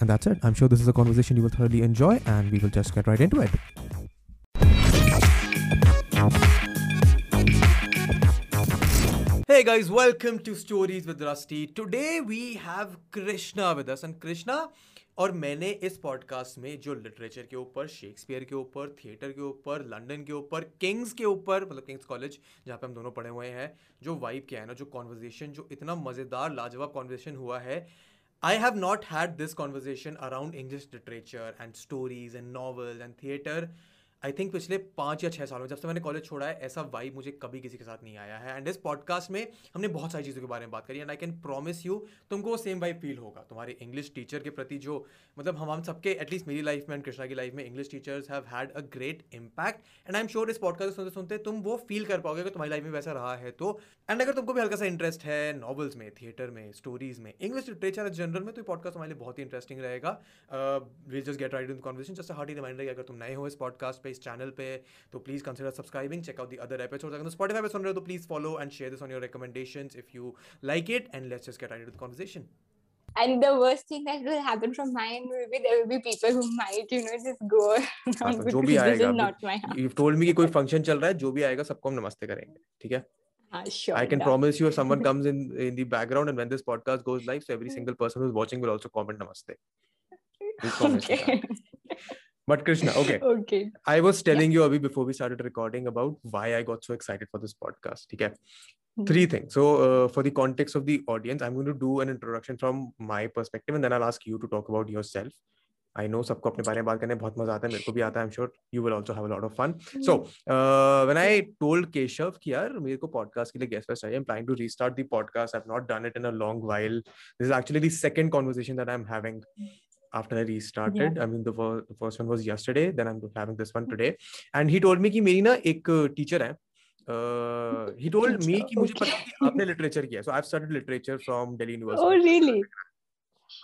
And 0.00 0.10
that's 0.10 0.26
it. 0.26 0.38
I'm 0.42 0.54
sure 0.54 0.68
this 0.68 0.80
is 0.80 0.88
a 0.88 0.92
conversation 0.92 1.36
you 1.36 1.42
will 1.42 1.50
thoroughly 1.50 1.82
enjoy, 1.82 2.20
and 2.26 2.50
we 2.50 2.58
will 2.58 2.68
just 2.70 2.94
get 2.94 3.06
right 3.06 3.20
into 3.20 3.40
it. 3.40 3.50
Hey 9.48 9.62
guys, 9.64 9.90
welcome 9.90 10.38
to 10.40 10.54
Stories 10.54 11.06
with 11.06 11.22
Rusty. 11.22 11.66
Today 11.66 12.20
we 12.20 12.54
have 12.54 12.98
Krishna 13.10 13.74
with 13.74 13.88
us, 13.88 14.02
and 14.02 14.20
Krishna 14.20 14.68
और 15.18 15.32
मैंने 15.32 15.68
इस 15.88 15.96
podcast 15.98 16.58
में 16.58 16.80
जो 16.80 16.94
literature 16.94 17.42
के 17.50 17.56
ऊपर 17.56 17.86
Shakespeare 17.88 18.44
के 18.44 18.54
ऊपर 18.54 18.94
theatre 18.98 19.30
के 19.32 19.40
ऊपर 19.42 19.84
लंदन 19.92 20.24
के 20.24 20.32
ऊपर 20.32 20.64
किंग्स 20.80 21.12
के 21.20 21.24
ऊपर 21.24 21.64
मतलब 21.64 21.84
किंग्स 21.86 22.04
कॉलेज 22.04 22.38
जहाँ 22.66 22.78
पे 22.78 22.86
हम 22.86 22.94
दोनों 22.94 23.10
पढ़े 23.18 23.30
हुए 23.30 23.46
हैं 23.48 23.72
जो 24.02 24.16
वाइब 24.24 24.46
क्या 24.48 24.60
है 24.60 24.66
ना 24.66 24.72
जो 24.80 24.84
कॉन्वर्जेशन 24.96 25.52
जो 25.58 25.68
इतना 25.72 25.94
मज़ेदार 25.94 26.52
लाजवाब 26.54 26.92
कॉन्वर्जेशन 26.94 27.36
हुआ 27.36 27.58
है 27.60 27.78
I 28.46 28.54
have 28.58 28.76
not 28.76 29.02
had 29.02 29.38
this 29.38 29.54
conversation 29.54 30.16
around 30.22 30.54
English 30.54 30.84
literature 30.92 31.52
and 31.58 31.74
stories 31.74 32.36
and 32.36 32.52
novels 32.52 33.00
and 33.00 33.18
theatre 33.18 33.70
I 34.22 34.32
think 34.32 34.52
पिछले 34.52 34.76
पाँच 34.96 35.24
या 35.24 35.30
छः 35.30 35.46
सालों 35.46 35.60
में 35.60 35.68
जब 35.68 35.76
से 35.76 35.86
मैंने 35.88 36.00
कॉलेज 36.00 36.24
छोड़ा 36.24 36.46
है, 36.46 36.58
ऐसा 36.58 36.82
वाइब 36.92 37.14
मुझे 37.14 37.30
कभी 37.42 37.60
किसी 37.60 37.76
के 37.76 37.84
साथ 37.84 38.02
नहीं 38.04 38.16
आया 38.16 38.38
है। 38.38 38.56
एंड 38.56 38.68
इस 38.68 38.76
पॉडकास्ट 38.76 39.30
में 39.30 39.46
हमने 39.74 39.88
बहुत 39.88 40.12
सारी 40.12 40.24
चीज़ों 40.24 40.40
के 40.42 40.46
बारे 40.46 40.66
में 40.66 40.70
बात 40.70 40.86
करी 40.86 40.98
and 40.98 41.10
I 41.10 41.16
can 41.16 41.32
promise 41.40 41.84
you 41.86 42.06
तुमको 42.30 42.50
वो 42.50 42.56
सेम 42.56 42.80
वाइब 42.80 43.00
फील 43.00 43.18
होगा। 43.18 43.42
तुम्हारे 43.48 43.76
इंग्लिश 43.82 44.10
टीचर 44.14 44.38
के 44.38 44.50
प्रति 44.50 44.78
जो 44.78 45.04
मतलब 45.38 45.56
हम 45.56 45.70
हम 45.70 45.82
सबके 45.82 46.12
एटलीस्ट 46.12 46.46
मेरी 46.48 46.62
लाइफ 46.62 46.88
में 46.88 46.96
एंड 46.96 47.04
कृष्णा 47.04 47.26
की 47.26 47.34
लाइफ 47.34 47.54
में 47.54 47.64
English 47.64 47.90
teachers 47.90 48.30
have 48.30 48.44
had 48.46 48.72
a 48.72 48.80
great 48.94 49.22
impact 49.34 49.80
and 50.06 50.16
I 50.16 50.22
am 50.22 50.28
sure 50.28 50.50
इस 50.50 50.58
पॉडकास्ट 50.58 50.96
सुनते 50.96 51.10
सुनते 51.10 51.38
तुम 51.38 51.60
वो 51.62 51.76
फील 51.88 52.04
कर 52.04 52.20
पाओगे 52.20 52.40
अगर 52.40 52.50
तुम्हारी 52.50 52.70
लाइफ 52.70 52.84
में 52.84 52.90
वैसा 52.90 53.12
रहा 53.12 53.34
है 53.36 53.50
तो। 53.50 53.78
एंड 54.10 54.22
अगर 54.22 54.32
तुमको 54.32 54.52
भी 54.52 54.60
हल्का 54.60 54.76
सा 54.76 54.84
इंटरेस्ट 54.84 55.24
है 55.24 55.52
नॉवल्स 55.58 55.96
में 55.96 56.10
थिएटर 56.14 56.50
में 56.50 56.72
स्टोरीज 56.72 57.20
में 57.20 57.32
इंग्लिश 57.40 57.68
लिटरेचर 57.68 58.08
जनरल 58.10 58.44
में 58.44 58.54
तो 58.54 58.62
पॉडकास्ट 58.62 58.96
हमारे 58.96 59.12
लिए 59.12 59.20
बहुत 59.20 59.38
ही 59.38 59.44
इंटरेस्टिंग 59.44 59.80
रहेगा। 59.80 60.10
Will 61.08 61.22
just 61.22 61.38
get 61.38 61.54
right 61.54 61.70
in 61.70 61.78
conversation 61.78 62.22
just 62.22 62.32
hearty 62.32 62.54
reminder 62.54 62.88
अगर 62.88 63.02
तुम 63.02 63.16
नए 63.16 63.34
हो 63.34 63.46
इस 63.46 63.54
पॉडकास्ट 63.54 64.02
पे 64.06 64.10
इस 64.16 64.22
चैनल 64.28 64.50
पे 64.60 64.68
तो 65.12 65.18
please 65.30 65.44
consider 65.44 65.70
subscribing 65.80 66.22
check 66.28 66.40
out 66.40 66.54
the 66.54 66.58
other 66.68 66.80
episodes 66.84 67.18
अगर 67.18 67.30
स्पॉटिफाई 67.38 67.62
पे 67.62 67.68
सुन 67.78 67.82
रहे 67.82 67.92
हो 67.92 68.00
तो 68.00 68.04
please 68.06 68.28
follow 68.28 68.58
and 68.60 68.70
share 68.78 68.90
this 68.90 69.02
on 69.02 69.10
your 69.12 69.20
recommendations 69.22 69.96
if 70.04 70.16
you 70.16 70.34
like 70.70 70.90
it 71.00 71.10
and 71.14 71.28
let's 71.32 71.50
just 71.50 71.60
get 71.60 71.70
right 71.72 71.88
in 71.88 71.98
conversation 72.04 72.48
and 73.08 73.42
the 73.42 73.50
worst 73.58 73.86
thing 73.90 74.02
that 74.06 74.24
will 74.28 74.40
happen 74.46 74.72
from 74.78 74.90
my 74.94 75.04
end 75.10 75.30
will 75.34 75.44
be 75.52 75.58
there 75.66 75.76
will 75.76 75.86
be 75.92 75.98
people 76.06 76.34
who 76.38 76.42
might 76.56 76.90
you 76.94 76.98
know 77.04 77.20
just 77.26 77.44
go 77.52 77.60
around 77.74 78.50
जो 78.54 78.60
भी 78.70 78.76
आएगा 78.82 79.10
not 79.20 79.46
my 79.48 79.54
you've 79.78 79.94
told 80.00 80.18
me 80.22 80.26
कि 80.26 80.32
कोई 80.40 80.46
function 80.56 80.82
चल 80.88 80.98
रहा 80.98 81.10
है 81.10 81.14
जो 81.22 81.30
भी 81.38 81.42
आएगा 81.50 81.62
सबको 81.68 81.88
हम 81.88 81.94
नमस्ते 82.00 82.26
करेंगे 82.26 82.60
ठीक 82.82 82.92
है 82.92 83.04
Uh, 83.52 83.62
sure, 83.70 83.96
I 83.96 84.06
can 84.06 84.18
done. 84.18 84.26
promise 84.26 84.58
you 84.60 84.66
if 84.68 84.74
someone 84.74 85.02
comes 85.02 85.26
in 85.26 85.36
in 85.66 85.76
the 85.76 85.84
background 85.84 86.28
and 86.28 86.36
when 86.36 86.48
this 86.48 86.62
podcast 86.62 87.04
goes 87.04 87.26
live, 87.26 87.44
so 87.44 87.54
every 87.54 87.70
single 87.70 87.94
person 87.94 88.22
who's 88.22 88.32
watching 88.32 88.60
will 88.60 88.70
also 88.70 88.88
comment 88.88 89.18
namaste. 89.18 89.54
Okay. 90.82 91.42
But 92.47 92.65
Krishna, 92.65 92.91
okay. 92.97 93.19
okay. 93.19 93.71
I 93.85 94.01
was 94.01 94.23
telling 94.23 94.51
yeah. 94.51 94.63
you 94.63 94.69
Abhi 94.69 94.81
before 94.81 95.05
we 95.05 95.13
started 95.13 95.43
recording 95.43 95.87
about 95.87 96.17
why 96.23 96.55
I 96.57 96.63
got 96.63 96.83
so 96.83 96.93
excited 96.93 97.27
for 97.29 97.39
this 97.39 97.53
podcast. 97.53 98.13
Okay. 98.13 98.25
Mm-hmm. 98.25 99.05
Three 99.05 99.25
things. 99.25 99.53
So, 99.53 99.65
uh, 99.85 100.07
for 100.07 100.23
the 100.23 100.31
context 100.31 100.75
of 100.75 100.85
the 100.85 101.01
audience, 101.07 101.41
I'm 101.41 101.53
going 101.53 101.67
to 101.67 101.73
do 101.73 102.01
an 102.01 102.09
introduction 102.09 102.57
from 102.57 102.93
my 102.99 103.27
perspective, 103.27 103.75
and 103.75 103.83
then 103.83 103.93
I'll 103.93 104.03
ask 104.03 104.25
you 104.25 104.39
to 104.39 104.47
talk 104.47 104.69
about 104.69 104.89
yourself. 104.89 105.31
I 105.95 106.07
know 106.07 106.21
सबको 106.23 106.49
अपने 106.49 106.63
बारे 106.63 106.81
में 106.81 106.85
बात 106.85 106.99
करने 106.99 107.15
बहुत 107.21 107.37
मजा 107.39 107.53
आता 107.53 107.67
है 107.67 107.73
मेरे 107.73 107.83
को 107.83 107.91
भी 107.91 108.01
आता 108.01 108.19
है 108.19 108.27
I'm 108.27 108.33
sure 108.35 108.47
you 108.73 108.83
will 108.83 108.93
also 108.97 109.13
have 109.13 109.25
a 109.25 109.31
lot 109.33 109.43
of 109.43 109.55
fun. 109.55 109.73
So 110.07 110.13
uh, 110.47 111.05
when 111.05 111.17
I 111.17 111.47
told 111.63 111.91
Keshav 111.95 112.37
कि 112.43 112.53
यार 112.53 112.77
मेरे 112.79 112.97
को 112.97 113.11
podcast 113.15 113.51
के 113.51 113.59
लिए 113.59 113.69
guest 113.73 113.91
host 113.91 114.01
चाहिए 114.01 114.19
I'm 114.19 114.25
planning 114.25 114.47
to 114.47 114.55
restart 114.61 114.95
the 114.95 115.03
podcast. 115.15 115.55
I've 115.59 115.67
not 115.67 115.89
done 115.89 116.05
it 116.05 116.15
in 116.21 116.25
a 116.25 116.31
long 116.31 116.61
while. 116.61 117.01
This 117.39 117.47
is 117.47 117.51
actually 117.51 117.81
the 117.87 117.89
second 117.89 118.31
conversation 118.31 118.77
that 118.77 118.89
I'm 118.89 119.05
having 119.05 119.43
after 120.20 120.38
I 120.38 120.44
restarted. 120.50 121.16
Yeah. 121.16 121.22
I 121.22 121.26
mean, 121.26 121.42
the, 121.48 121.52
the 121.88 121.96
first 122.00 122.18
one 122.18 122.28
was 122.28 122.46
yesterday. 122.46 122.90
Then 122.90 123.08
I'm 123.08 123.20
having 123.36 123.56
this 123.56 123.74
one 123.74 123.88
today. 123.88 124.16
And 124.54 124.70
he 124.70 124.80
told 124.86 125.00
me 125.00 125.10
कि 125.10 125.20
मेरी 125.28 125.42
ना 125.42 125.54
एक 125.72 125.92
teacher 126.16 126.40
है. 126.46 126.54
Uh, 127.08 127.92
he 127.98 128.10
told 128.10 128.44
me 128.46 128.60
कि 128.70 128.80
मुझे 128.80 128.94
पता 129.00 129.22
कि 129.28 129.46
आपने 129.46 129.66
literature 129.72 130.06
किया. 130.06 130.24
So 130.24 130.32
I've 130.32 130.46
studied 130.46 130.76
literature 130.80 131.18
from 131.28 131.56
Delhi 131.56 131.78
University. 131.78 132.06
Oh 132.06 132.28
really? 132.28 132.62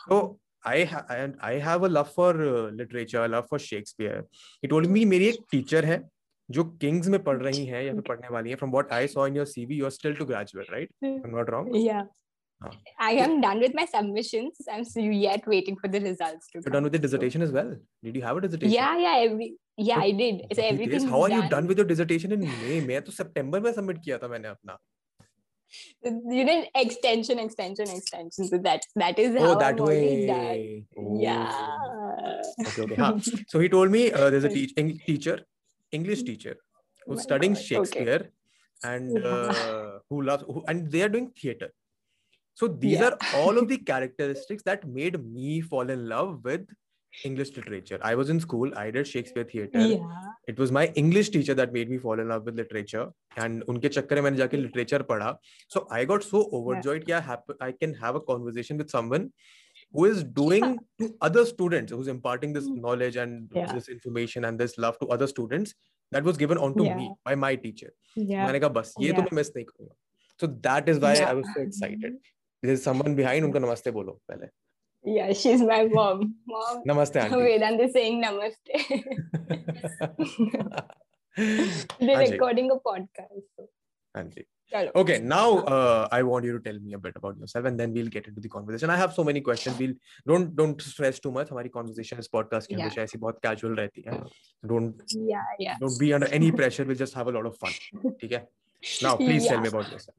So 0.09 0.39
I 0.65 0.85
ha- 0.85 1.07
and 1.11 1.37
I 1.41 1.55
have 1.69 1.83
a 1.83 1.89
love 1.89 2.13
for 2.13 2.31
uh, 2.31 2.71
literature, 2.71 3.25
a 3.25 3.29
love 3.29 3.49
for 3.49 3.59
Shakespeare. 3.59 4.25
He 4.61 4.69
told 4.69 4.91
me 4.97 5.05
मेरी 5.15 5.29
एक 5.29 5.45
teacher 5.55 5.83
है 5.93 6.03
जो 6.51 6.65
किंग्स 6.81 7.09
में 7.09 7.23
पढ़ 7.25 7.43
रही 7.43 7.65
हैं 7.67 7.83
या 7.85 7.93
फिर 7.93 8.03
पढ़ने 8.09 8.29
वाली 8.33 8.51
हैं. 8.51 8.57
From 8.59 8.73
what 8.77 8.93
I 8.93 9.07
saw 9.07 9.25
in 9.31 9.37
your 9.41 9.47
CV, 9.53 9.79
you're 9.83 9.95
still 9.99 10.15
to 10.21 10.27
graduate, 10.33 10.71
right? 10.77 10.91
I'm 11.03 11.35
not 11.39 11.51
wrong. 11.53 11.75
Yeah. 11.75 12.05
I 13.00 13.12
am 13.12 13.40
done 13.40 13.60
with 13.60 13.74
my 13.76 13.86
submissions. 13.86 14.58
I'm 14.72 14.84
still 14.84 15.04
yet 15.04 15.48
waiting 15.48 15.78
for 15.78 15.88
the 15.88 16.00
results 16.00 16.48
to. 16.52 16.62
You're 16.66 16.72
done 16.72 16.84
with 16.84 16.94
the 16.94 17.00
dissertation 17.00 17.42
as 17.44 17.52
well. 17.52 17.76
Did 18.04 18.16
you 18.16 18.24
have 18.24 18.38
a 18.38 18.42
dissertation? 18.42 18.74
Yeah, 18.74 18.98
yeah, 18.98 19.18
every 19.20 19.56
yeah, 19.78 20.00
I 20.00 20.12
did. 20.12 20.42
So 20.56 20.64
everything. 20.64 21.08
How 21.08 21.22
are 21.24 21.30
done. 21.30 21.44
you 21.44 21.50
done 21.50 21.68
with 21.68 21.78
your 21.78 21.86
dissertation 21.86 22.32
in 22.32 22.40
May? 22.40 22.82
मैं 22.82 23.02
तो 23.02 23.12
September 23.12 23.62
में 23.62 23.72
submit 23.76 24.02
किया 24.06 24.18
था 24.24 24.28
मैंने 24.28 24.48
अपना. 24.48 24.78
You 26.32 26.46
did 26.46 26.68
extension, 26.74 27.40
extension, 27.40 27.90
extension. 27.90 28.48
So 28.48 28.58
that 28.58 28.82
that 28.96 29.20
is 29.20 29.36
oh, 29.38 29.48
how 29.50 29.56
that 29.56 29.80
I'm 29.80 29.86
way. 29.86 30.28
done. 30.28 30.86
Oh. 30.98 31.22
Yeah. 31.22 31.78
Okay, 32.66 32.82
okay. 32.82 32.96
Huh. 32.96 33.20
So 33.48 33.60
he 33.60 33.70
told 33.70 33.92
me 33.92 34.12
uh, 34.12 34.30
there's 34.32 34.46
a 34.46 34.50
teach, 34.50 34.74
teacher, 35.06 35.42
English 35.92 36.24
teacher, 36.24 36.56
who's 37.06 37.20
oh 37.20 37.22
studying 37.22 37.54
God. 37.54 37.64
Shakespeare, 37.64 38.22
okay. 38.24 38.96
and 38.96 39.24
uh, 39.24 40.00
who 40.10 40.24
loves, 40.24 40.44
who, 40.48 40.64
and 40.68 40.90
they 40.92 41.04
are 41.04 41.10
doing 41.10 41.32
theater. 41.40 41.70
So 42.56 42.68
these 42.68 43.00
yeah. 43.00 43.10
are 43.10 43.18
all 43.36 43.58
of 43.58 43.68
the 43.68 43.78
characteristics 43.78 44.64
that 44.64 44.88
made 44.88 45.24
me 45.24 45.62
fall 45.62 45.90
in 45.90 46.10
love 46.10 46.44
with 46.44 46.66
English 47.24 47.56
literature. 47.56 48.00
I 48.02 48.16
was 48.16 48.30
in 48.30 48.40
school, 48.40 48.72
I 48.76 48.92
did 48.92 49.08
Shakespeare 49.08 49.44
theater. 49.44 49.80
Yeah. 49.80 50.00
It 50.48 50.58
was 50.58 50.72
my 50.72 50.88
English 50.96 51.30
teacher 51.30 51.54
that 51.54 51.74
made 51.74 51.90
me 51.90 51.98
fall 51.98 52.20
in 52.20 52.30
love 52.30 52.46
with 52.46 52.56
literature. 52.56 53.10
And 53.36 53.64
unke 53.66 53.90
chakkar 53.98 54.16
mein 54.16 54.24
maine 54.24 54.38
jaake 54.38 54.62
literature 54.62 55.00
padha. 55.00 55.36
So 55.68 55.88
I 55.92 56.06
got 56.06 56.24
so 56.24 56.50
overjoyed 56.52 57.06
yeah. 57.08 57.20
that 57.20 57.44
I 57.62 57.72
can 57.72 57.94
have 57.96 58.16
a 58.16 58.22
conversation 58.22 58.78
with 58.78 58.90
someone 58.90 59.32
who 59.94 60.06
is 60.06 60.24
doing 60.24 60.64
yeah. 60.64 61.08
to 61.08 61.16
other 61.22 61.46
students, 61.46 61.92
who's 61.92 62.08
imparting 62.08 62.54
this 62.54 62.68
knowledge 62.68 63.16
and 63.16 63.50
yeah. 63.54 63.72
this 63.74 63.90
information 63.90 64.46
and 64.46 64.60
this 64.60 64.78
love 64.78 64.98
to 65.00 65.08
other 65.08 65.28
students 65.28 65.74
that 66.12 66.24
was 66.24 66.38
given 66.38 66.58
onto 66.58 66.86
yeah. 66.86 66.96
me 66.96 67.12
by 67.26 67.36
my 67.36 67.56
teacher. 67.56 67.94
Yeah. 68.16 68.48
मैंने 68.48 68.60
कहा 68.60 68.70
बस 68.80 68.94
ये 69.00 69.14
तो 69.14 69.22
मैं 69.22 69.36
miss 69.42 69.52
नहीं 69.56 69.66
करूंगा. 69.66 69.96
So 70.40 70.48
that 70.70 70.90
is 70.90 71.00
why 71.00 71.14
I 71.16 71.34
was 71.34 71.48
so 71.56 71.62
excited. 71.62 72.18
There's 72.63 72.83
someone 72.83 73.15
behind 73.21 73.45
उनको 73.45 73.59
नमस्ते 73.67 73.91
बोलो 73.99 74.13
पहले 74.31 74.49
yeah 75.05 75.31
she's 75.39 75.63
my 75.69 75.81
mom 75.95 76.19
mom 76.51 76.83
namaste 76.89 77.17
auntie 77.23 77.39
vedant 77.45 77.81
is 77.87 77.93
saying 77.93 78.21
namaste 78.25 78.69
they're 82.01 82.21
recording 82.25 82.71
a 82.71 82.81
podcast 82.89 83.47
so. 83.57 83.69
auntie 84.23 84.47
Okay, 84.95 85.19
now 85.19 85.59
uh, 85.59 86.09
I 86.11 86.23
want 86.23 86.47
you 86.47 86.53
to 86.53 86.61
tell 86.67 86.79
me 86.81 86.95
a 86.95 86.99
bit 86.99 87.13
about 87.17 87.37
yourself, 87.37 87.67
and 87.67 87.79
then 87.79 87.93
we'll 87.93 88.07
get 88.07 88.27
into 88.27 88.41
the 88.41 88.49
conversation. 88.49 88.89
I 88.89 88.97
have 88.97 89.13
so 89.13 89.23
many 89.23 89.43
questions. 89.43 89.79
We'll 89.79 89.93
don't 90.27 90.57
don't 90.57 90.81
stress 90.81 91.21
too 91.21 91.31
much. 91.31 91.51
हमारी 91.51 91.71
conversation 91.75 92.19
इस 92.19 92.31
podcast 92.35 92.67
की 92.67 92.75
हमेशा 92.75 93.03
ऐसी 93.03 93.19
बहुत 93.19 93.41
casual 93.47 93.77
रहती 93.79 94.05
है. 94.07 94.23
Don't 94.73 94.95
yeah 95.33 95.53
yeah. 95.59 95.77
Don't 95.83 95.99
be 95.99 96.13
under 96.15 96.31
any 96.39 96.51
pressure. 96.53 96.85
We'll 96.85 97.03
just 97.05 97.15
have 97.15 97.29
a 97.29 97.37
lot 97.39 97.47
of 97.47 97.59
fun. 97.65 97.73
ठीक 98.21 98.33
है? 98.33 98.47
Now 99.03 99.17
please 99.17 99.45
yeah. 99.45 99.51
tell 99.51 99.61
me 99.61 99.69
about 99.69 99.93
yourself. 99.93 100.17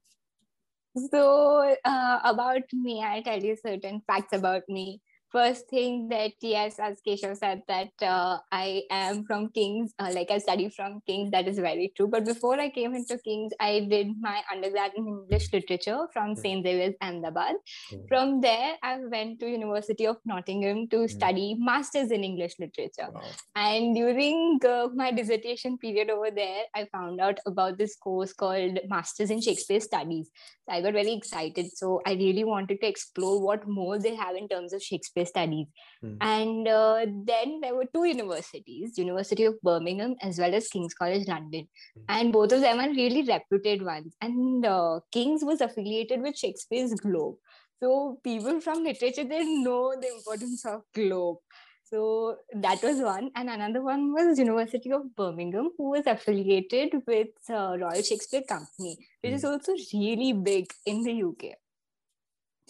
So, 0.95 1.75
uh, 1.86 2.19
about 2.24 2.63
me, 2.74 3.04
I'll 3.04 3.24
tell 3.24 3.42
you 3.42 3.56
certain 3.56 4.01
facts 4.07 4.34
about 4.34 4.63
me 4.69 5.01
first 5.33 5.68
thing 5.68 6.07
that 6.09 6.33
yes 6.41 6.80
as 6.88 7.00
keshav 7.06 7.35
said 7.35 7.62
that 7.68 8.03
uh, 8.07 8.38
i 8.51 8.83
am 8.91 9.24
from 9.30 9.47
kings 9.57 9.94
uh, 10.00 10.12
like 10.18 10.30
i 10.35 10.38
study 10.38 10.69
from 10.69 11.00
kings 11.07 11.31
that 11.35 11.47
is 11.51 11.57
very 11.57 11.91
true 11.97 12.07
but 12.15 12.24
before 12.24 12.59
i 12.65 12.69
came 12.69 12.94
into 13.00 13.18
kings 13.27 13.56
i 13.59 13.71
did 13.94 14.12
my 14.27 14.35
undergrad 14.53 14.91
in 14.95 15.07
english 15.13 15.47
literature 15.56 16.01
from 16.13 16.35
mm. 16.35 16.41
st 16.44 16.68
xavier's 16.68 16.94
ahmedabad 17.07 17.56
mm. 17.94 18.03
from 18.12 18.35
there 18.41 18.75
i 18.83 18.94
went 19.15 19.39
to 19.39 19.50
university 19.53 20.07
of 20.13 20.19
nottingham 20.33 20.83
to 20.94 21.01
mm. 21.06 21.09
study 21.15 21.47
masters 21.71 22.12
in 22.12 22.24
english 22.30 22.53
literature 22.65 23.09
wow. 23.15 23.33
and 23.56 23.95
during 23.95 24.59
uh, 24.74 24.88
my 25.01 25.12
dissertation 25.21 25.80
period 25.85 26.12
over 26.18 26.30
there 26.30 26.63
i 26.75 26.85
found 26.97 27.19
out 27.19 27.44
about 27.53 27.80
this 27.80 27.95
course 27.95 28.33
called 28.44 28.80
masters 28.95 29.31
in 29.31 29.41
shakespeare 29.41 29.83
studies 29.89 30.30
so 30.63 30.77
i 30.77 30.80
got 30.85 31.01
very 31.01 31.18
excited 31.19 31.75
so 31.81 31.91
i 32.06 32.13
really 32.24 32.47
wanted 32.53 32.80
to 32.85 32.94
explore 32.94 33.35
what 33.50 33.68
more 33.81 33.97
they 34.07 34.15
have 34.24 34.41
in 34.44 34.47
terms 34.56 34.74
of 34.74 34.88
shakespeare 34.91 35.22
Shakespeare 35.23 35.43
studies. 35.43 35.67
Hmm. 36.01 36.17
And 36.21 36.67
uh, 36.67 37.05
then 37.25 37.61
there 37.61 37.75
were 37.75 37.85
two 37.93 38.05
universities, 38.05 38.97
University 38.97 39.45
of 39.45 39.61
Birmingham 39.61 40.15
as 40.21 40.39
well 40.39 40.53
as 40.53 40.67
King's 40.67 40.93
College 40.93 41.27
London. 41.27 41.67
Hmm. 41.95 42.01
And 42.09 42.33
both 42.33 42.51
of 42.51 42.61
them 42.61 42.79
are 42.79 42.89
really 42.89 43.23
reputed 43.23 43.85
ones. 43.85 44.15
And 44.21 44.65
uh, 44.65 44.99
King's 45.11 45.43
was 45.43 45.61
affiliated 45.61 46.21
with 46.21 46.37
Shakespeare's 46.37 46.93
Globe. 46.93 47.35
So 47.81 48.19
people 48.23 48.61
from 48.61 48.83
literature, 48.83 49.25
they 49.25 49.43
know 49.43 49.93
the 49.99 50.07
importance 50.07 50.65
of 50.65 50.83
Globe. 50.93 51.37
So 51.85 52.37
that 52.55 52.81
was 52.81 52.99
one. 53.01 53.29
And 53.35 53.49
another 53.49 53.81
one 53.83 54.13
was 54.13 54.39
University 54.39 54.91
of 54.91 55.15
Birmingham, 55.15 55.71
who 55.77 55.91
was 55.91 56.07
affiliated 56.07 56.93
with 57.05 57.27
uh, 57.49 57.77
Royal 57.79 58.01
Shakespeare 58.01 58.41
Company, 58.47 58.97
which 59.21 59.33
is 59.33 59.45
also 59.45 59.73
really 59.93 60.33
big 60.33 60.71
in 60.85 61.03
the 61.03 61.23
UK. 61.23 61.62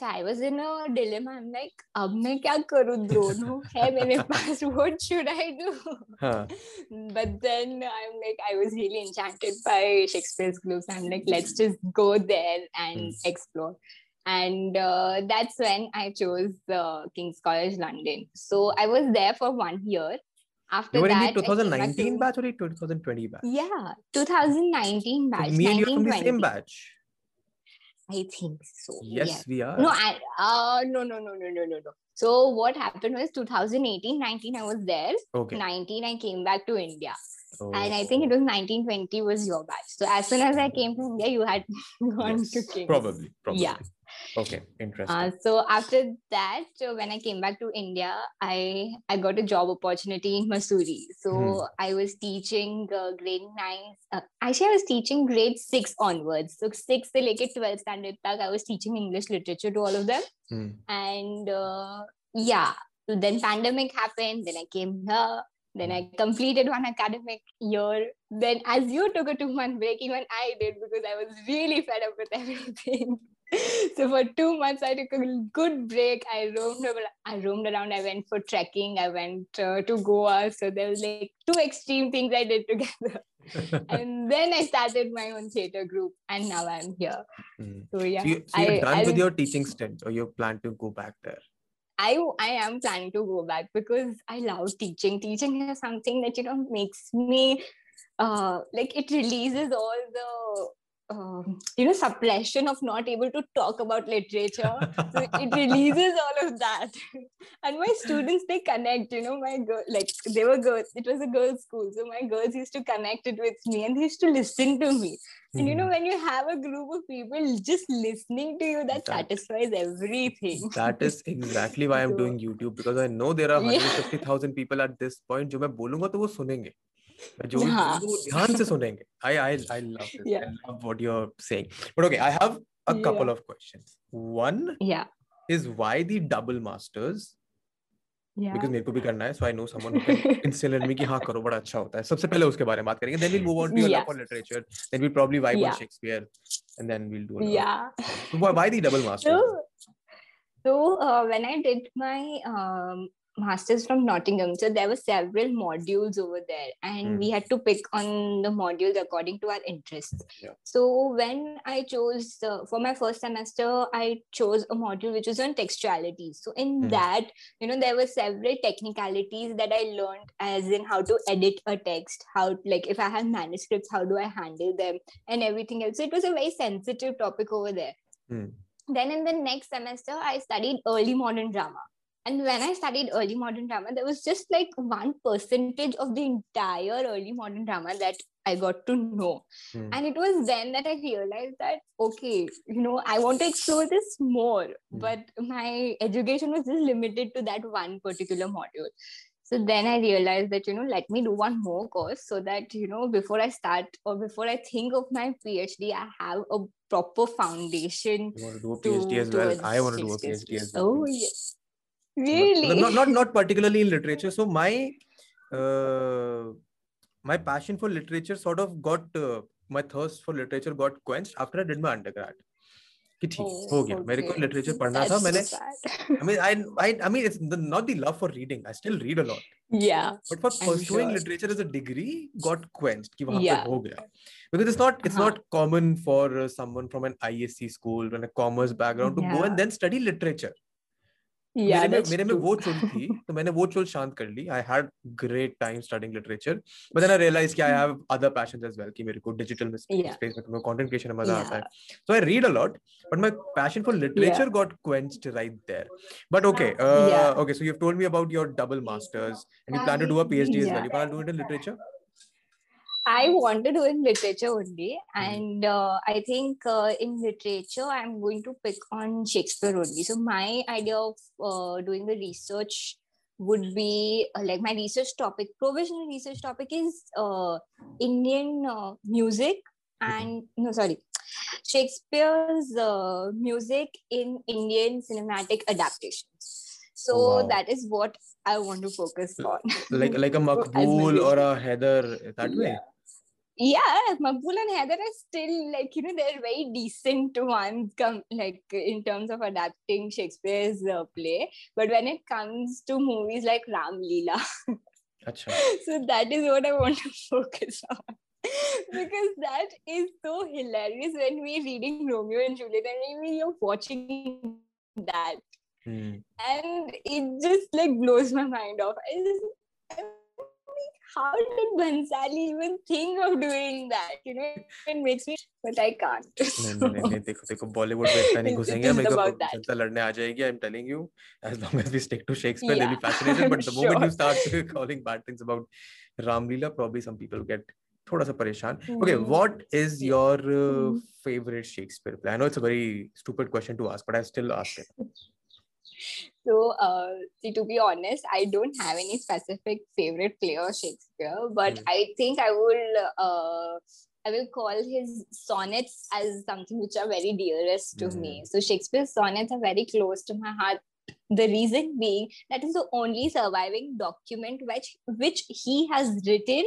So 0.02 0.06
I 0.06 0.22
was 0.22 0.40
in 0.40 0.60
a 0.60 0.86
dilemma. 0.94 1.32
I'm 1.32 1.50
like, 1.50 1.82
अब 1.96 2.12
मैं 2.24 2.38
क्या 2.40 2.56
करूँ 2.72 2.96
दोनों 3.08 3.60
है 3.76 3.90
मेरे 3.94 4.18
पास 4.30 4.62
what 4.76 5.00
should 5.02 5.28
I 5.28 5.46
do? 5.60 5.72
हाँ 6.22 6.46
But 7.16 7.40
then 7.46 7.82
I'm 7.82 8.14
like, 8.24 8.38
I 8.50 8.54
was 8.58 8.72
really 8.74 9.00
enchanted 9.06 9.54
by 9.64 10.06
Shakespeare's 10.12 10.58
Globe. 10.58 10.82
So 10.84 10.92
I'm 10.94 11.08
like, 11.14 11.24
let's 11.26 11.52
just 11.52 11.78
go 11.92 12.16
there 12.18 12.58
and 12.78 13.00
Hmm. 13.00 13.30
explore. 13.32 13.74
And 14.26 14.76
uh, 14.76 15.22
that's 15.26 15.58
when 15.58 15.88
I 15.94 16.12
chose 16.12 16.54
uh, 16.70 17.06
King's 17.16 17.40
College 17.40 17.78
London. 17.78 18.26
So 18.34 18.72
I 18.78 18.86
was 18.86 19.10
there 19.12 19.34
for 19.34 19.50
one 19.50 19.80
year. 19.84 20.18
After 20.70 20.98
you 20.98 21.02
were 21.02 21.08
in 21.08 21.18
that, 21.18 21.34
the 21.34 21.40
I 21.40 21.56
came 21.56 21.70
back 21.70 21.96
2019 21.96 22.12
to- 22.12 22.18
batch 22.18 22.38
or 22.38 22.42
the 22.42 22.52
2020 22.52 23.26
batch 23.26 23.40
Yeah, 23.42 23.92
2019 24.12 25.30
So 25.32 25.36
batch. 25.36 25.50
me 25.50 25.66
and 25.66 25.78
you 25.80 25.86
are 25.86 25.94
from 25.94 26.04
the 26.04 26.10
1920. 26.10 26.24
same 26.24 26.38
batch 26.38 26.92
I 28.11 28.25
think 28.39 28.61
so. 28.63 28.99
yes 29.01 29.45
we 29.47 29.61
are 29.61 29.77
No, 29.77 29.89
I 29.89 30.19
uh 30.37 30.81
no 30.87 31.03
no 31.03 31.19
no 31.19 31.33
no 31.33 31.49
no 31.49 31.65
no 31.65 31.77
no. 31.85 31.91
So 32.15 32.49
what 32.49 32.75
happened 32.77 33.15
was 33.15 33.31
2018, 33.31 34.19
19 34.19 34.55
I 34.55 34.63
was 34.63 34.83
there. 34.85 35.13
okay 35.33 35.57
19 35.57 36.03
I 36.03 36.15
came 36.17 36.43
back 36.43 36.65
to 36.67 36.77
India. 36.77 37.13
oh. 37.61 37.71
And 37.73 37.93
I 37.93 38.03
think 38.05 38.23
it 38.25 38.29
was 38.29 38.41
1920 38.41 39.21
was 39.21 39.47
your 39.47 39.63
batch. 39.63 39.87
So 39.87 40.05
as 40.09 40.27
soon 40.27 40.41
as 40.41 40.57
I 40.57 40.69
came 40.69 40.95
to 40.95 41.01
India, 41.01 41.27
you 41.27 41.41
had 41.41 41.63
gone 42.17 42.39
Yes, 42.39 42.51
to 42.51 42.63
King's. 42.73 42.87
probably 42.87 43.31
probably 43.43 43.63
Yeah. 43.63 43.77
Okay 44.35 44.61
interesting 44.79 45.15
Uh, 45.15 45.29
so 45.41 45.63
after 45.69 46.13
that, 46.31 46.65
uh, 46.81 46.93
when 46.95 47.11
I 47.11 47.19
came 47.19 47.39
back 47.39 47.59
to 47.59 47.69
India, 47.75 48.11
I 48.41 48.89
I 49.07 49.17
got 49.17 49.37
a 49.37 49.43
job 49.43 49.69
opportunity 49.69 50.37
in 50.37 50.49
Mussoorie. 50.49 51.05
So 51.19 51.33
Hmm. 51.33 51.59
I 51.77 51.93
was 51.93 52.15
teaching 52.15 52.87
uh, 53.01 53.11
grade 53.19 53.45
nine. 53.57 53.83
Uh, 54.11 54.21
actually, 54.41 54.67
I 54.67 54.77
was 54.77 54.85
teaching 54.87 55.25
grade 55.25 55.59
six 55.59 55.93
onwards. 55.99 56.57
So 56.57 56.69
six 56.73 57.11
to 57.11 57.21
like 57.21 57.43
12th 57.55 57.81
standard 57.81 58.15
tag, 58.25 58.39
I 58.39 58.49
was 58.49 58.63
teaching 58.63 58.97
English 58.97 59.29
literature 59.29 59.71
to 59.71 59.79
all 59.79 59.95
of 60.01 60.07
them. 60.07 60.23
Hmm. 60.49 60.69
And 60.87 61.49
uh, 61.49 62.03
yeah, 62.33 62.73
then 63.07 63.39
pandemic 63.39 63.93
happened. 63.93 64.45
Then 64.47 64.57
I 64.57 64.65
came 64.71 65.05
here. 65.07 65.41
Then 65.75 65.91
I 65.91 66.09
completed 66.17 66.67
one 66.67 66.85
academic 66.85 67.41
year. 67.59 68.07
Then, 68.29 68.61
as 68.65 68.85
you 68.91 69.11
took 69.13 69.27
a 69.27 69.35
two 69.35 69.51
month 69.51 69.79
break, 69.79 70.01
even 70.01 70.25
I 70.29 70.53
did 70.59 70.75
because 70.75 71.05
I 71.11 71.15
was 71.23 71.33
really 71.47 71.81
fed 71.81 72.03
up 72.09 72.17
with 72.17 72.29
everything. 72.31 73.19
so 73.97 74.09
for 74.09 74.23
two 74.35 74.57
months, 74.57 74.83
I 74.83 74.95
took 74.95 75.13
a 75.13 75.25
good 75.51 75.87
break. 75.87 76.25
I 76.33 76.51
roamed, 76.57 76.85
I 77.25 77.37
roamed 77.37 77.67
around. 77.67 77.93
I 77.93 78.01
went 78.01 78.27
for 78.27 78.39
trekking. 78.39 78.97
I 78.99 79.09
went 79.09 79.47
uh, 79.59 79.81
to 79.81 79.97
Goa. 80.01 80.51
So 80.51 80.69
there 80.69 80.89
was 80.89 81.01
like 81.01 81.31
two 81.45 81.59
extreme 81.59 82.11
things 82.11 82.33
I 82.35 82.43
did 82.43 82.67
together. 82.69 83.21
and 83.89 84.31
then 84.31 84.53
I 84.53 84.65
started 84.65 85.11
my 85.13 85.31
own 85.31 85.49
theater 85.49 85.83
group, 85.85 86.13
and 86.29 86.47
now 86.47 86.65
I'm 86.67 86.95
here. 86.97 87.23
Hmm. 87.59 87.81
So 87.91 88.03
yeah, 88.03 88.21
so, 88.21 88.27
you, 88.27 88.43
so 88.47 88.61
you're 88.61 88.71
I- 88.71 88.79
done 88.79 88.97
I- 88.97 89.05
with 89.05 89.17
your 89.17 89.31
teaching 89.31 89.65
stint 89.65 90.03
or 90.05 90.11
you 90.11 90.27
plan 90.37 90.59
to 90.63 90.71
go 90.71 90.89
back 90.91 91.13
there 91.23 91.39
I 91.99 92.17
I 92.39 92.47
am 92.65 92.79
planning 92.79 93.11
to 93.11 93.23
go 93.25 93.43
back 93.43 93.69
because 93.73 94.15
I 94.27 94.39
love 94.39 94.71
teaching. 94.79 95.19
Teaching 95.19 95.69
is 95.69 95.79
something 95.79 96.21
that 96.21 96.37
you 96.37 96.43
know 96.43 96.65
makes 96.69 97.09
me 97.13 97.63
uh 98.19 98.61
like 98.73 98.95
it 98.95 99.11
releases 99.11 99.71
all 99.71 100.01
the 100.11 100.67
um, 101.09 101.59
you 101.77 101.85
know 101.85 101.93
suppression 101.93 102.67
of 102.67 102.77
not 102.81 103.07
able 103.07 103.29
to 103.31 103.43
talk 103.55 103.79
about 103.79 104.07
literature. 104.07 104.75
So 105.13 105.27
it 105.33 105.55
releases 105.55 106.13
all 106.25 106.47
of 106.47 106.59
that. 106.59 106.91
And 107.61 107.77
my 107.77 107.93
students 107.97 108.45
they 108.47 108.59
connect 108.59 109.11
you 109.11 109.21
know 109.21 109.37
my 109.39 109.57
girl 109.57 109.83
like 109.89 110.09
they 110.33 110.45
were 110.45 110.57
girls 110.57 110.91
it 110.95 111.05
was 111.05 111.21
a 111.21 111.27
girls 111.27 111.63
school 111.63 111.91
so 111.95 112.05
my 112.05 112.27
girls 112.27 112.55
used 112.55 112.73
to 112.73 112.83
connect 112.83 113.27
it 113.27 113.37
with 113.37 113.55
me 113.65 113.85
and 113.85 113.97
they 113.97 114.01
used 114.01 114.19
to 114.21 114.29
listen 114.29 114.79
to 114.79 114.91
me. 114.91 115.17
Mm. 115.55 115.59
and 115.59 115.67
you 115.69 115.75
know 115.75 115.83
hmm. 115.83 115.91
when 115.91 116.05
you 116.05 116.17
have 116.19 116.47
a 116.47 116.55
group 116.57 116.89
of 116.93 117.01
people 117.07 117.59
just 117.61 117.85
listening 117.89 118.57
to 118.59 118.65
you 118.65 118.85
that, 118.85 119.05
that 119.05 119.29
satisfies 119.29 119.71
everything. 119.71 120.69
that 120.75 121.01
is 121.01 121.21
exactly 121.27 121.87
why 121.91 122.01
i'm 122.03 122.11
so, 122.11 122.17
doing 122.17 122.39
youtube 122.39 122.75
because 122.75 122.97
i 122.97 123.05
know 123.05 123.33
there 123.33 123.51
are 123.51 123.61
150000 123.61 124.49
yeah. 124.49 124.55
people 124.61 124.81
at 124.81 124.97
this 125.03 125.19
point 125.27 125.51
jo 125.51 125.59
main 125.65 125.75
bolunga 125.81 126.11
to 126.13 126.23
wo 126.23 126.29
sunenge 126.37 126.71
हाँ। 127.69 127.99
जो 127.99 128.15
ध्यान 128.23 128.55
से 128.55 128.65
सुनेंगे। 128.65 129.03
I 129.25 129.35
I 129.35 129.57
I 129.71 129.81
love 129.81 130.01
I 130.01 130.39
love 130.39 130.79
what 130.83 131.01
you 131.01 131.11
are 131.11 131.27
saying 131.43 131.67
but 131.97 132.05
okay 132.05 132.15
I 132.15 132.31
have 132.31 132.59
a 132.87 132.93
couple 133.05 133.29
of 133.29 133.39
questions 133.39 133.97
one 134.13 134.75
या 134.81 135.05
is 135.49 135.67
why 135.69 136.03
the 136.03 136.19
double 136.33 136.59
masters 136.59 137.35
because 138.37 138.71
मेरे 138.71 138.83
को 138.83 138.91
भी 138.91 139.01
करना 139.01 139.25
है 139.25 139.33
so 139.33 139.45
I 139.45 139.53
know 139.53 139.65
someone 139.67 139.99
instil 140.45 140.73
in 140.75 140.87
me 140.87 140.95
कि 140.95 141.03
हाँ 141.05 141.19
करो 141.25 141.41
बड़ा 141.41 141.57
अच्छा 141.57 141.79
होता 141.79 141.97
है। 141.97 142.03
सबसे 142.03 142.27
पहले 142.27 142.45
उसके 142.45 142.63
बारे 142.63 142.81
में 142.81 142.85
बात 142.85 142.99
करेंगे 142.99 143.17
then 143.21 143.31
will 143.31 143.43
move 143.45 143.59
on 143.63 143.71
to 143.71 143.77
your 143.77 143.89
love 143.89 144.03
for 144.07 144.17
literature 144.19 144.59
then 144.59 145.01
will 145.01 145.09
probably 145.17 145.39
vibe 145.39 145.63
on 145.63 145.71
Shakespeare 145.79 146.27
and 146.79 146.89
then 146.91 147.09
will 147.09 147.27
do 147.27 147.41
yeah 147.49 147.75
so 147.99 148.37
why 148.51 148.69
the 148.69 148.83
double 148.87 149.03
masters 149.05 149.61
So 150.65 150.73
uh, 151.05 151.23
when 151.29 151.45
I 151.47 151.55
did 151.63 151.87
my 152.01 152.19
um, 152.49 152.99
masters 153.37 153.85
from 153.85 154.05
Nottingham, 154.05 154.55
so 154.55 154.69
there 154.69 154.87
were 154.87 154.95
several 154.95 155.45
modules 155.45 156.19
over 156.19 156.39
there, 156.47 156.69
and 156.83 157.07
Hmm. 157.07 157.17
we 157.17 157.29
had 157.29 157.49
to 157.49 157.57
pick 157.57 157.81
on 157.91 158.41
the 158.43 158.49
modules 158.49 158.99
according 159.01 159.39
to 159.39 159.49
our 159.49 159.59
interests. 159.67 160.23
Yeah. 160.41 160.51
So 160.63 161.13
when 161.15 161.59
I 161.65 161.83
chose 161.83 162.37
uh, 162.43 162.65
for 162.65 162.79
my 162.79 162.93
first 162.93 163.21
semester, 163.21 163.85
I 163.93 164.21
chose 164.31 164.65
a 164.69 164.75
module 164.75 165.13
which 165.13 165.27
was 165.27 165.39
on 165.39 165.55
textualities. 165.55 166.35
So 166.37 166.51
in 166.55 166.83
Hmm. 166.83 166.89
that, 166.89 167.31
you 167.59 167.67
know, 167.67 167.79
there 167.79 167.95
were 167.95 168.07
several 168.07 168.55
technicalities 168.63 169.55
that 169.55 169.71
I 169.73 169.83
learned, 170.01 170.29
as 170.39 170.69
in 170.69 170.85
how 170.85 171.01
to 171.01 171.19
edit 171.27 171.59
a 171.65 171.77
text, 171.77 172.25
how 172.35 172.57
like 172.65 172.87
if 172.87 172.99
I 172.99 173.09
have 173.09 173.25
manuscripts, 173.25 173.89
how 173.91 174.03
do 174.05 174.17
I 174.17 174.27
handle 174.27 174.75
them, 174.75 174.99
and 175.27 175.41
everything 175.41 175.83
else. 175.83 175.97
So 175.97 176.03
it 176.03 176.11
was 176.11 176.23
a 176.23 176.31
very 176.31 176.51
sensitive 176.51 177.17
topic 177.17 177.51
over 177.51 177.71
there. 177.71 177.95
Hmm. 178.29 178.45
Then 178.87 179.11
in 179.11 179.23
the 179.23 179.33
next 179.33 179.69
semester, 179.69 180.11
I 180.11 180.39
studied 180.39 180.81
early 180.85 181.13
modern 181.13 181.51
drama. 181.51 181.79
And 182.25 182.41
when 182.41 182.61
I 182.61 182.73
studied 182.73 183.09
early 183.13 183.35
modern 183.35 183.67
drama, 183.67 183.89
there 183.93 184.05
was 184.05 184.23
just 184.23 184.45
like 184.49 184.69
one 184.75 185.13
percentage 185.25 185.95
of 185.95 186.15
the 186.15 186.23
entire 186.23 187.03
early 187.05 187.33
modern 187.33 187.65
drama 187.65 187.97
that 187.99 188.15
I 188.45 188.55
got 188.55 188.85
to 188.87 188.95
know. 188.95 189.43
Hmm. 189.73 189.89
And 189.91 190.05
it 190.05 190.15
was 190.15 190.47
then 190.47 190.71
that 190.71 190.85
I 190.85 190.93
realized 190.93 191.55
that, 191.59 191.79
okay, 191.99 192.47
you 192.67 192.81
know, 192.81 193.01
I 193.05 193.19
want 193.19 193.39
to 193.39 193.47
explore 193.47 193.87
this 193.89 194.17
more. 194.19 194.67
Hmm. 194.91 194.99
But 194.99 195.19
my 195.37 195.95
education 195.99 196.51
was 196.51 196.65
just 196.65 196.81
limited 196.81 197.35
to 197.35 197.41
that 197.43 197.61
one 197.69 197.99
particular 197.99 198.47
module. 198.47 198.87
So 199.45 199.63
then 199.63 199.85
I 199.85 199.99
realized 199.99 200.51
that, 200.51 200.65
you 200.67 200.73
know, 200.73 200.83
let 200.83 201.09
me 201.09 201.21
do 201.21 201.31
one 201.31 201.61
more 201.61 201.89
course 201.89 202.21
so 202.25 202.39
that, 202.41 202.73
you 202.73 202.87
know, 202.87 203.09
before 203.09 203.41
I 203.41 203.49
start 203.49 203.85
or 204.05 204.15
before 204.15 204.47
I 204.47 204.55
think 204.55 204.93
of 204.93 205.03
my 205.11 205.35
PhD, 205.45 205.93
I 205.93 206.07
have 206.19 206.43
a 206.49 206.59
proper 206.89 207.27
foundation 207.27 208.31
You 208.35 208.43
want 208.45 208.55
to 208.55 208.61
do 208.61 208.73
a 208.73 208.79
to- 208.81 209.19
as 209.19 209.29
well. 209.29 209.65
I 209.65 209.81
want 209.81 209.97
to 209.97 210.05
do 210.05 210.13
a 210.13 210.17
PhD 210.17 210.55
as 210.55 210.71
well. 210.73 210.87
Oh, 210.87 211.05
yes 211.05 211.57
But- 212.16 212.26
Really? 212.26 212.68
but 212.68 212.78
Not, 212.78 212.94
not 212.94 213.08
not 213.16 213.32
particularly 213.34 213.80
in 213.82 213.90
literature. 213.90 214.30
So 214.30 214.44
my 214.46 214.70
uh, 215.52 216.52
my 217.24 217.36
passion 217.36 217.78
for 217.78 217.88
literature 217.88 218.36
sort 218.36 218.60
of 218.60 218.80
got 218.82 219.04
uh, 219.16 219.40
my 219.68 219.82
thirst 219.82 220.24
for 220.24 220.34
literature 220.34 220.74
got 220.74 221.02
quenched 221.04 221.34
after 221.38 221.60
I 221.60 221.64
did 221.72 221.80
my 221.88 221.92
undergrad. 221.92 222.34
कि 223.22 223.26
ठीक 223.26 223.40
Oh, 223.44 223.68
हो 223.72 223.82
गया 223.84 223.96
मेरे 224.08 224.22
को 224.22 224.28
okay. 224.32 224.40
Literature 224.40 224.76
पढ़ना 224.80 225.00
था 225.04 225.06
That's 225.06 225.20
so 225.20 225.24
मैंने 225.24 225.40
sad. 225.46 226.18
I 226.20 226.26
mean 226.26 226.38
I 226.48 226.50
I 226.82 226.88
I 227.06 227.08
mean 227.14 227.24
it's 227.30 227.38
the, 227.52 227.56
not 227.56 227.86
the 227.88 227.96
love 228.02 228.18
for 228.20 228.28
reading 228.34 228.60
I 228.72 228.74
still 228.80 228.98
read 229.06 229.18
a 229.22 229.24
lot 229.30 229.40
yeah. 229.84 230.12
but 230.30 230.40
for 230.44 230.50
I'm 230.52 230.68
pursuing 230.68 231.08
sure. 231.08 231.16
literature 231.16 231.50
as 231.54 231.58
a 231.64 231.66
degree 231.72 232.14
got 232.46 232.68
quenched 232.80 233.16
कि 233.18 233.24
वहाँ 233.30 233.40
पे 233.40 233.48
Yeah. 233.48 233.64
हो 233.72 233.80
गया 233.86 234.04
because 234.52 234.70
it's 234.74 234.78
not 234.82 235.02
it's 235.10 235.18
हाँ. 235.20 235.24
not 235.24 235.40
common 235.56 235.90
for 236.06 236.22
uh, 236.44 236.46
someone 236.54 236.88
from 236.94 237.08
an 237.10 237.16
ISC 237.30 237.70
school 237.78 238.14
and 238.18 238.28
a 238.28 238.30
commerce 238.42 238.76
background 238.84 239.16
to 239.20 239.26
go 239.32 239.40
Yeah. 239.40 239.48
and 239.50 239.62
then 239.62 239.74
study 239.78 240.00
literature 240.10 240.52
yeah, 241.55 241.81
मेरे 241.81 242.01
मेरे 242.09 242.23
में 242.23 242.33
वो 242.35 242.55
चुल 242.55 242.73
थी 242.73 243.07
तो 243.27 243.33
मैंने 243.33 243.51
वो 243.51 243.65
चुल 243.67 243.85
शांत 243.85 244.13
कर 244.17 244.27
ली। 244.27 244.47
I 244.47 244.61
had 244.69 244.87
great 245.21 245.55
time 245.59 245.79
starting 245.81 246.13
literature 246.13 246.55
but 246.95 247.01
then 247.01 247.11
I 247.11 247.17
realise 247.17 247.55
कि 247.55 247.61
I 247.61 247.71
have 247.71 247.97
other 248.11 248.29
passions 248.37 248.63
as 248.63 248.79
well 248.79 248.89
कि 248.97 249.03
मेरे 249.03 249.19
को 249.19 249.31
डिजिटल 249.41 249.67
में 249.67 249.77
स्पेस 249.77 250.41
में 250.49 250.59
कंटेंट 250.59 250.89
क्रिएशन 250.89 251.11
में 251.11 251.17
मज़ा 251.17 251.35
आता 251.35 251.55
है। 251.55 251.61
So 252.07 252.13
I 252.13 252.19
read 252.21 252.45
a 252.45 252.49
lot 252.49 252.77
but 253.05 253.19
my 253.19 253.31
passion 253.57 253.83
for 253.83 253.95
literature 253.95 254.49
got 254.49 254.73
quenched 254.85 255.27
right 255.35 255.53
there 255.67 255.87
but 256.33 256.45
okay 256.45 256.71
okay 257.41 257.53
so 257.53 257.65
you 257.65 257.71
have 257.71 257.79
told 257.79 257.97
me 257.97 258.05
about 258.05 258.33
your 258.33 258.53
double 258.59 258.81
masters 258.89 259.45
and 259.69 259.77
you 259.77 259.83
plan 259.83 259.99
to 259.99 260.05
do 260.05 260.17
a 260.17 260.23
PhD 260.29 260.59
as 260.59 260.71
well 260.73 260.83
you 260.83 260.89
plan 260.89 261.09
to 261.09 261.15
do 261.15 261.21
it 261.21 261.29
in 261.29 261.35
literature 261.35 261.77
I 263.05 263.29
want 263.29 263.65
to 263.65 263.73
do 263.73 263.83
in 263.83 264.03
literature 264.03 264.47
only, 264.47 264.97
and 265.13 265.65
uh, 265.65 265.99
I 266.07 266.23
think 266.25 266.65
uh, 266.65 266.93
in 266.99 267.21
literature 267.21 267.83
I'm 267.83 268.21
going 268.21 268.43
to 268.43 268.55
pick 268.63 268.77
on 268.91 269.25
Shakespeare 269.25 269.75
only. 269.75 270.03
So 270.03 270.15
my 270.15 270.63
idea 270.69 270.97
of 270.97 271.15
uh, 271.43 271.81
doing 271.81 272.05
the 272.05 272.15
research 272.15 272.97
would 273.37 273.75
be 273.75 274.27
uh, 274.35 274.43
like 274.43 274.61
my 274.61 274.71
research 274.71 275.17
topic, 275.17 275.49
provisional 275.59 276.07
research 276.07 276.41
topic 276.41 276.69
is 276.71 277.03
uh, 277.17 277.57
Indian 277.99 278.65
uh, 278.65 278.93
music 279.03 279.57
and 280.01 280.43
no, 280.57 280.71
sorry, 280.71 280.97
Shakespeare's 281.65 282.75
uh, 282.75 283.31
music 283.33 283.89
in 284.09 284.39
Indian 284.47 285.01
cinematic 285.01 285.61
adaptations. 285.67 286.79
So 286.93 287.17
wow. 287.17 287.47
that 287.47 287.69
is 287.69 287.85
what 287.87 288.15
I 288.45 288.57
want 288.59 288.81
to 288.83 288.89
focus 288.89 289.35
on. 289.39 289.59
like 289.91 290.17
like 290.17 290.35
a 290.35 290.43
Maqbool 290.49 291.19
or 291.19 291.37
a. 291.37 291.59
Haider 291.59 292.35
that 292.35 292.51
way. 292.51 292.77
Yeah, 293.55 293.79
Maqbool 294.19 294.57
and 294.61 294.71
Haider 294.71 294.93
are 294.97 295.15
still 295.15 295.71
like 295.71 295.95
you 295.95 296.01
know 296.01 296.13
they're 296.15 296.41
very 296.41 296.71
decent 296.73 297.37
ones 297.39 297.93
come 297.95 298.23
like 298.31 298.63
in 298.71 299.03
terms 299.03 299.29
of 299.29 299.41
adapting 299.41 300.09
Shakespeare's 300.09 300.83
uh, 300.85 301.03
play. 301.15 301.51
But 301.75 301.89
when 301.89 302.07
it 302.07 302.25
comes 302.25 302.81
to 302.87 302.97
movies 302.99 303.43
like 303.43 303.61
Ram 303.67 304.01
Leela, 304.01 304.39
so 305.35 306.05
that 306.07 306.31
is 306.31 306.43
what 306.43 306.65
I 306.65 306.73
want 306.73 306.97
to 306.97 307.09
focus 307.29 307.81
on. 307.89 308.15
because 308.91 309.29
that 309.37 309.67
is 309.87 310.09
so 310.25 310.45
hilarious 310.51 311.13
when 311.13 311.39
we're 311.41 311.63
reading 311.63 312.09
Romeo 312.11 312.39
and 312.45 312.57
Juliet 312.57 312.83
and 312.85 313.21
maybe 313.21 313.37
you're 313.37 313.53
watching 313.61 314.57
that 314.97 315.35
Hmm. 315.85 316.19
and 316.47 316.93
it 317.03 317.41
just 317.41 317.67
like 317.73 317.91
blows 317.99 318.31
my 318.31 318.45
mind 318.45 318.79
off. 318.79 318.95
I 318.95 319.17
just, 319.21 319.41
I'm 319.99 320.05
how 321.15 321.31
did 321.35 321.73
Bhansali 321.79 322.43
even 322.51 322.77
think 322.87 323.19
of 323.23 323.39
doing 323.39 323.89
that? 323.89 324.15
You 324.25 324.33
know, 324.35 324.49
it 324.87 324.97
makes 325.07 325.27
me, 325.27 325.35
but 325.63 325.79
I 325.79 325.91
can't. 325.99 326.43
No, 326.79 326.87
no, 326.87 327.09
no. 327.09 327.19
देखो 327.27 327.47
देखो 327.49 327.67
बॉलीवुड 327.73 328.07
में 328.07 328.51
इतना 329.53 329.73
लड़ने 329.81 330.01
आ 330.01 330.09
जाएगी. 330.19 330.43
I'm 330.49 330.59
telling 330.65 330.89
you, 330.93 331.03
as 331.51 331.61
long 331.63 331.79
as 331.83 331.91
we 331.91 332.03
stick 332.07 332.25
to 332.27 332.35
Shakespeare, 332.35 332.75
yeah, 332.75 332.85
they'll 332.85 332.95
be 332.95 333.01
fascinated. 333.05 333.49
But 333.55 333.65
the 333.69 333.75
moment 333.79 334.05
you 334.05 334.11
start 334.17 334.37
calling 334.73 335.03
bad 335.03 335.25
things 335.25 335.41
about 335.41 335.67
Ramlila, 336.29 336.75
probably 336.75 337.01
some 337.09 337.17
people 337.23 337.47
get 337.53 337.73
थोड़ा 338.11 338.25
सा 338.25 338.33
परेशान 338.39 338.77
okay 339.01 339.13
what 339.15 339.61
is 339.73 340.03
your 340.03 340.41
favourite 341.23 341.65
Shakespeare 341.65 342.15
play 342.15 342.31
I 342.31 342.37
know 342.37 342.45
it's 342.45 342.57
a 342.57 342.61
very 342.61 343.11
stupid 343.17 343.49
question 343.51 343.75
to 343.75 343.85
ask 343.87 344.09
but 344.09 344.15
I 344.15 344.23
still 344.23 344.51
ask 344.51 344.79
it 344.79 346.31
I 346.47 346.51
still 346.51 346.73
ask 346.73 346.91
it 346.91 347.23
So, 347.33 347.41
uh, 347.41 347.41
see, 347.41 347.53
to 347.53 347.65
be 347.65 347.79
honest, 347.79 348.25
I 348.31 348.45
don't 348.45 348.75
have 348.81 348.97
any 348.97 349.17
specific 349.17 349.79
favorite 349.95 350.39
play 350.39 350.57
of 350.57 350.75
Shakespeare, 350.75 351.37
but 351.51 351.75
Mm. 351.75 351.83
I 351.87 352.07
think 352.17 352.39
I 352.39 352.51
will, 352.51 352.97
uh, 353.17 353.79
I 354.25 354.31
will 354.31 354.47
call 354.47 354.83
his 354.83 355.25
sonnets 355.31 356.07
as 356.13 356.43
something 356.45 356.79
which 356.81 356.97
are 356.97 357.07
very 357.07 357.33
dearest 357.33 357.99
to 357.99 358.09
me. 358.09 358.43
So, 358.45 358.59
Shakespeare's 358.59 359.13
sonnets 359.13 359.51
are 359.51 359.59
very 359.59 359.85
close 359.85 360.23
to 360.23 360.33
my 360.33 360.51
heart. 360.51 360.79
The 361.29 361.47
reason 361.47 361.99
being 361.99 362.29
that 362.49 362.63
is 362.63 362.73
the 362.73 362.87
only 362.93 363.29
surviving 363.29 363.97
document 363.97 364.61
which 364.65 364.97
which 365.05 365.43
he 365.47 365.87
has 365.91 366.21
written, 366.27 366.65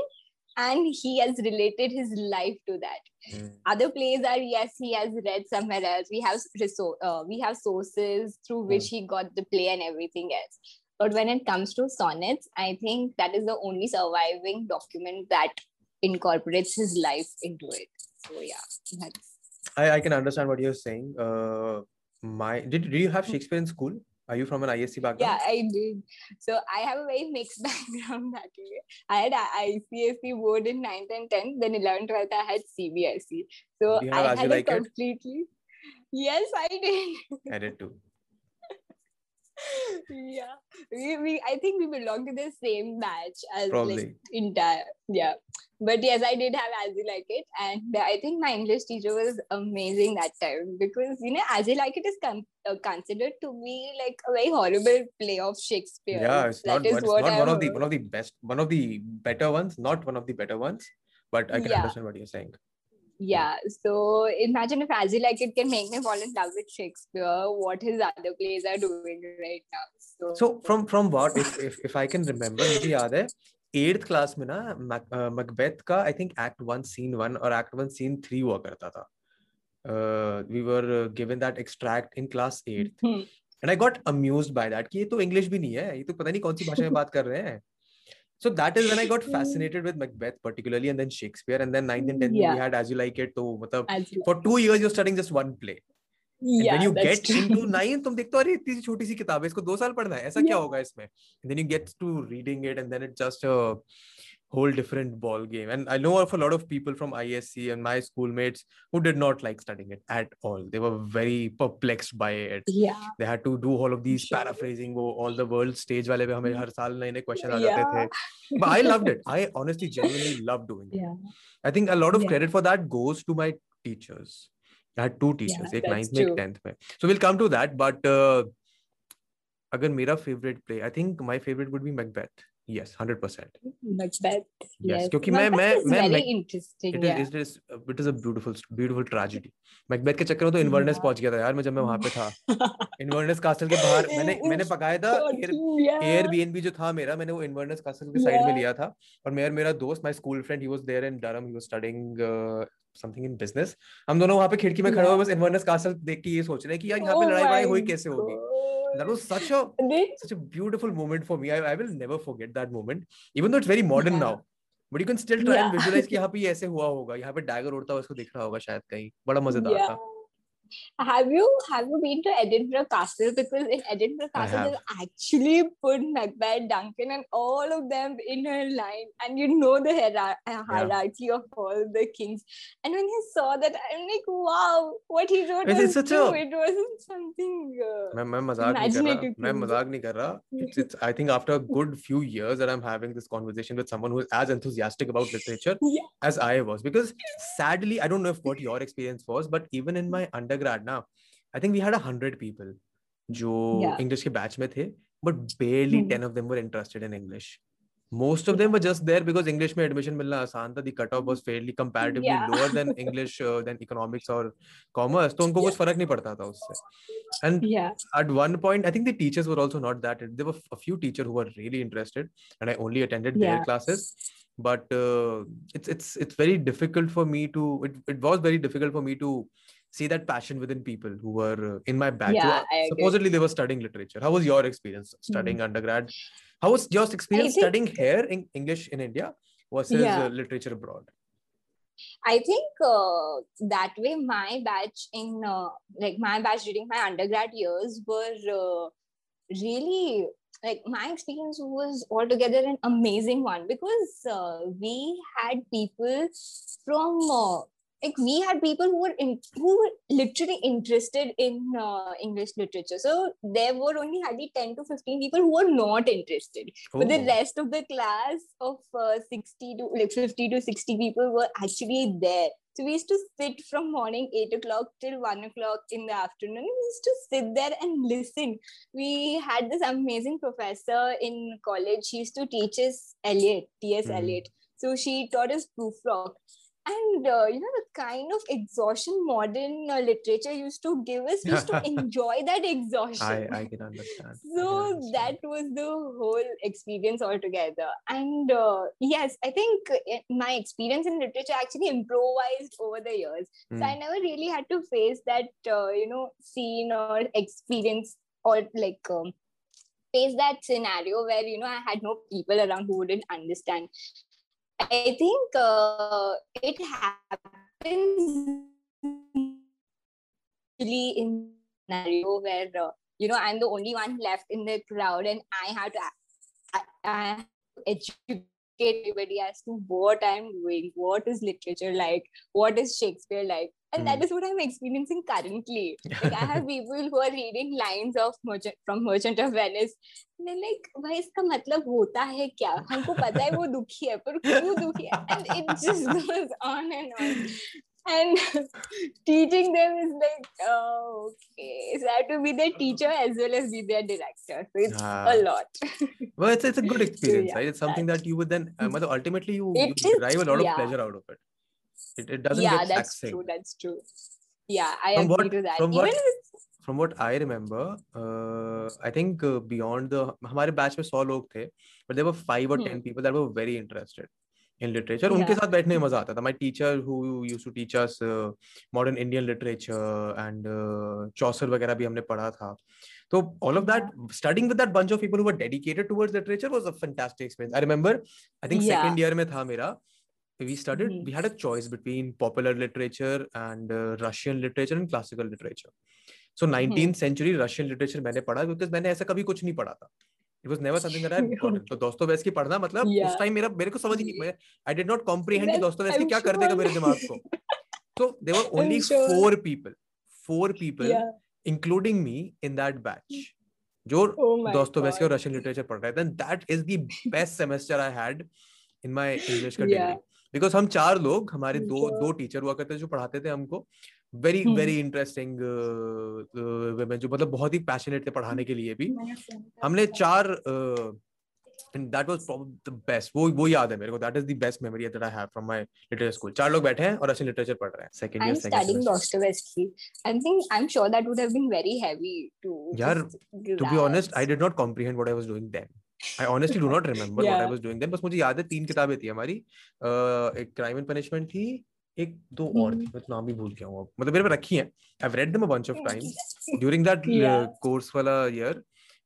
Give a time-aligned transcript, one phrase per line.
[0.56, 3.04] and he has related his life to that.
[3.28, 3.46] Hmm.
[3.70, 6.08] other plays are yes he has read somewhere else.
[6.10, 10.30] We have resor- uh, we have sources through which he got the play and everything
[10.32, 10.58] else.
[11.00, 15.64] But when it comes to sonnets i think that is the only surviving document that
[16.02, 17.88] incorporates his life into it.
[18.26, 18.66] So yeah
[19.00, 19.36] that's
[19.76, 21.14] I, I can understand what you're saying.
[21.18, 21.80] Uh,
[22.22, 23.92] my did, did you have Shakespeare in school
[24.28, 25.20] are you from an ISC background?
[25.20, 26.02] Yeah i did
[26.38, 31.12] so i have a very mixed background that way i had icse board in 9th
[31.18, 33.44] and 10th then 11th 12th i had cbse
[33.82, 34.82] so you i have You had Like a It?
[34.82, 35.44] completely.
[36.12, 37.52] Yes i did.
[37.54, 37.94] I did too
[40.10, 40.54] yeah.
[40.92, 44.14] We, we i think we belong to the same batch as like probably.
[44.32, 45.34] entire yeah.
[45.78, 49.14] But yes i did have as you like it and i think my english teacher
[49.14, 53.32] was amazing that time because you know as you like it is con- uh, considered
[53.42, 56.22] to be like a very horrible play of shakespeare.
[56.22, 58.32] Yeah it's That not, is it's not I one of the one of the best
[58.40, 60.88] one of the better ones not one of the better ones
[61.30, 61.82] but i can Yeah.
[61.82, 62.54] understand what you're saying
[63.18, 63.54] yeah
[63.84, 63.92] so
[64.46, 68.00] imagine if as like it can make me fall in love with shakespeare what his
[68.08, 72.06] other plays are doing right now so, so from from what if if, if i
[72.06, 73.26] can remember मुझे याद है
[73.74, 74.58] eighth class में ना
[75.30, 78.88] Macbeth का I think act one scene one और act one scene three हुआ करता
[78.90, 79.08] था
[80.50, 83.20] we were given that extract in class eighth Hmm.
[83.62, 86.14] And I got amused by that कि ये तो इंग्लिश भी नहीं है ये तो
[86.14, 87.60] पता नहीं कौन सी भाषा में बात कर रहे हैं
[88.44, 89.32] so that is when i got Hmm.
[89.32, 92.54] fascinated with macbeth particularly and then shakespeare and then 9th and 10th Yeah.
[92.54, 93.92] we had as you like it to matlab
[94.30, 95.76] for two years you're studying just one play
[96.42, 97.38] yeah when you get true.
[97.42, 100.16] into nine तुम देखते हो अरे इतनी छोटी सी किताब है इसको दो साल पढ़ना
[100.16, 100.62] है ऐसा क्या Yeah.
[100.64, 103.56] होगा इसमें and then you get to reading it and then it just a
[104.55, 107.81] whole different ball game and I know of a lot of people from ISC and
[107.87, 112.31] my schoolmates who did not like studying it at all they were very perplexed by
[112.57, 114.37] it yeah they had to do all of these Sure.
[114.37, 117.59] paraphrasing वो all the world stage वाले पे हमें हर साल नए नए question आ
[117.59, 117.77] Yeah.
[117.77, 121.15] जाते थे but I loved it I honestly genuinely loved doing it yeah
[121.69, 122.33] I think a lot of Yeah.
[122.33, 123.51] credit for that goes to my
[123.87, 124.39] teachers.
[124.97, 126.35] I had two teachers, एक that's ninth में एक true.
[126.39, 126.73] tenth में.
[127.01, 128.43] So we'll come to that, but uh,
[129.73, 132.43] अगर मेरा favorite play, I think my favorite would be Macbeth.
[132.68, 133.58] Yes, hundred percent.
[133.98, 134.46] Macbeth.
[134.60, 136.94] Yes, Yes, क्योंकि मैं मैं मैं very Mac- interesting.
[136.94, 137.20] it is yeah.
[137.24, 137.52] it is
[137.92, 139.52] it is a beautiful beautiful tragedy.
[139.90, 142.10] Macbeth के चक्कर में तो इन्वर्नेस पहुँच गया था यार मैं जब मैं वहाँ पे
[142.16, 142.26] था
[143.00, 145.12] इन्वर्नेस कास्टल के बाहर मैंने मैंने पकाया था.
[146.06, 148.92] एयरबीएनबी जो था मेरा मैंने वो इन्वर्नेस कास्टल के साइड में लिया था
[149.26, 152.18] और मेरा मेरा दोस्त my school friend he was there in Durham he was studying
[153.02, 153.76] something in business
[154.10, 156.66] हम दोनों वहाँ पे खिड़की में खड़े हुए बस इन्वर्नेस कास्टल देख के ये सोच
[156.66, 158.34] रहे हैं कि यार यहाँ Oh पे लड़ाई वड़ाई हुई कैसे होगी.
[158.98, 159.60] That was such a
[160.22, 163.58] such a beautiful moment for me I, I will never forget that moment even though
[163.58, 164.24] it's very modern Yeah.
[164.26, 164.34] now
[164.92, 165.64] but you can still try yeah.
[165.64, 168.14] and visualize कि यहाँ पे ये ऐसे हुआ होगा यहाँ पे dagger उड़ता हुआ उसको
[168.14, 169.90] दिख रहा होगा शायद कहीं बड़ा मज़ेदार yeah.
[169.90, 170.15] था
[170.99, 173.31] have you have you been to Edinburgh Castle?
[173.35, 178.69] Because in Edinburgh Castle, they actually put Macbeth, Duncan, and all of them in a
[178.69, 181.35] line, and you know the hierar- uh, hierarchy yeah.
[181.35, 182.43] of all the kings.
[182.83, 186.27] And when he saw that, I'm like, wow, what he wrote was such true.
[186.27, 186.35] A...
[186.35, 187.79] It wasn't something.
[187.81, 189.33] Uh, मैं मैं मजाक नहीं कर रहा.
[189.39, 190.41] मैं मजाक नहीं कर रहा.
[190.51, 193.89] It's, it's I think after a good few years that I'm having this conversation with
[193.89, 196.07] someone who is as enthusiastic about literature yeah.
[196.21, 197.13] as I was, because
[197.57, 201.05] sadly, I don't know if what your experience was, but even in my undergrad now
[201.53, 202.73] i think we had a hundred people
[203.31, 204.83] जो English के batch में थे
[205.25, 207.59] but बेयरली ten of them were interested in English
[208.13, 211.23] most of them were just there because english में admission मिलना आसान था the cutoff
[211.27, 212.47] was fairly comparatively yeah.
[212.53, 214.41] lower than english uh, than economics or
[214.99, 215.69] commerce तो उनको yeah.
[215.69, 216.73] कुछ फर्क नहीं पड़ता था उससे
[217.47, 217.89] and yeah.
[218.21, 220.97] at one point i think the teachers were also not that there were a few
[220.97, 222.29] teachers who were really interested
[222.61, 223.55] and i only attended yeah.
[223.55, 224.05] their classes
[224.59, 228.91] but uh, it's it's it's very difficult for me to it, it was very difficult
[228.91, 229.47] for me to
[229.96, 232.34] see that passion within people who were uh, in my batch.
[232.34, 234.20] Yeah, supposedly they were studying literature.
[234.20, 235.64] How was your experience studying mm-hmm.
[235.64, 236.10] undergrad?
[236.62, 239.34] How was your experience think, studying here in English in India
[239.72, 240.24] versus yeah.
[240.24, 241.04] uh, literature abroad?
[242.26, 247.50] I think uh, that way my batch in uh, like my batch during my undergrad
[247.52, 248.88] years were uh,
[249.62, 250.28] really
[250.64, 256.28] like my experience was altogether an amazing one because uh, we had people
[256.84, 257.60] from uh,
[258.06, 262.98] like we had people who were in, who were literally interested in uh, English literature.
[262.98, 266.70] So there were only hardly 10 to 15 people who were not interested.
[266.94, 267.00] Oh.
[267.00, 267.26] But the oh.
[267.26, 272.14] rest of the class of uh, 60 to like 50 to 60 people were actually
[272.20, 272.48] there.
[272.74, 276.62] So we used to sit from morning 8 o'clock till 1 o'clock in the afternoon.
[276.62, 278.58] We used to sit there and listen.
[278.92, 282.04] We had this amazing professor in college.
[282.04, 284.08] She used to teach us Eliot, T.S.
[284.08, 284.18] Mm.
[284.18, 284.48] Eliot.
[284.76, 286.32] So she taught us Prufrock
[286.86, 291.40] and uh, you know the kind of exhaustion modern uh, literature used to give us
[291.44, 295.14] we used to enjoy that exhaustion I, I can understand so can understand.
[295.14, 301.18] that was the whole experience altogether and uh, yes i think uh, my experience in
[301.18, 303.78] literature actually improvised over the years mm.
[303.78, 304.00] so i hmm.
[304.00, 309.32] never really had to face that uh, you know scene or experience or like um,
[310.12, 313.88] face that scenario where you know i had no people around who wouldn't understand
[314.80, 318.46] I think uh, it happens
[320.78, 321.50] really in
[321.88, 325.40] a scenario where uh, you know I'm the only one left in the crowd and
[325.52, 325.98] I have to
[326.74, 327.44] I, I
[327.86, 328.44] educate
[328.80, 334.02] everybody as to what I'm doing, what is literature like, what is Shakespeare like, and
[334.02, 334.10] mm.
[334.10, 334.24] that hmm.
[334.24, 335.98] is what i'm experiencing currently.
[336.22, 339.94] Like i have people who are reading lines of merchant from merchant of venice.
[340.38, 344.20] And they're like why iska matlab hota hai kya humko pata hai wo dukhi hai
[344.28, 347.44] par kyun dukhi hai and it just goes on and on.
[348.14, 348.38] And
[349.28, 351.98] teaching them is like oh, okay.
[352.02, 354.60] So i have to be their teacher as well as be their director.
[354.72, 355.82] So it's a lot.
[356.36, 357.68] Well it's, it's a good experience so, yeah, right?
[357.74, 360.70] It's something that, that you would then uh, ultimately you, you derive a lot yeah.
[360.70, 361.38] of pleasure out of it.
[362.16, 363.30] It, it doesn't yeah get that's taxing.
[363.30, 363.98] true that's true
[364.68, 366.36] yeah i from agree what, to that from Even what,
[366.86, 371.48] from what I remember, uh, I think uh, beyond the हमारे batch में सौ लोग
[371.54, 371.66] थे,
[372.08, 372.88] but there were five or hmm.
[372.88, 374.28] ten people that were very interested
[374.80, 375.30] in literature.
[375.30, 375.36] Yeah.
[375.38, 376.44] उनके साथ बैठने में मज़ा आता था.
[376.48, 377.18] My teacher who
[377.50, 378.50] used to teach us uh,
[378.98, 382.74] modern Indian literature and uh, Chaucer वगैरह भी हमने पढ़ा था.
[383.34, 386.70] So all of that, studying with that bunch of people who were dedicated towards literature
[386.76, 387.74] was a fantastic experience.
[387.74, 388.18] I remember,
[388.62, 389.02] I think yeah.
[389.02, 389.94] second year में था मेरा
[390.60, 391.24] we started nice.
[391.26, 395.90] we had a choice between popular literature and uh, russian literature and classical literature.
[396.54, 400.08] So 19th century russian literature मैंने पढ़ा क्योंकि मैंने ऐसा कभी कुछ नहीं पढ़ा था।
[400.64, 403.28] It was never something that I had तो दोस्तोवेस्की पढ़ना मतलब yeah.
[403.28, 404.52] उस टाइम मेरा मेरे को समझ नहीं
[404.88, 406.46] आई डिड नॉट कॉम्प्रिहेंड कि दोस्तोवेस्की क्या sure.
[406.46, 407.36] कर देगा मेरे दिमाग को।
[408.18, 409.94] So there were only four people
[410.46, 411.32] four people
[411.66, 413.36] including me in that batch
[414.06, 418.12] जो oh दोस्तोवेस्की और रशियन लिटरेचर पढ़ रहे थे। That is the best semester I
[418.12, 418.48] had
[419.04, 420.14] in my English का डिग्री
[420.54, 423.86] बिकॉज़ हम चार लोग हमारे दो दो टीचर हुआ करते जो पढ़ाते थे हमको
[424.34, 425.58] वेरी वेरी इंटरेस्टिंग
[427.16, 429.14] जो मतलब बहुत ही पैशनेट थे पढ़ाने के लिए भी।
[429.84, 430.56] हमने चार
[431.96, 432.46] दैट वाज
[432.88, 435.30] द बेस्ट वो वो याद है मेरे को that is the best memory that I
[435.30, 438.10] have from my literature school चार लोग बैठे हैं और ऐसे लिटरेचर पढ़ रहे हैं।
[438.14, 439.86] Second year second studying Dostoevsky
[440.26, 443.96] I think I am sure that would have been very heavy to यार to be
[443.96, 445.88] honest I did not comprehend what I was doing then
[446.40, 448.86] I honestly do not remember what I was doing then बस मुझे याद है तीन
[448.86, 451.84] किताबें थी हमारी। uh, एक क्राइम एंड पनिशमेंट थी
[452.18, 454.84] एक दो और थी मैं नाम भी भूल गया हूँ मतलब मेरे पे रखी हैं।
[454.84, 457.22] I have read them a bunch of times during that
[457.82, 458.82] course वाला year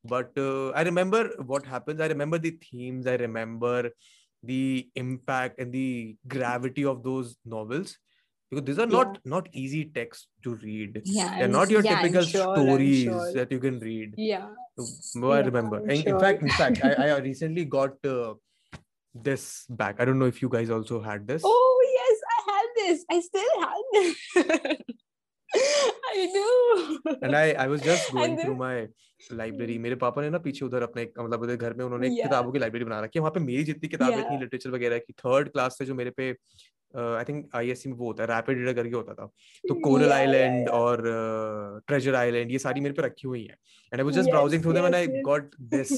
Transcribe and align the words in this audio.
but 0.08 0.38
uh, 0.38 0.70
i 0.80 0.82
remember 0.82 1.18
what 1.48 1.66
happens 1.66 2.00
i 2.00 2.06
remember 2.06 2.38
the 2.38 2.52
themes 2.60 3.06
i 3.06 3.16
remember 3.16 3.90
the 4.42 4.88
impact 4.96 5.58
and 5.58 5.72
the 5.72 6.16
gravity 6.26 6.84
of 6.84 7.02
those 7.02 7.36
novels 7.44 7.98
because 8.50 8.64
these 8.64 8.78
are 8.78 8.86
not 8.86 9.18
not 9.24 9.48
easy 9.52 9.84
texts 9.84 10.26
to 10.42 10.54
read. 10.56 11.00
Yeah 11.04 11.38
they're 11.38 11.48
not 11.48 11.70
your 11.70 11.82
yeah, 11.84 12.00
typical 12.00 12.22
sure, 12.22 12.56
stories 12.56 13.04
sure. 13.04 13.32
that 13.34 13.52
you 13.52 13.60
can 13.60 13.78
read. 13.78 14.14
Yeah. 14.16 14.48
I 14.78 15.40
remember. 15.40 15.78
I'm 15.78 15.90
in, 15.90 16.18
fact 16.18 16.42
in 16.42 16.48
fact 16.48 16.84
I, 16.84 17.10
I 17.10 17.18
recently 17.30 17.64
got 17.64 18.04
uh, 18.04 18.34
this 19.14 19.66
back. 19.68 20.00
I 20.00 20.04
don't 20.04 20.18
know 20.18 20.26
if 20.26 20.42
you 20.42 20.48
guys 20.48 20.70
also 20.70 21.00
had 21.00 21.26
this. 21.26 21.42
Oh 21.44 21.80
yes 21.98 22.20
i 22.30 22.52
had 22.52 22.68
this. 22.76 23.04
I 23.10 23.20
still 23.20 23.60
have 23.60 23.78
this 23.92 24.96
i 26.10 26.24
do 26.34 26.46
and 27.26 27.36
I 27.38 27.46
I 27.64 27.66
was 27.72 27.82
just 27.86 28.10
going 28.16 28.32
And 28.34 28.40
through 28.42 28.56
my 28.60 28.74
library 29.40 29.78
मेरे 29.86 29.96
पापा 30.02 30.22
ने 30.22 30.30
ना 30.30 30.38
पीछे 30.46 30.64
उधर 30.64 30.82
अपने 30.82 31.02
मतलब 31.18 31.42
उधर 31.42 31.56
घर 31.56 31.74
में 31.74 31.84
उन्होंने 31.84 32.08
Yeah. 32.10 32.22
किताबों 32.26 32.52
की 32.52 32.58
लाइब्रेरी 32.58 32.84
बना 32.84 33.00
रखी 33.00 33.18
है 33.18 33.20
वहाँ 33.20 33.32
पे 33.34 33.40
मेरी 33.46 33.64
जितनी 33.70 33.88
किताबें 33.88 34.16
Yeah. 34.16 34.30
थी 34.30 34.38
लिटरेचर 34.40 34.70
वगैरह 34.70 34.98
की 35.06 35.12
थर्ड 35.24 35.48
क्लास 35.56 35.78
से 35.78 35.86
जो 35.86 35.94
मेरे 35.94 36.10
पे 36.20 36.28
आई 36.94 37.24
थिंक 37.24 37.48
आईएससी 37.56 37.88
में 37.88 37.96
वो 37.96 38.06
होता 38.06 38.22
है 38.22 38.28
रैपिड 38.28 38.58
रीडर 38.58 38.74
करके 38.74 38.94
होता 38.94 39.14
था 39.14 39.26
तो 39.64 39.74
कोरल 39.80 40.12
आइलैंड. 40.12 40.68
और 40.68 41.02
ट्रेजर 41.88 42.14
आइलैंड 42.22 42.50
ये 42.52 42.58
सारी 42.68 42.80
मेरे 42.80 42.94
पे 42.94 43.02
रखी 43.02 43.28
हुई 43.28 43.42
हैं 43.42 43.56
and 43.92 44.00
I 44.00 44.04
was 44.06 44.14
just 44.14 44.30
browsing 44.30 44.62
through 44.62 44.72
them 44.72 44.86
and 44.86 44.94
I. 44.94 45.06
Got 45.30 45.54
this 45.74 45.92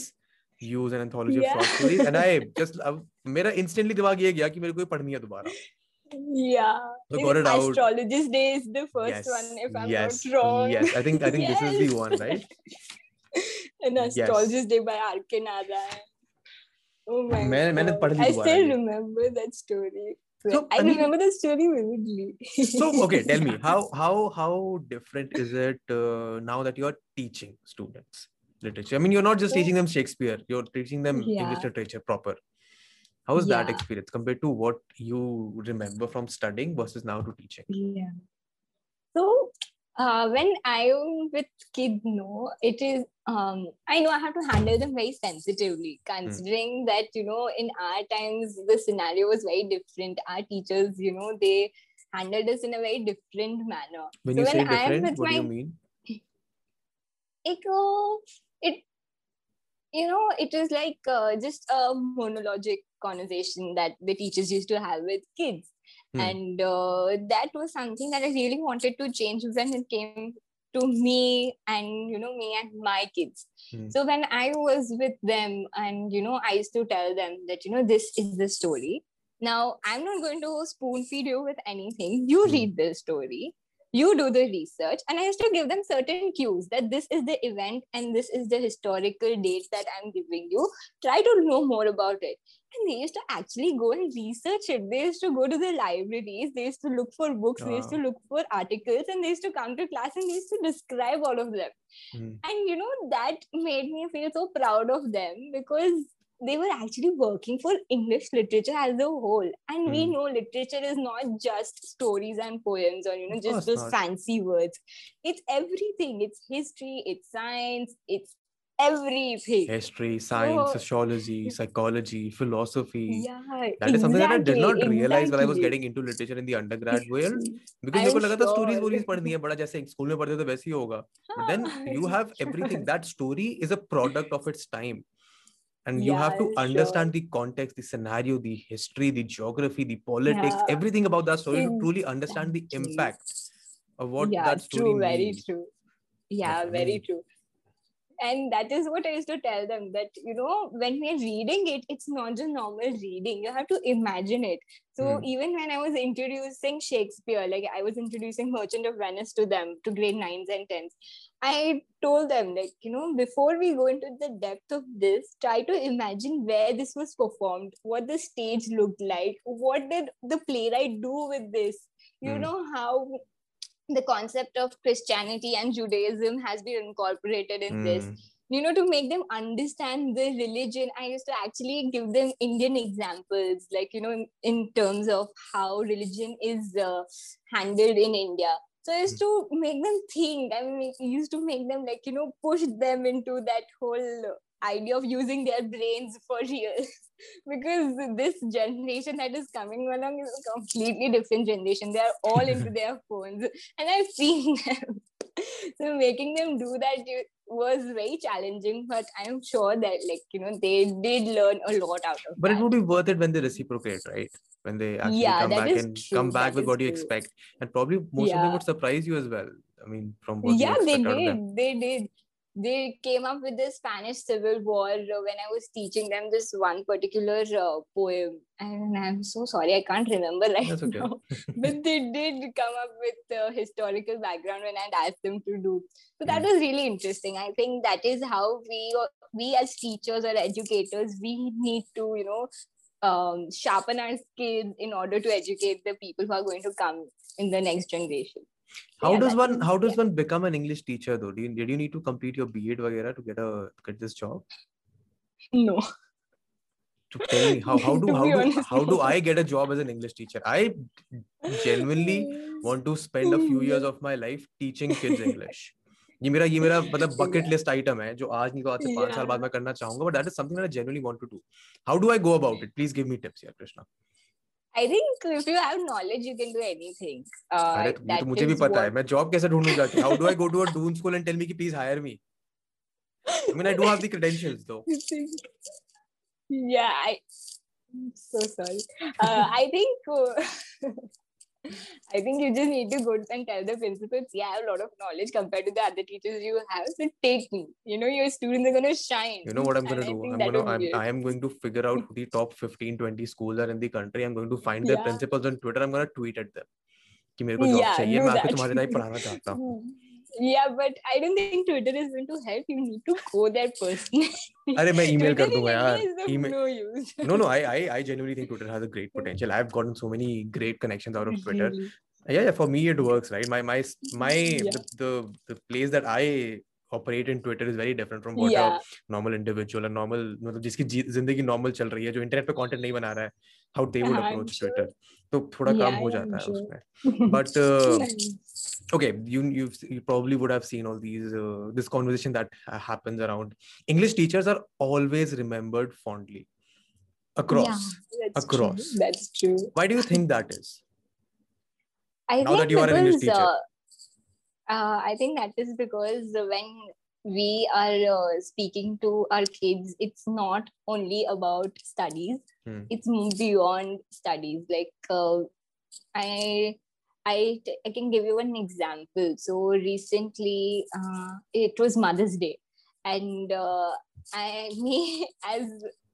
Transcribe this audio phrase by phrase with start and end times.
[0.61, 1.55] use an anthology of Yeah.
[1.55, 2.27] short stories and I
[2.59, 2.99] just अब
[3.37, 5.51] मेरा instantly दिमाग ये गया कि मेरे को ये पढ़नी है दोबारा
[6.33, 6.79] yeah
[7.11, 9.29] so got it astrologist out day is the first yes.
[9.29, 10.25] one if i'm yes.
[10.25, 11.61] not wrong yes i think i think yes.
[11.61, 12.45] this is the one right
[13.83, 15.41] an astrologist day by R.K.
[15.41, 16.01] Narayan
[17.09, 17.43] oh my
[18.19, 20.17] I still remember that story
[20.51, 22.37] so, I, I mean, remember the story vividly.
[22.65, 27.57] so okay, tell me how how how different is it uh, now that you're teaching
[27.65, 28.29] students
[28.61, 28.97] literature?
[28.97, 31.43] I mean, you're not just teaching them Shakespeare; you're teaching them yeah.
[31.43, 32.35] English literature proper
[33.27, 33.75] how is that Yeah.
[33.75, 38.11] experience compared to what you remember from studying versus now to teaching Yeah.
[39.17, 39.51] So
[39.99, 44.79] uh, when I'm with kids, no, it is um I know I have to handle
[44.79, 50.19] them very sensitively, considering that you know in our times the scenario was very different.
[50.29, 51.73] Our teachers, you know, they
[52.15, 54.07] handled us in a very different manner.
[54.23, 55.73] when So you say when I am different with what do you mean
[57.45, 57.59] It
[58.63, 58.85] it
[59.93, 64.81] you know it is like uh, just a monologic conversation that the teachers used to
[64.81, 65.69] have with kids
[66.15, 66.21] Hmm.
[66.21, 70.35] and uh, that was something that i really wanted to change when it came
[70.75, 73.89] to me and you know me and my kids Hmm.
[73.95, 77.65] so when i was with them and you know i used to tell them that
[77.65, 79.03] you know this is the story
[79.41, 82.53] now i'm not going to spoon feed you with anything you Hmm.
[82.57, 83.55] read the story
[83.93, 87.25] you do the research and i used to give them certain cues that this is
[87.25, 90.69] the event and this is the historical date that i'm giving you.
[91.05, 92.39] Try to know more about it.
[92.75, 94.91] And they used to actually go and research it.
[94.91, 96.53] They used to go to the libraries.
[96.55, 97.63] They used to look for books.
[97.63, 100.35] They used to look for articles and they used to come to class and they
[100.35, 101.71] used to describe all of them.
[102.13, 102.31] Hmm.
[102.43, 105.93] and you know that made me feel so proud of them because
[106.46, 110.12] they were actually working for english literature as a whole and we Hmm.
[110.14, 113.84] know literature is not just stories and poems or you know Of just course those
[113.84, 113.92] not.
[113.92, 114.80] fancy words
[115.24, 118.36] it's everything it's history it's science it's
[118.80, 123.42] everything history science So- sociology psychology philosophy yeah
[123.82, 125.62] that is something that I did not exactly, realize when I was exactly.
[125.62, 127.42] getting into literature in the undergrad world
[127.84, 128.82] because I'm मेरे को लगा था stories sure.
[128.84, 131.04] Voorhees पढ़नी है बड़ा जैसे school में पढ़ते थे वैसे ही होगा
[131.38, 131.66] but then
[131.98, 135.04] you have everything that story is a product of its time
[135.87, 140.57] and you have to understand the context the scenario the history the geography the politics
[140.57, 140.75] Yeah.
[140.77, 143.35] everything about that story to truly understand the impact
[143.99, 145.65] of what yeah, that story true, very true.
[146.31, 147.03] Yeah, That's very amazing.
[147.07, 147.23] true.
[148.21, 151.67] And that is what I used to tell them that you know when we're reading
[151.69, 153.43] it, it's not just normal reading.
[153.45, 154.59] You have to imagine it.
[154.95, 155.25] So Hmm.
[155.25, 159.77] even when I was introducing Shakespeare, like I was introducing Merchant of Venice to them,
[159.85, 160.95] to grade nines and tens,
[161.41, 165.63] I told them like you know before we go into the depth of this, try
[165.63, 171.01] to imagine where this was performed, what the stage looked like, what did the playwright
[171.01, 171.77] do with this.
[172.21, 172.41] You Hmm.
[172.41, 173.09] know how
[173.89, 178.05] the concept of Christianity and Judaism has been incorporated in this.
[178.05, 178.15] Hmm.
[178.51, 182.77] You know, to make them understand the religion, I used to actually give them Indian
[182.77, 187.03] examples, like, you know, in, in terms of how religion is uh,
[187.55, 188.55] handled in India.
[188.83, 190.53] So I used to make them think.
[190.53, 194.37] I mean, I used to make them, like, you know, push them into that whole
[194.63, 196.73] idea of using their brains for real.
[197.49, 201.93] because this generation that is coming along is a completely different generation.
[201.93, 203.43] They are all into their phones,
[203.79, 205.01] and I've seen them.
[205.81, 206.99] so making them do that
[207.47, 212.01] was very challenging, but I'm sure that, like you know, they did learn a lot
[212.07, 212.59] out of but that.
[212.59, 214.31] it would be worth it when they reciprocate right?
[214.63, 217.29] When they actually Yeah, come back and true, come back that with what you expect.
[217.61, 219.49] And probably most of them would surprise you as well
[219.85, 221.57] i mean from what yeah they expect out of did.
[221.57, 222.09] They did
[222.55, 226.53] they came up with the spanish civil war uh, when i was teaching them this
[226.57, 230.99] one particular uh, poem and i'm so sorry i can't remember right That's okay.
[230.99, 231.21] now
[231.57, 235.83] but they did come up with the historical background when i'd asked them to do
[236.21, 236.45] so that Mm.
[236.53, 238.95] was really interesting i think that is how we
[239.33, 242.49] we as teachers or educators we need to you know
[243.03, 247.09] um, sharpen our skills in order to educate the people who are going to come
[247.39, 248.43] in the next generation
[249.03, 250.03] how Yeah, does one how does yeah.
[250.05, 252.79] one become an english teacher though do you, did you need to complete your b.ed
[252.79, 254.43] vagera to get a get this job
[255.53, 255.83] no
[257.13, 258.69] to tell me how how do how do honest.
[258.69, 260.41] how do I get a job as an English teacher?
[260.47, 260.75] I
[261.65, 262.27] genuinely
[262.63, 265.75] want to spend a few years of my life teaching kids English.
[266.23, 268.95] ये मेरा ये मेरा मतलब bucket list item है जो आज नहीं तो आज से
[268.97, 271.27] पाँच साल बाद मैं करना चाहूँगा but that is something that I genuinely want to
[271.27, 271.43] do.
[271.87, 272.75] How do I go about it?
[272.77, 273.55] Please give me tips here,
[274.72, 274.80] Krishna.
[274.80, 277.22] I think if you have knowledge, you can do anything.
[277.52, 279.48] Uh, अरे तो ये that तो मुझे भी is पता है what- मैं job कैसे
[279.50, 281.76] ढूंढूं जाके how do I go to a Doon school and tell me कि please
[281.76, 282.18] hire me
[283.28, 285.42] I mean I do have the credentials though You think-
[286.74, 287.16] yeah, I,
[287.94, 288.84] I'm so sorry.
[289.26, 290.12] Uh, I think.
[291.66, 291.72] Uh,
[292.14, 294.72] I think you just need to go and tell the principals, yeah, I have a
[294.72, 296.86] lot of knowledge compared to the other teachers you have.
[296.98, 297.68] So take me.
[297.86, 299.42] You know, your students are gonna shine.
[299.46, 300.70] you know what i'm And going to I do think i'm that going to would
[300.74, 300.96] I'm, be it.
[300.96, 303.90] i am going to figure out who the top 15 20 schools are in the
[303.90, 305.04] country i'm going to find their Yeah.
[305.04, 306.66] principals on twitter i'm going to tweet at them
[307.40, 308.52] कि मेरे को job Yeah, चाहिए do मैं आपको that.
[308.52, 309.84] तुम्हारे लिए पढ़ाना चाहता हूँ
[310.40, 312.66] Yeah, but I don't think Twitter is going to help.
[312.72, 314.28] You need to go there personally.
[314.80, 317.14] अरे मैं ईमेल कर Twitter in दूंगा यार India is of email no use.
[317.30, 320.10] no no I, I i genuinely think twitter has a great potential i've gotten so
[320.14, 321.88] many great connections out of twitter Really.
[322.36, 323.78] yeah, yeah for me it works right my my
[324.24, 324.76] my Yeah.
[324.76, 325.12] the, the
[325.54, 326.26] the place that i
[327.00, 330.62] operate in twitter is very different from what Yeah, a normal individual a normal मतलब
[330.68, 333.32] जिसकी जी- जिंदगी normal चल रही है जो internet पे content नहीं बना रहा है
[333.80, 334.70] how they would I'm approach sure.
[334.70, 334.88] twitter
[335.32, 336.56] तो थोड़ा Yeah, काम हो I'm जाता है sure.
[336.56, 338.28] उसमें but uh, Nice.
[338.98, 342.80] okay you you've, you probably would have seen all these uh, this conversation that ha-
[342.86, 343.56] happens around
[343.96, 346.44] english teachers are always remembered fondly
[347.44, 347.82] across
[348.22, 348.78] That's across.
[348.86, 349.00] True.
[349.02, 349.58] That's true.
[349.80, 350.72] why do you think that is
[352.30, 353.50] I Now think that you are an English because, teacher.
[354.70, 356.72] Uh, uh, I think that is because when
[357.25, 362.39] we are uh, speaking to our kids, it's not only about studies.
[362.67, 362.83] Hmm.
[362.91, 363.09] It's
[363.39, 364.63] beyond studies.
[364.69, 365.41] Like uh,
[366.15, 366.77] I,
[367.25, 369.37] I, t- I can give you an example.
[369.39, 372.59] So recently, uh, it was Mother's Day,
[373.05, 373.91] and uh,
[374.35, 375.63] I, me as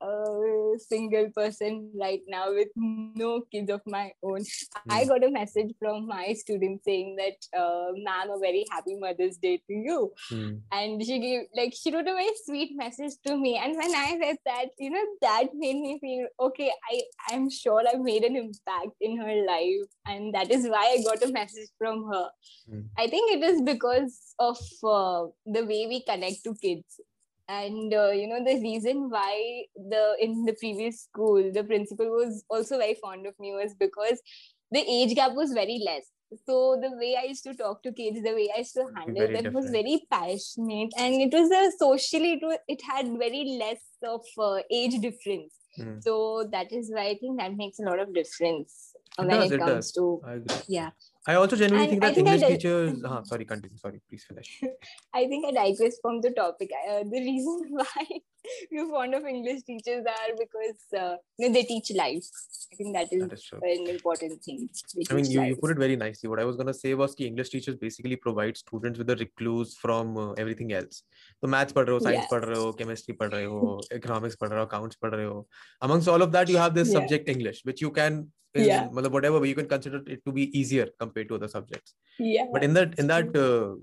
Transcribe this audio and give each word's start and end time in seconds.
a 0.01 0.75
single 0.79 1.31
person 1.31 1.91
right 2.01 2.21
now 2.29 2.53
with 2.53 2.69
no 2.77 3.43
kids 3.53 3.71
of 3.71 3.81
my 3.87 4.13
own, 4.23 4.45
I 4.89 5.03
Hmm. 5.03 5.09
got 5.09 5.25
a 5.25 5.31
message 5.31 5.73
from 5.79 6.07
my 6.07 6.33
student 6.35 6.85
saying 6.85 7.17
that, 7.17 7.47
uh, 7.61 7.93
"Ma'am, 7.97 8.31
a 8.31 8.39
very 8.39 8.65
happy 8.71 8.95
Mother's 8.97 9.37
Day 9.39 9.57
to 9.67 9.75
you." 9.89 10.13
Hmm. 10.29 10.57
And 10.73 11.05
she 11.05 11.19
gave 11.19 11.47
like 11.55 11.75
she 11.75 11.91
wrote 11.95 12.09
a 12.09 12.15
very 12.21 12.35
sweet 12.45 12.77
message 12.77 13.15
to 13.27 13.37
me. 13.37 13.57
And 13.57 13.77
when 13.77 13.95
I 13.95 14.17
read 14.21 14.39
that, 14.47 14.67
you 14.79 14.91
know, 14.91 15.05
that 15.23 15.55
made 15.55 15.81
me 15.81 15.99
feel 16.01 16.27
okay. 16.49 16.71
I 16.93 17.03
I'm 17.31 17.51
sure 17.51 17.83
I 17.93 17.97
made 17.97 18.25
an 18.25 18.37
impact 18.37 18.95
in 19.01 19.17
her 19.19 19.35
life, 19.47 19.89
and 20.07 20.35
that 20.35 20.51
is 20.51 20.69
why 20.69 20.85
I 20.97 21.03
got 21.03 21.23
a 21.29 21.33
message 21.33 21.71
from 21.79 22.05
her. 22.13 22.31
Hmm. 22.69 22.83
I 22.97 23.07
think 23.09 23.33
it 23.37 23.43
is 23.43 23.63
because 23.63 24.35
of 24.39 24.59
uh, 24.85 25.27
the 25.47 25.65
way 25.65 25.87
we 25.87 26.03
connect 26.03 26.45
to 26.45 26.55
kids 26.55 27.01
and 27.49 27.95
uh, 27.95 28.11
you 28.11 28.27
know 28.29 28.43
the 28.45 28.61
reason 28.61 29.09
why 29.11 29.63
the 29.77 30.17
in 30.21 30.45
the 30.45 30.55
previous 30.55 31.03
school 31.03 31.51
the 31.53 31.65
principal 31.65 32.07
was 32.11 32.45
also 32.51 32.79
very 32.79 32.95
fond 33.03 33.27
of 33.27 33.35
me 33.41 33.53
was 33.53 33.75
because 33.79 34.21
the 34.71 34.81
age 34.81 35.15
gap 35.15 35.33
was 35.35 35.53
very 35.53 35.81
less. 35.85 36.07
So 36.47 36.79
the 36.81 36.91
way 37.01 37.17
i 37.19 37.25
used 37.27 37.43
to 37.45 37.55
talk 37.55 37.83
to 37.85 37.93
kids 37.93 38.21
the 38.23 38.33
way 38.35 38.49
i 38.55 38.59
used 38.59 38.75
to 38.75 38.85
handle 38.95 39.27
Very 39.27 39.41
them 39.41 39.53
was 39.55 39.71
very 39.71 40.03
passionate. 40.11 40.93
And 40.99 41.15
it 41.23 41.33
was 41.33 41.51
a 41.51 41.71
socially 41.79 42.33
it, 42.35 42.41
was, 42.43 42.59
it 42.69 42.83
had 42.83 43.07
very 43.19 43.57
less 43.59 43.81
of 44.03 44.21
uh, 44.39 44.59
age 44.71 45.01
difference. 45.01 45.55
Hmm. 45.77 46.01
so 46.01 46.45
that 46.53 46.73
is 46.73 46.91
why 46.93 47.03
i 47.11 47.15
think 47.19 47.39
that 47.39 47.57
makes 47.57 47.79
a 47.79 47.83
lot 47.89 48.01
of 48.01 48.13
difference 48.15 48.93
uh, 49.19 49.23
It 49.23 49.27
when 49.27 49.41
does, 49.41 49.51
it 49.51 49.55
it 49.55 49.59
comes 49.61 49.93
does. 49.93 49.93
to 49.93 50.05
yeah 50.67 50.91
I 51.27 51.35
also 51.35 51.57
genuinely 51.57 51.85
and 51.85 51.91
think 51.91 52.03
that 52.03 52.15
think 52.15 52.29
English 52.29 52.41
dig- 52.41 52.61
teachers. 52.61 53.05
Uh, 53.05 53.23
sorry, 53.25 53.45
continue. 53.45 53.77
Sorry, 53.77 54.01
please 54.09 54.25
finish. 54.27 54.61
I 55.15 55.27
think 55.27 55.47
I 55.47 55.53
digress 55.53 55.99
from 56.01 56.21
the 56.21 56.31
topic. 56.31 56.71
Uh, 56.89 57.05
the 57.05 57.21
reason 57.21 57.67
why 57.71 58.07
we're 58.71 58.89
fond 58.89 59.15
of 59.15 59.25
English 59.25 59.63
teachers 59.63 60.05
are 60.07 60.33
because 60.39 60.81
uh, 60.97 61.17
you 61.39 61.49
know, 61.49 61.53
they 61.53 61.65
teach 61.65 61.91
life. 61.95 62.25
I 62.73 62.77
think 62.77 62.95
that 62.95 63.13
is, 63.13 63.29
that 63.29 63.33
is 63.33 63.51
an 63.53 63.89
important 63.89 64.43
thing. 64.43 64.69
I 65.11 65.15
mean, 65.15 65.31
you, 65.31 65.43
you 65.43 65.57
put 65.57 65.71
it 65.73 65.79
very 65.79 65.97
nicely. 65.97 66.29
What 66.29 66.39
I 66.39 66.45
was 66.45 66.57
going 66.57 66.69
to 66.69 66.75
say 66.75 66.95
was 66.95 67.15
the 67.15 67.27
English 67.27 67.51
teachers 67.51 67.77
basically 67.77 68.17
provide 68.17 68.57
students 68.57 68.99
with 68.99 69.11
a 69.11 69.17
recluse 69.17 69.75
from 69.77 70.17
uh, 70.17 70.33
everything 70.33 70.73
else. 70.73 71.03
So, 71.41 71.49
maths, 71.49 71.73
pad 71.73 71.89
science, 72.01 72.27
yeah. 72.31 72.73
chemistry, 72.79 73.15
pad 73.15 73.35
economics, 73.93 74.37
pad 74.37 74.53
accounts, 74.53 74.97
pad. 74.97 75.15
Amongst 75.81 76.09
all 76.09 76.23
of 76.23 76.33
that, 76.33 76.49
you 76.49 76.57
have 76.57 76.75
this 76.75 76.89
yeah. 76.89 77.01
subject 77.01 77.29
English, 77.29 77.63
which 77.65 77.81
you 77.81 77.91
can 77.91 78.31
is 78.55 78.67
yeah. 78.67 78.87
whatever 78.87 79.45
you 79.45 79.55
can 79.55 79.69
consider 79.69 80.03
it 80.07 80.25
to 80.25 80.33
be 80.33 80.59
easier 80.59 80.89
compared 80.99 81.29
to 81.29 81.35
other 81.35 81.49
subjects 81.49 81.95
yeah 82.19 82.47
but 82.53 82.65
in 82.65 82.73
that 82.75 82.99
in 82.99 83.07
that 83.07 83.37
uh, 83.37 83.75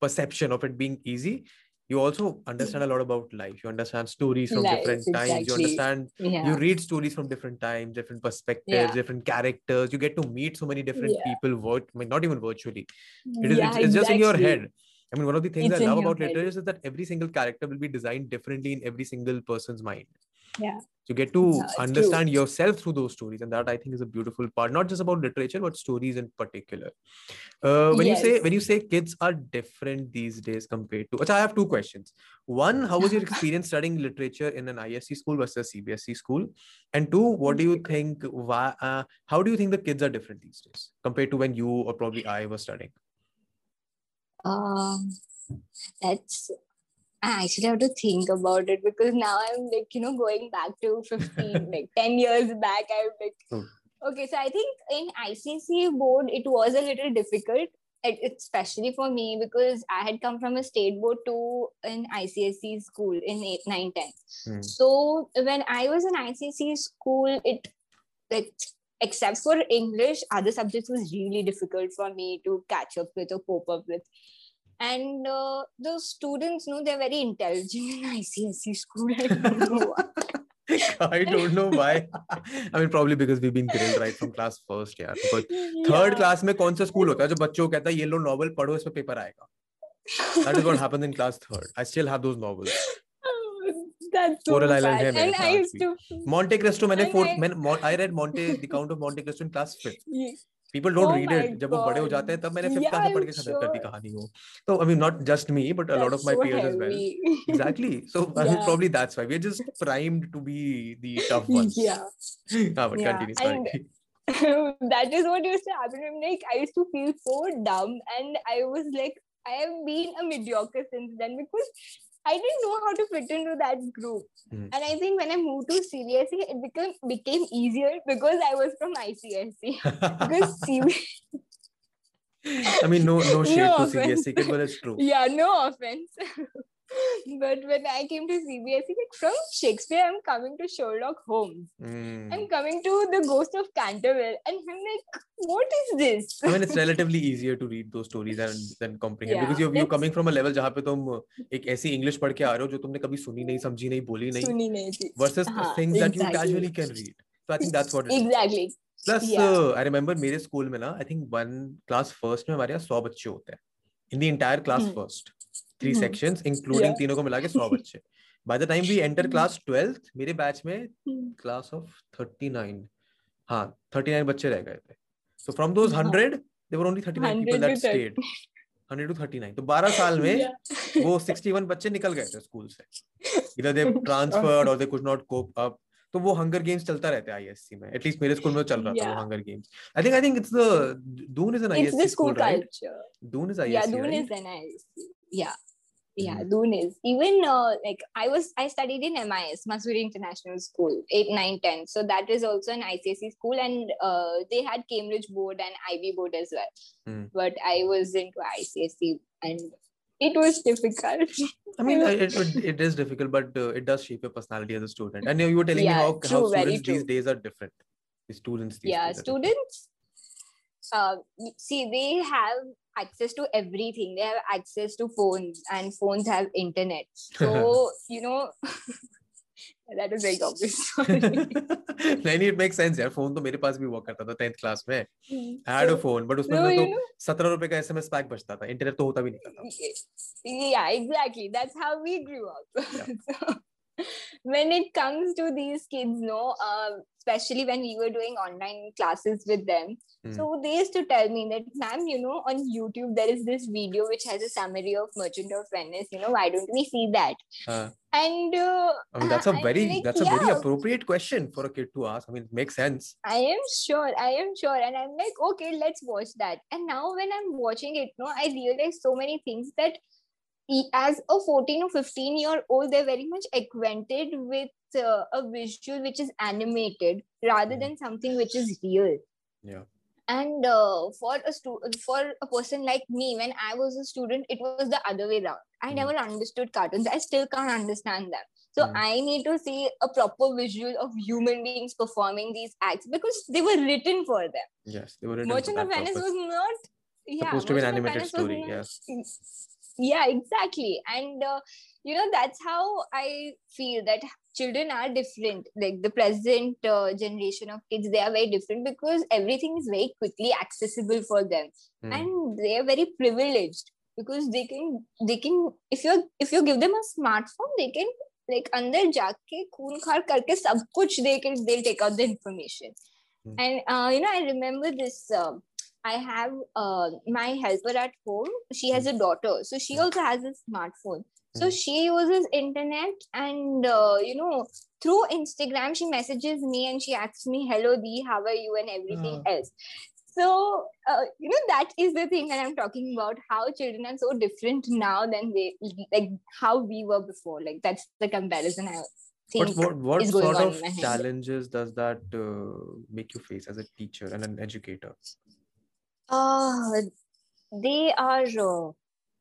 perception 0.00 0.52
of 0.52 0.62
it 0.64 0.76
being 0.76 1.00
easy 1.04 1.44
you 1.88 1.98
also 1.98 2.40
understand 2.46 2.84
a 2.84 2.86
lot 2.86 3.00
about 3.00 3.32
life 3.32 3.62
you 3.64 3.68
understand 3.70 4.08
stories 4.08 4.52
from 4.52 4.62
life, 4.62 4.78
different 4.78 5.06
times 5.12 5.46
you 5.48 5.54
understand 5.54 6.08
yeah. 6.18 6.46
you 6.46 6.56
read 6.56 6.80
stories 6.80 7.14
from 7.14 7.28
different 7.28 7.60
times 7.60 7.94
different 7.94 8.22
perspectives 8.22 8.88
yeah. 8.88 8.92
different 8.92 9.24
characters 9.24 9.92
you 9.92 9.98
get 9.98 10.14
to 10.16 10.28
meet 10.28 10.56
so 10.56 10.66
many 10.66 10.82
different 10.82 11.14
yeah. 11.16 11.32
people 11.32 11.56
What? 11.56 11.84
I 11.94 11.98
mean, 11.98 12.08
not 12.08 12.24
even 12.24 12.40
virtually 12.40 12.86
it 13.26 13.50
is 13.50 13.58
it's, 13.58 13.66
it's 13.68 13.76
exactly. 13.76 13.92
just 13.92 14.10
in 14.10 14.18
your 14.18 14.36
head 14.36 14.68
i 15.12 15.16
mean 15.16 15.26
one 15.26 15.34
of 15.34 15.42
the 15.42 15.48
things 15.48 15.72
it's 15.72 15.80
i 15.80 15.86
love 15.86 15.98
about 15.98 16.18
head. 16.18 16.28
literature 16.28 16.60
is 16.60 16.64
that 16.64 16.80
every 16.84 17.06
single 17.06 17.28
character 17.28 17.66
will 17.66 17.78
be 17.78 17.88
designed 17.88 18.28
differently 18.28 18.74
in 18.74 18.80
every 18.84 19.04
single 19.04 19.40
person's 19.40 19.82
mind 19.82 20.06
yeah. 20.58 20.78
you 21.08 21.14
get 21.14 21.32
to 21.32 21.42
true. 21.42 21.68
understand 21.78 22.28
yourself 22.28 22.78
through 22.78 22.92
those 22.92 23.12
stories 23.14 23.40
and 23.40 23.52
that 23.52 23.68
i 23.72 23.76
think 23.76 23.94
is 23.94 24.02
a 24.02 24.06
beautiful 24.06 24.48
part 24.56 24.72
not 24.72 24.88
just 24.88 25.00
about 25.04 25.20
literature 25.20 25.60
but 25.60 25.76
stories 25.76 26.16
in 26.16 26.30
particular. 26.38 26.90
Uh, 27.62 27.92
when 27.92 28.06
you 28.06 28.16
say 28.16 28.40
when 28.40 28.52
you 28.52 28.60
say 28.60 28.78
kids 28.80 29.16
are 29.20 29.32
different 29.32 30.12
these 30.12 30.40
days 30.40 30.66
compared 30.66 31.10
to 31.10 31.16
Achha, 31.18 31.30
i 31.30 31.38
have 31.40 31.54
two 31.54 31.66
questions. 31.66 32.12
One 32.46 32.84
how 32.84 32.98
was 33.00 33.12
your 33.12 33.22
experience 33.28 33.68
studying 33.68 33.98
literature 33.98 34.48
in 34.48 34.68
an 34.68 34.78
isc 34.78 35.16
school 35.16 35.36
versus 35.36 35.72
cbse 35.74 36.08
E 36.08 36.14
school? 36.14 36.46
And 36.92 37.10
two 37.10 37.26
what 37.44 37.56
do 37.56 37.64
you 37.64 37.78
think 37.78 38.22
why 38.24 38.74
uh, 38.80 39.02
how 39.26 39.42
do 39.42 39.50
you 39.50 39.56
think 39.56 39.72
the 39.72 39.78
kids 39.78 40.02
are 40.02 40.08
different 40.08 40.42
these 40.42 40.60
days 40.60 40.90
compared 41.02 41.30
to 41.32 41.36
when 41.36 41.54
you 41.54 41.68
or 41.68 41.94
probably 41.94 42.26
i 42.26 42.46
was 42.46 42.62
studying? 42.62 42.92
Um, 44.44 45.10
that's 46.00 46.50
I 47.22 47.44
actually 47.44 47.66
have 47.66 47.78
to 47.80 47.88
think 47.88 48.28
about 48.28 48.68
it 48.68 48.80
because 48.84 49.12
now 49.12 49.38
I'm 49.50 49.64
like, 49.64 49.88
you 49.92 50.00
know, 50.00 50.16
going 50.16 50.50
back 50.50 50.70
to 50.82 51.02
15, 51.08 51.70
like 51.72 51.90
10 51.96 52.18
years 52.18 52.48
back. 52.60 52.84
I'm 52.90 53.10
like, 53.20 53.34
Oh. 53.50 53.64
okay, 54.10 54.26
so 54.26 54.36
I 54.36 54.48
think 54.48 54.76
in 54.92 55.08
ICSE 55.26 55.98
board, 55.98 56.26
it 56.28 56.44
was 56.46 56.74
a 56.74 56.80
little 56.80 57.12
difficult, 57.12 57.68
especially 58.38 58.92
for 58.94 59.10
me 59.10 59.38
because 59.42 59.84
I 59.90 60.04
had 60.04 60.20
come 60.20 60.38
from 60.38 60.56
a 60.56 60.62
state 60.62 61.00
board 61.00 61.18
to 61.26 61.68
an 61.82 62.06
ICSE 62.14 62.82
school 62.82 63.18
in 63.20 63.42
8, 63.42 63.60
9, 63.66 63.92
10. 63.96 64.04
Hmm. 64.44 64.62
So 64.62 65.30
when 65.34 65.64
I 65.68 65.88
was 65.88 66.04
in 66.04 66.14
ICSE 66.14 66.76
school, 66.78 67.40
it 67.44 67.66
like 68.30 68.52
except 69.00 69.38
for 69.38 69.56
English, 69.70 70.22
other 70.30 70.52
subjects 70.52 70.90
was 70.90 71.12
really 71.12 71.42
difficult 71.42 71.90
for 71.94 72.12
me 72.14 72.40
to 72.44 72.64
catch 72.68 72.98
up 72.98 73.08
with 73.16 73.32
or 73.32 73.40
cope 73.40 73.68
up 73.68 73.84
with. 73.88 74.02
And 74.80 75.26
uh, 75.26 75.62
the 75.78 75.98
students, 75.98 76.66
know 76.68 76.82
they're 76.84 76.98
very 76.98 77.20
intelligent 77.20 78.04
in 78.04 78.04
ICSE 78.18 78.76
school. 78.76 79.08
I 79.18 79.26
don't 79.26 79.58
know 79.70 79.86
why. 79.92 80.04
I 81.00 81.24
don't 81.24 81.54
know 81.54 81.68
why. 81.68 82.06
I 82.72 82.78
mean, 82.78 82.88
probably 82.90 83.16
because 83.16 83.40
we've 83.40 83.54
been 83.54 83.66
grilled 83.66 83.98
right 83.98 84.14
from 84.14 84.32
class 84.32 84.60
first, 84.68 84.98
yeah. 85.00 85.14
Because 85.22 85.46
Yeah. 85.50 86.14
Class 86.20 86.44
में 86.44 86.54
कौन 86.54 86.74
सा 86.80 86.84
school 86.92 87.08
होता 87.08 87.22
है 87.24 87.28
जो 87.28 87.36
बच्चों 87.44 87.66
को 87.66 87.72
कहता 87.72 87.90
है 87.90 87.96
ये 87.96 88.04
लो 88.12 88.18
नॉवल 88.28 88.48
पढ़ो 88.58 88.76
इस 88.76 88.82
पे 88.82 88.90
पेपर 89.00 89.18
आएगा 89.18 89.48
that 90.44 90.56
is 90.56 90.64
what 90.64 90.78
happens 90.80 91.04
in 91.04 91.12
class 91.12 91.38
third 91.44 91.66
I 91.78 91.84
still 91.92 92.08
have 92.08 92.18
those 92.28 92.36
novels 92.46 92.86
That's 94.12 94.44
so 94.48 94.52
Coral 94.52 94.70
Island 94.74 95.02
है. 95.04 95.10
मेरे 95.12 95.32
I 95.46 95.48
used 95.54 95.74
to. 95.80 95.88
Monte 96.34 96.58
Cristo 96.60 96.86
मैंने 96.92 97.04
fourth 97.14 97.42
I- 97.72 97.80
I 97.88 97.96
read 98.00 98.14
Monte 98.20 98.44
the 98.62 98.70
Count 98.74 98.94
of 98.94 99.02
Monte 99.02 99.24
Cristo 99.26 99.44
in 99.46 99.50
class 99.56 99.74
fifth. 99.82 100.06
People 100.72 100.94
don't 100.94 101.14
read 101.14 101.32
it 101.32 101.58
जब 101.60 101.70
वो 101.74 101.78
बड़े 101.86 102.00
हो 102.00 102.08
जाते 102.08 102.32
हैं 102.32 102.40
तब 102.40 102.52
मैंने 102.54 102.68
फिफ्थ 102.68 102.88
क्लास 102.88 103.04
में 103.04 103.14
पढ़ 103.14 103.24
के 103.24 103.32
खत्म 103.32 103.60
कर 103.60 103.72
दी 103.72 103.78
कहानी 103.84 104.14
वो। 104.14 104.28
तो 104.66 104.78
I 104.80 104.86
mean 104.86 104.98
not 104.98 105.22
just 105.32 105.50
me 105.58 105.72
but 105.80 105.90
a 105.90 105.96
lot 106.04 106.12
of 106.14 106.26
my 106.26 106.34
peers 106.42 106.64
as 106.64 106.76
well 106.80 106.96
exactly 107.50 108.00
so 108.14 108.22
probably 108.32 108.88
that's 108.96 109.18
why 109.18 109.26
we 109.28 109.34
are 109.34 109.40
just 109.50 109.84
primed 109.84 110.32
to 110.32 110.40
be 110.50 110.58
the 111.04 111.28
tough 111.30 111.46
ones 111.50 111.78
या 111.84 111.94
हाँ 112.80 112.90
but 112.90 113.04
continue 113.04 113.34
sorry 113.44 113.86
that 114.90 115.14
is 115.18 115.26
what 115.26 115.46
used 115.48 115.66
to 115.66 115.74
happen. 115.74 116.00
I'm 116.06 116.16
like, 116.22 116.42
I 116.54 116.56
used 116.62 116.74
to 116.78 116.82
feel 116.88 117.12
so 117.26 117.36
dumb, 117.68 117.92
and 118.14 118.38
I 118.54 118.56
was 118.72 118.90
like, 118.96 119.14
I 119.46 119.54
have 119.60 119.70
been 119.86 120.18
a 120.22 120.24
mediocre 120.26 120.82
since 120.90 121.14
then 121.20 121.38
because 121.38 121.70
I 122.30 122.32
didn't 122.44 122.62
know 122.64 122.76
how 122.84 122.92
to 122.98 123.04
fit 123.12 123.30
into 123.36 123.54
that 123.64 123.78
group. 123.98 124.24
Hmm. 124.50 124.66
And 124.72 124.84
I 124.90 124.94
think 125.02 125.20
when 125.20 125.30
I 125.32 125.36
moved 125.36 125.70
to 125.70 125.76
CBSE, 125.90 126.40
it 126.52 126.58
became 126.66 126.92
became 127.14 127.44
easier 127.60 127.92
because 128.06 128.38
I 128.50 128.54
was 128.62 128.72
from 128.80 128.92
ICSE. 128.94 129.78
Because 130.24 130.60
CB- 130.66 131.04
I 132.84 132.86
mean 132.86 133.04
no 133.04 133.18
no 133.18 133.44
shade 133.52 133.56
No 133.58 133.76
to 133.78 133.82
offense. 133.84 134.26
CBSE 134.26 134.48
but 134.50 134.60
it's 134.60 134.80
true 134.80 134.96
yeah, 134.98 135.26
no 135.42 135.48
offense. 135.68 136.10
but 137.40 137.58
when 137.70 137.86
I 137.86 138.06
came 138.08 138.26
to 138.28 138.34
CBSE, 138.34 138.92
like 139.00 139.14
from 139.18 139.32
Shakespeare, 139.52 140.02
I'm 140.04 140.20
coming 140.22 140.56
to 140.60 140.68
Sherlock 140.68 141.16
Holmes. 141.26 141.68
Hmm. 141.80 142.32
I'm 142.32 142.46
coming 142.48 142.82
to 142.82 143.06
the 143.12 143.20
Ghost 143.26 143.54
of 143.54 143.66
Canterville, 143.74 144.36
and 144.46 144.56
I'm 144.70 144.80
like, 144.88 145.22
what 145.52 145.66
is 145.80 145.98
this? 145.98 146.40
I 146.44 146.48
mean, 146.52 146.62
it's 146.62 146.76
relatively 146.76 147.18
easier 147.18 147.56
to 147.56 147.66
read 147.68 147.92
those 147.92 148.06
stories 148.06 148.38
and 148.38 148.54
then 148.80 148.98
comprehend 148.98 149.40
because 149.40 149.58
Yeah, 149.58 149.66
you're, 149.66 149.74
you're 149.74 149.84
it's- 149.84 149.94
coming 149.96 150.12
from 150.12 150.28
a 150.28 150.32
level 150.32 150.52
जहाँ 150.52 150.70
पे 150.78 150.82
तुम 150.90 151.06
एक 151.54 151.66
ऐसी 151.76 151.94
English 151.94 152.16
पढ़ 152.24 152.32
के 152.40 152.44
आ 152.44 152.52
रहे 152.54 152.66
हो 152.66 152.72
जो 152.72 152.78
तुमने 152.88 152.98
कभी 152.98 153.16
सुनी 153.28 153.44
नहीं 153.44 153.58
समझी 153.68 153.88
नहीं 153.88 154.00
बोली 154.10 154.30
नहीं 154.30 154.44
सुनी 154.44 154.68
नहीं 154.68 154.90
थी 154.92 155.10
versus 155.24 155.48
हाँ, 155.48 155.74
things 155.76 155.96
exactly. 155.96 156.18
that 156.18 156.32
you 156.32 156.38
casually 156.38 156.70
can 156.80 156.88
read. 157.00 157.14
So 157.48 157.54
I 157.54 157.58
think 157.58 157.72
that's 157.72 157.94
what 157.94 158.06
it 158.06 158.12
is. 158.12 158.22
Exactly. 158.26 158.66
Plus, 159.06 159.26
yeah. 159.30 159.42
uh, 159.42 159.72
I 159.76 159.82
remember 159.88 160.14
मेरे 160.26 160.38
स्कूल 160.38 160.68
में 160.70 160.78
ना 160.78 160.96
I 160.98 161.04
think 161.10 161.28
one 161.40 161.52
class 161.90 162.10
first 162.24 162.48
में 162.48 162.54
हमारे 162.54 162.74
यहाँ 162.74 162.84
सौ 162.86 163.00
बच्चे 163.02 163.30
होते 163.30 163.52
हैं. 163.52 163.58
In 164.12 164.20
the 164.24 164.28
entire 164.34 164.60
class 164.68 164.84
Hmm. 164.88 164.94
Three 165.80 165.94
section 165.94 166.36
including 166.46 166.94
तीनों 166.98 167.16
को 167.16 167.22
मिला 167.22 167.40
के 167.40 167.48
सौ 167.48 167.68
बच्चे। 167.70 168.00
By 168.46 168.58
the 168.58 168.68
time 168.68 168.84
we 168.84 168.98
enter 168.98 169.28
class 169.28 169.60
twelfth 169.66 170.10
मेरे 170.16 170.32
बैच 170.34 170.62
में 170.66 170.88
क्लास 171.08 171.70
ऑफ़ 171.74 171.90
थर्टी 172.20 172.50
नाइन 172.50 172.86
हाँ 173.48 173.64
थर्टी 173.96 174.10
नाइन 174.10 174.24
बच्चे 174.26 174.48
रह 174.48 174.60
गए 174.62 174.76
थे। 174.76 174.94
So 175.38 175.52
from 175.52 175.74
those 175.74 175.94
hundred 175.94 176.34
there were 176.36 176.86
only 176.86 177.00
thirty 177.00 177.20
nine 177.20 177.44
people 177.44 177.60
that 177.60 177.78
state 177.78 178.20
hundred 178.90 179.08
to 179.08 179.14
thirty 179.14 179.38
nine 179.40 179.54
तो 179.54 179.62
बारह 179.64 179.90
साल 179.96 180.20
में 180.20 180.46
वो 181.04 181.18
सिक्सटी 181.20 181.52
वन 181.52 181.66
बच्चे 181.66 181.90
निकल 181.90 182.12
गए 182.12 182.24
थे 182.26 182.40
स्कूल 182.40 182.68
से। 182.68 182.84
इधर 183.58 183.72
दे 183.72 183.84
ट्रांसफर्ड 183.90 184.68
और 184.68 184.78
दे 184.78 184.86
कुछ 184.86 185.02
नॉट 185.04 185.26
कोप 185.28 185.58
अप 185.58 185.78
तो 186.14 186.18
वो 186.18 186.32
हंगर 186.34 186.62
गेम्स 186.62 186.86
चलता 186.86 187.10
रहता 187.10 187.32
है 187.32 187.36
आईएससी 187.36 187.76
में। 187.76 187.90
एटलीस्ट 187.90 188.22
मेरे 188.22 188.34
स्कूल 188.34 188.52
में 188.52 188.62
चल 188.62 188.80
रहा 188.82 188.94
था 188.94 189.08
वो 189.08 189.20
Hunger 189.20 189.40
Games 189.48 189.70
I 189.96 190.04
think 190.04 190.14
I 190.14 190.22
think 190.22 190.36
it's 190.36 190.54
the 190.54 191.26
Doon 191.30 191.54
is 191.56 191.64
an 191.64 191.72
ISC 191.72 192.08
school 192.08 192.34
right 192.36 192.78
Doon 193.32 193.50
is 193.50 193.60
ISC 193.60 193.92
या 193.92 194.00
डून 194.00 194.12
इज़ 194.14 194.32
एन 194.34 194.46
आईएससी 194.46 195.12
या 195.34 195.56
Yeah. 196.26 196.42
Doon 196.42 196.74
is. 196.74 196.98
Even 197.04 197.42
uh, 197.46 197.72
like 197.84 198.00
I 198.14 198.28
was, 198.28 198.52
I 198.56 198.68
studied 198.68 199.02
in 199.04 199.14
MIS, 199.14 199.64
Mussoorie 199.68 200.02
International 200.02 200.58
School, 200.58 201.02
8, 201.10 201.28
9, 201.30 201.60
10. 201.62 201.86
So 201.86 202.02
that 202.02 202.28
is 202.28 202.44
also 202.44 202.72
an 202.72 202.82
ICSE 202.82 203.32
school, 203.32 203.58
and 203.58 203.90
uh, 204.02 204.44
they 204.50 204.62
had 204.62 204.82
Cambridge 204.90 205.28
board 205.28 205.60
and 205.60 205.74
IB 205.92 206.14
board 206.16 206.34
as 206.34 206.52
well. 206.52 206.66
Hmm. 207.06 207.24
But 207.32 207.54
I 207.64 207.82
was 207.84 208.14
into 208.14 208.40
ICSE, 208.60 209.20
and 209.42 209.60
it 210.20 210.36
was 210.36 210.62
difficult. 210.62 211.30
I 211.78 211.82
mean 211.84 212.02
it, 212.02 212.34
it, 212.34 212.64
it 212.64 212.80
is 212.80 212.94
difficult 212.96 213.30
but 213.30 213.56
uh, 213.56 213.68
it 213.68 213.84
does 213.84 214.04
shape 214.04 214.22
your 214.22 214.30
personality 214.30 214.74
as 214.74 214.82
a 214.82 214.88
student 214.88 215.28
and 215.28 215.40
you 215.40 215.56
were 215.56 215.64
telling 215.64 215.84
Yeah, 215.84 215.98
me 215.98 216.02
how, 216.02 216.12
how 216.12 216.40
true, 216.40 216.50
very 216.50 216.76
students 216.76 216.86
these 216.86 217.04
days 217.04 217.26
are 217.28 217.36
different 217.36 217.72
the 218.28 218.34
students 218.34 218.78
these 218.78 218.90
yeah 218.90 219.06
days 219.06 219.18
are 219.18 219.22
different. 219.22 219.44
students 219.44 219.87
uh, 220.93 221.15
y- 221.37 221.53
see 221.57 221.89
they 221.91 222.21
have 222.29 222.63
access 222.97 223.33
to 223.33 223.47
everything 223.53 224.15
they 224.15 224.21
have 224.21 224.41
access 224.55 224.95
to 224.95 225.07
phones 225.17 225.61
and 225.71 225.93
phones 225.95 226.27
have 226.27 226.47
internet 226.53 227.05
so 227.17 227.91
you 228.09 228.21
know 228.21 228.51
that 229.97 230.13
is 230.13 230.21
very 230.23 230.41
obvious 230.41 230.75
sorry. 230.89 231.19
नहीं 231.19 232.37
नहीं 232.37 232.47
it 232.51 232.57
makes 232.61 232.79
sense 232.81 232.99
यार 232.99 233.09
phone 233.17 233.35
तो 233.35 233.41
मेरे 233.41 233.57
पास 233.65 233.77
भी 233.77 233.85
हुआ 233.85 233.99
करता 234.07 234.25
था 234.25 234.35
10th 234.43 234.59
class 234.59 234.85
में 234.89 235.05
I 235.65 235.73
had 235.79 235.89
a 235.89 235.95
So, 235.95 235.99
phone 236.03 236.25
but 236.29 236.39
उसमें 236.39 236.57
no, 236.59 236.63
से 236.63 236.71
you 236.71 236.79
तो 236.79 236.85
know, 236.93 237.01
17 237.25 237.49
रुपए 237.51 237.67
का 237.67 237.77
एसएमएस 237.77 238.07
पैक 238.11 238.27
बचता 238.29 238.55
था 238.55 238.65
इंटरनेट 238.73 238.97
तो 238.97 239.05
होता 239.05 239.21
भी 239.21 239.31
नहीं 239.31 239.39
था 239.39 239.69
y- 239.81 240.71
yeah 240.71 240.89
exactly 240.95 241.49
that's 241.53 241.77
how 241.83 241.91
we 242.07 242.15
grew 242.25 242.47
up 242.55 242.81
Yeah. 242.97 243.13
so, 243.27 243.55
when 244.42 244.72
it 244.72 244.92
comes 244.94 245.34
to 245.34 245.52
these 245.54 245.86
kids 245.90 246.20
no 246.20 246.54
uh, 246.64 246.90
especially 247.18 247.64
when 247.64 247.80
we 247.80 247.96
were 247.98 248.10
doing 248.10 248.34
online 248.34 248.90
classes 248.96 249.44
with 249.46 249.66
them 249.66 249.96
Hmm. 250.24 250.32
so 250.32 250.60
they 250.62 250.74
used 250.74 250.92
to 250.94 251.04
tell 251.06 251.28
me 251.28 251.48
that 251.50 251.62
ma'am 251.76 252.08
you 252.08 252.18
know 252.20 252.42
on 252.50 252.56
youtube 252.76 253.14
there 253.14 253.30
is 253.30 253.44
this 253.44 253.66
video 253.66 254.04
which 254.08 254.24
has 254.28 254.42
a 254.42 254.48
summary 254.48 254.96
of 254.96 255.08
merchant 255.14 255.52
of 255.52 255.64
venice 255.72 256.08
you 256.10 256.18
know 256.18 256.30
why 256.30 256.48
don't 256.48 256.68
we 256.72 256.84
see 256.84 257.08
that 257.12 257.36
हाँ. 257.68 257.92
and 258.12 258.54
uh, 258.54 258.92
I 259.14 259.18
mean, 259.20 259.28
that's 259.28 259.46
a 259.46 259.52
very 259.52 259.88
like, 259.88 260.02
that's 260.02 260.20
a 260.20 260.24
very 260.24 260.48
appropriate 260.50 261.06
question 261.06 261.52
for 261.52 261.66
a 261.66 261.68
kid 261.68 261.88
to 261.94 262.06
ask. 262.06 262.26
I 262.28 262.32
mean, 262.32 262.44
it 262.44 262.52
makes 262.52 262.74
sense. 262.74 263.16
I 263.22 263.36
am 263.36 263.58
sure, 263.84 264.10
I 264.18 264.30
am 264.30 264.54
sure. 264.58 264.74
And 264.74 264.96
I'm 264.96 265.10
like, 265.10 265.34
okay, 265.50 265.76
let's 265.78 266.00
watch 266.02 266.28
that. 266.38 266.58
And 266.72 266.86
now 266.86 267.14
when 267.14 267.28
I'm 267.30 267.58
watching 267.58 267.96
it, 267.96 268.08
no, 268.18 268.26
I 268.26 268.46
realize 268.46 269.00
so 269.02 269.14
many 269.14 269.42
things 269.44 269.72
that 269.76 269.98
as 270.92 271.20
a 271.30 271.40
14 271.40 271.82
or 271.84 271.90
15 271.90 272.38
year 272.38 272.62
old, 272.68 272.90
they're 272.92 273.04
very 273.04 273.26
much 273.26 273.44
acquainted 273.54 274.28
with 274.32 274.68
uh, 274.96 275.24
a 275.32 275.48
visual 275.50 276.02
which 276.02 276.20
is 276.20 276.30
animated 276.40 277.22
rather 277.42 277.74
Mhm. 277.76 277.80
than 277.80 277.96
something 277.96 278.36
which 278.36 278.54
is 278.54 278.78
real. 278.82 279.18
Yeah. 279.62 279.82
And 280.28 280.64
uh, 280.66 281.10
for 281.18 281.36
a 281.36 281.52
stu- 281.52 281.80
for 282.04 282.32
a 282.42 282.46
person 282.46 282.82
like 282.82 283.02
me, 283.08 283.36
when 283.36 283.52
I 283.70 283.74
was 283.76 283.96
a 283.96 284.04
student, 284.04 284.44
it 284.50 284.58
was 284.60 284.90
the 284.90 285.00
other 285.08 285.26
way 285.28 285.42
around. 285.42 285.58
I 285.82 285.90
Mhm. 285.92 285.96
never 285.96 286.16
understood 286.16 286.72
cartoons. 286.72 287.06
I 287.06 287.18
still 287.18 287.46
can't 287.46 287.70
understand 287.70 288.32
them. 288.32 288.46
So 288.72 288.82
Mhm. 288.84 288.92
I 288.94 289.20
need 289.20 289.44
to 289.44 289.58
see 289.58 289.90
a 290.02 290.08
proper 290.08 290.54
visual 290.54 290.94
of 291.04 291.14
human 291.16 291.62
beings 291.64 291.94
performing 291.94 292.52
these 292.52 292.76
acts 292.82 293.06
because 293.06 293.44
they 293.48 293.62
were 293.62 293.78
written 293.88 294.24
for 294.26 294.42
them. 294.42 294.68
Yes, 294.84 295.16
they 295.20 295.26
were 295.26 295.36
written 295.36 295.48
for 295.50 295.54
Merchant 295.54 295.78
of 295.78 295.88
Venice 295.88 296.10
purpose. 296.14 296.22
was 296.22 296.34
not 296.34 296.76
yeah, 297.26 297.44
supposed 297.50 297.66
to 297.68 297.74
be 297.74 297.80
an 297.80 297.86
animated 297.86 298.26
story. 298.26 298.64
Yes 298.66 299.00
yeah 299.99 300.25
exactly 300.27 300.99
and 301.15 301.43
uh, 301.43 301.59
you 302.03 302.15
know 302.15 302.25
that's 302.31 302.59
how 302.63 302.83
i 303.13 303.51
feel 303.77 304.03
that 304.05 304.21
children 304.55 304.89
are 304.91 305.09
different 305.13 305.67
like 305.83 306.01
the 306.01 306.09
present 306.09 306.77
uh, 306.85 307.13
generation 307.13 307.69
of 307.69 307.79
kids 307.91 308.09
they 308.11 308.19
are 308.19 308.31
very 308.31 308.49
different 308.49 308.85
because 308.85 309.25
everything 309.31 309.77
is 309.79 309.87
very 309.91 310.13
quickly 310.19 310.53
accessible 310.61 311.21
for 311.33 311.43
them 311.55 311.67
Hmm. 312.03 312.11
and 312.15 312.57
they 312.57 312.77
are 312.77 312.83
very 312.83 313.05
privileged 313.17 313.91
because 314.17 314.49
they 314.51 314.65
can 314.71 315.05
they 315.27 315.37
can 315.37 315.53
if 315.89 316.03
you 316.03 316.15
if 316.39 316.51
you 316.51 316.61
give 316.63 316.79
them 316.81 316.91
a 316.97 317.03
smartphone 317.11 317.77
they 317.77 317.89
can 317.97 318.09
like 318.51 318.67
अंदर 318.79 319.05
जाके 319.17 319.63
खून 319.75 319.99
खार 320.05 320.21
करके 320.31 320.55
सब 320.61 320.81
कुछ 320.95 321.19
they 321.27 321.39
can 321.45 321.55
they'll 321.67 321.85
take 321.89 322.01
out 322.07 322.17
the 322.17 322.25
information 322.31 322.91
Hmm. 323.45 323.55
and 323.59 323.81
uh, 323.93 324.09
you 324.13 324.19
know 324.23 324.33
i 324.33 324.41
remember 324.49 324.91
this 324.99 325.15
uh, 325.37 325.53
I 326.10 326.12
have 326.28 326.52
uh, 326.84 327.10
my 327.38 327.46
helper 327.64 327.96
at 328.04 328.12
home. 328.26 328.50
She 328.80 328.90
has 328.96 329.06
a 329.12 329.16
daughter, 329.24 329.54
so 329.70 329.78
she 329.86 329.96
Mm. 329.96 330.04
also 330.04 330.20
has 330.30 330.44
a 330.50 330.54
smartphone. 330.64 331.24
So 331.60 331.68
Mm. 331.68 331.76
she 331.82 331.94
uses 332.06 332.48
internet, 332.62 333.24
and 333.44 333.86
uh, 333.92 334.16
you 334.30 334.34
know, 334.40 334.66
through 335.02 335.22
Instagram, 335.38 335.96
she 336.00 336.10
messages 336.16 336.62
me 336.74 336.82
and 336.90 337.02
she 337.08 337.14
asks 337.24 337.46
me, 337.54 337.62
"Hello, 337.72 337.96
Dee, 338.06 338.18
how 338.32 338.40
are 338.52 338.60
you?" 338.66 338.76
and 338.82 338.94
everything 338.98 339.40
Ah. 339.46 339.54
else. 339.54 339.72
So 340.38 340.48
uh, 341.12 341.22
you 341.38 341.48
know, 341.54 341.62
that 341.68 341.92
is 341.98 342.14
the 342.14 342.26
thing 342.34 342.48
that 342.48 342.64
I'm 342.64 342.76
talking 342.76 343.14
about. 343.16 343.38
How 343.50 343.62
children 343.80 344.06
are 344.06 344.16
so 344.18 344.32
different 344.44 344.86
now 344.88 345.26
than 345.26 345.52
they 345.52 345.66
like 346.12 346.30
how 346.60 346.74
we 346.92 347.04
were 347.12 347.22
before. 347.32 347.60
Like 347.70 347.80
that's 347.82 348.06
the 348.20 348.28
comparison 348.28 348.88
I 348.88 349.02
think. 349.52 349.76
But 349.76 349.76
what 349.76 349.96
what 349.96 350.26
sort 350.26 350.56
of 350.56 350.74
in 350.76 350.80
my 350.82 350.88
head. 350.88 351.00
challenges 351.08 351.68
does 351.68 351.92
that 351.94 352.20
uh, 352.34 353.00
make 353.20 353.34
you 353.34 353.40
face 353.40 353.66
as 353.66 353.78
a 353.78 353.86
teacher 353.96 354.26
and 354.32 354.44
an 354.44 354.58
educator? 354.60 355.14
Uh, 356.28 357.02
they 357.72 358.12
are. 358.16 358.44
Uh, 358.44 358.92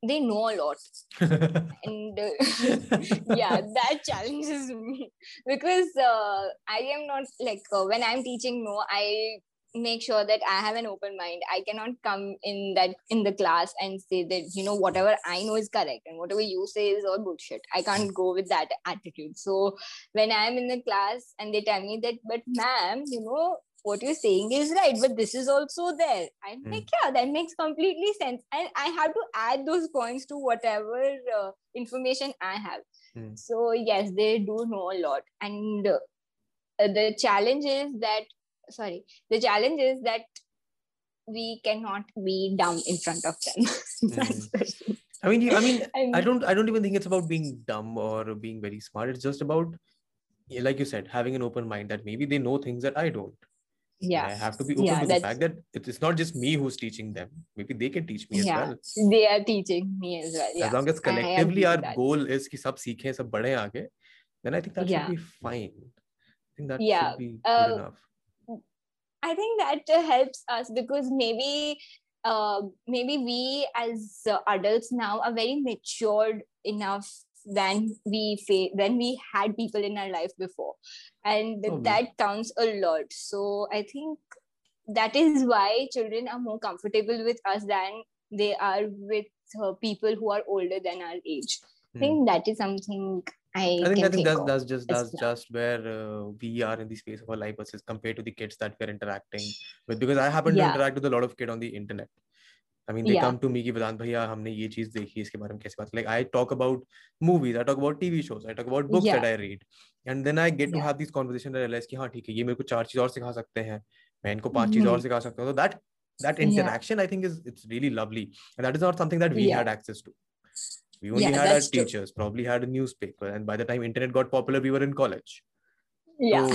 they 0.07 0.19
know 0.19 0.49
a 0.49 0.55
lot. 0.55 0.77
And 1.83 2.19
uh, 2.19 2.29
yeah 3.29 3.61
that 3.61 4.03
challenges 4.05 4.69
me. 4.69 5.11
Because 5.45 5.89
uh, 5.97 6.43
i 6.67 6.79
am 6.95 7.07
not 7.07 7.23
like 7.39 7.63
uh, 7.73 7.85
when 7.85 8.03
i'm 8.03 8.23
teaching 8.23 8.63
no 8.63 8.83
i 8.89 9.37
make 9.75 10.01
sure 10.01 10.25
that 10.25 10.39
i 10.49 10.59
have 10.59 10.75
an 10.75 10.85
open 10.87 11.17
mind. 11.17 11.41
I 11.51 11.61
cannot 11.67 11.89
come 12.03 12.35
in 12.43 12.73
that 12.75 12.95
in 13.09 13.23
the 13.23 13.33
class 13.33 13.73
and 13.81 14.01
say 14.01 14.23
that 14.25 14.51
you 14.53 14.63
know 14.63 14.75
whatever 14.75 15.15
i 15.25 15.43
know 15.43 15.55
is 15.55 15.69
correct 15.69 16.01
and 16.05 16.17
whatever 16.19 16.41
you 16.41 16.67
say 16.67 16.89
is 16.89 17.05
all 17.05 17.19
bullshit. 17.23 17.61
I 17.73 17.81
can't 17.81 18.13
go 18.13 18.33
with 18.33 18.49
that 18.49 18.69
attitude. 18.85 19.37
So 19.37 19.77
when 20.13 20.31
i'm 20.31 20.57
in 20.57 20.67
the 20.67 20.81
class 20.83 21.33
and 21.39 21.53
they 21.53 21.61
tell 21.63 21.81
me 21.81 21.99
that 22.03 22.15
but 22.27 22.41
ma'am 22.47 23.03
you 23.07 23.21
know 23.21 23.57
what 23.87 24.03
you're 24.05 24.19
saying 24.19 24.51
is 24.59 24.71
right, 24.77 24.97
but 25.01 25.15
this 25.19 25.33
is 25.41 25.47
also 25.55 25.87
there. 26.01 26.27
I'm 26.47 26.61
Hmm. 26.63 26.71
like, 26.75 26.89
yeah, 26.97 27.11
that 27.17 27.29
makes 27.35 27.55
completely 27.61 28.13
sense. 28.21 28.43
And 28.59 28.69
I 28.85 28.87
have 28.99 29.13
to 29.19 29.23
add 29.43 29.65
those 29.65 29.87
points 29.97 30.25
to 30.31 30.37
whatever 30.49 31.01
uh, 31.39 31.51
information 31.83 32.33
I 32.41 32.55
have. 32.67 32.81
Hmm. 33.13 33.29
So 33.35 33.71
yes, 33.91 34.11
they 34.21 34.31
do 34.39 34.57
know 34.73 34.91
a 34.95 34.97
lot, 35.05 35.23
and 35.41 35.87
uh, 35.87 35.99
the 36.99 37.15
challenge 37.25 37.65
is 37.65 37.93
that 38.07 38.33
sorry, 38.69 39.03
the 39.29 39.39
challenge 39.39 39.81
is 39.81 40.01
that 40.01 40.21
we 41.27 41.59
cannot 41.63 42.03
be 42.25 42.55
dumb 42.57 42.81
in 42.87 42.97
front 42.97 43.25
of 43.25 43.35
them. 43.45 43.65
That's 44.15 44.49
the 44.49 44.59
thing. 44.59 44.97
I 45.23 45.29
mean, 45.29 45.41
you, 45.41 45.51
I 45.59 45.61
mean, 45.61 45.81
I 46.13 46.21
don't, 46.21 46.43
I 46.43 46.53
don't 46.53 46.69
even 46.69 46.83
think 46.83 46.95
it's 46.95 47.05
about 47.05 47.27
being 47.27 47.61
dumb 47.67 47.97
or 47.97 48.35
being 48.35 48.61
very 48.61 48.79
smart. 48.79 49.09
It's 49.09 49.21
just 49.21 49.41
about, 49.41 49.73
like 50.67 50.79
you 50.79 50.85
said, 50.85 51.07
having 51.07 51.35
an 51.35 51.41
open 51.41 51.67
mind 51.67 51.89
that 51.89 52.05
maybe 52.05 52.25
they 52.25 52.37
know 52.37 52.57
things 52.57 52.83
that 52.83 52.97
I 52.97 53.09
don't 53.09 53.33
yeah 53.99 54.25
i 54.25 54.31
have 54.31 54.57
to 54.57 54.63
be 54.63 54.73
open 54.73 54.85
yeah, 54.85 54.99
to 54.99 55.07
the 55.07 55.19
fact 55.19 55.39
that 55.39 55.53
it's 55.73 56.01
not 56.01 56.15
just 56.15 56.35
me 56.35 56.53
who's 56.53 56.77
teaching 56.77 57.13
them 57.13 57.29
maybe 57.55 57.73
they 57.73 57.89
can 57.89 58.05
teach 58.05 58.29
me 58.29 58.41
yeah, 58.41 58.61
as 58.61 58.93
well 58.95 59.09
they 59.09 59.27
are 59.27 59.43
teaching 59.43 59.95
me 59.99 60.21
as 60.21 60.33
well 60.33 60.51
yeah. 60.53 60.67
as 60.67 60.73
long 60.73 60.87
as 60.87 60.99
collectively 60.99 61.65
our 61.65 61.77
that. 61.77 61.95
goal 61.95 62.25
is 62.37 62.47
ki 62.47 62.57
sab 62.57 62.81
seekhe 62.85 63.13
sab 63.19 63.31
badhe 63.31 63.53
aage 63.61 63.87
then 64.43 64.53
i 64.53 64.61
think 64.61 64.75
that 64.75 64.87
yeah. 64.87 65.05
should 65.05 65.15
be 65.15 65.21
fine 65.45 65.71
i 65.73 66.51
think 66.55 66.69
that 66.69 66.81
yeah. 66.81 67.11
should 67.11 67.19
be 67.19 67.29
good 67.31 67.51
uh, 67.53 67.73
enough 67.77 68.59
i 69.23 69.33
think 69.39 69.61
that 69.61 69.95
helps 70.11 70.43
us 70.57 70.69
because 70.81 71.09
maybe 71.23 71.79
uh, 72.23 72.61
maybe 72.87 73.17
we 73.17 73.67
as 73.75 74.21
adults 74.47 74.91
now 74.91 75.19
are 75.21 75.33
very 75.33 75.61
matured 75.61 76.41
enough 76.65 77.09
than 77.47 77.89
we 78.05 78.37
fa- 78.47 78.75
than 78.77 78.97
we 78.97 79.19
had 79.33 79.55
people 79.55 79.83
in 79.83 79.97
our 79.97 80.09
life 80.09 80.31
before 80.37 80.75
and 81.25 81.63
Probably. 81.63 81.83
that 81.83 82.17
counts 82.17 82.51
a 82.59 82.79
lot 82.81 83.05
so 83.11 83.67
i 83.71 83.81
think 83.91 84.19
that 84.87 85.15
is 85.15 85.43
why 85.45 85.87
children 85.91 86.27
are 86.27 86.39
more 86.39 86.59
comfortable 86.59 87.23
with 87.23 87.39
us 87.45 87.63
than 87.65 88.01
they 88.31 88.55
are 88.55 88.83
with 88.87 89.25
uh, 89.61 89.73
people 89.81 90.15
who 90.15 90.31
are 90.31 90.43
older 90.47 90.79
than 90.83 91.01
our 91.01 91.19
age 91.25 91.59
i 91.95 91.99
Hmm. 91.99 91.99
think 92.05 92.27
that 92.27 92.47
is 92.47 92.57
something 92.57 93.23
i, 93.55 93.67
I 93.83 93.89
think 93.89 94.05
I 94.05 94.09
think 94.09 94.23
that's 94.25 94.41
that's 94.41 94.65
just 94.65 94.87
that's 94.89 95.11
well. 95.13 95.19
just 95.21 95.51
where 95.51 95.81
uh, 95.87 96.23
we 96.41 96.61
are 96.61 96.79
in 96.79 96.87
the 96.87 96.95
space 96.95 97.21
of 97.21 97.29
our 97.29 97.37
life 97.37 97.55
versus 97.57 97.81
compared 97.81 98.17
to 98.17 98.23
the 98.23 98.31
kids 98.31 98.57
that 98.57 98.75
we're 98.79 98.89
interacting 98.89 99.55
with 99.87 99.99
because 99.99 100.17
I 100.17 100.29
happen 100.29 100.55
to 100.55 100.63
interact 100.63 100.95
with 100.95 101.05
a 101.05 101.09
lot 101.09 101.23
of 101.23 101.37
kids 101.37 101.51
on 101.51 101.59
the 101.59 101.67
internet. 101.67 102.09
I 102.87 102.93
mean, 102.93 103.05
they 103.07 103.15
Yeah. 103.15 103.21
come 103.21 103.37
to 103.39 103.49
me 103.49 103.61
कि 103.63 103.71
वेदांत 103.71 103.99
भैया 103.99 104.23
हमने 104.31 104.51
ये 104.51 104.67
चीज़ 104.75 104.91
देखी 104.93 105.21
इसके 105.21 105.37
बारे 105.37 105.53
में 105.53 105.59
कैसे 105.61 105.75
बात 105.79 105.89
like 105.95 106.07
I 106.07 106.23
talk 106.35 106.51
about 106.55 106.85
movies, 107.29 107.57
I 107.57 107.63
talk 107.69 107.77
about 107.83 107.99
TV 108.03 108.21
shows, 108.27 108.45
I 108.45 108.53
talk 108.59 108.67
about 108.73 108.91
books 108.91 109.05
Yeah. 109.05 109.15
that 109.15 109.25
I 109.25 109.33
read, 109.41 109.65
and 110.05 110.25
then 110.27 110.39
I 110.43 110.49
get 110.61 110.71
to 110.73 110.79
Yeah. 110.79 110.87
have 110.87 110.97
these 111.01 111.11
conversations 111.17 111.55
and 111.55 111.63
realize 111.65 111.85
कि 111.91 111.95
हाँ 111.97 112.07
ठीक 112.13 112.29
है 112.29 112.35
ये 112.35 112.43
मेरे 112.43 112.55
को 112.55 112.63
चार 112.73 112.85
चीज़ 112.85 113.01
और 113.01 113.09
सिखा 113.17 113.31
सकते 113.39 113.61
हैं 113.69 113.81
मैं 114.25 114.31
इनको 114.33 114.49
पाँच 114.59 114.73
चीज़ 114.73 114.85
Mhm. 114.85 114.91
और 114.93 115.01
सिखा 115.01 115.19
सकता 115.27 115.43
हूँ 115.43 115.51
so 115.51 115.55
that 115.61 115.77
that 116.27 116.39
interaction 116.47 116.99
Yeah. 116.99 117.03
I 117.05 117.07
think 117.13 117.25
is 117.31 117.35
it's 117.51 117.67
really 117.73 117.89
lovely 117.99 118.25
and 118.57 118.65
that 118.67 118.75
is 118.81 118.85
not 118.87 118.97
something 119.03 119.19
that 119.25 119.35
we 119.41 119.49
Yeah. 119.49 119.57
had 119.57 119.67
access 119.75 120.01
to. 120.07 120.13
We 121.01 121.11
only 121.11 121.31
Yeah, 121.31 121.39
had 121.41 121.51
our 121.51 121.61
true. 121.61 121.85
teachers, 121.85 122.11
probably 122.11 122.45
had 122.51 122.63
a 122.63 122.67
newspaper, 122.67 123.27
and 123.27 123.45
by 123.45 123.57
the 123.57 123.65
time 123.65 123.83
internet 123.83 124.13
got 124.13 124.31
popular, 124.31 124.61
we 124.61 124.71
were 124.77 124.83
in 124.89 124.93
college. 124.93 125.43
yeah 126.18 126.46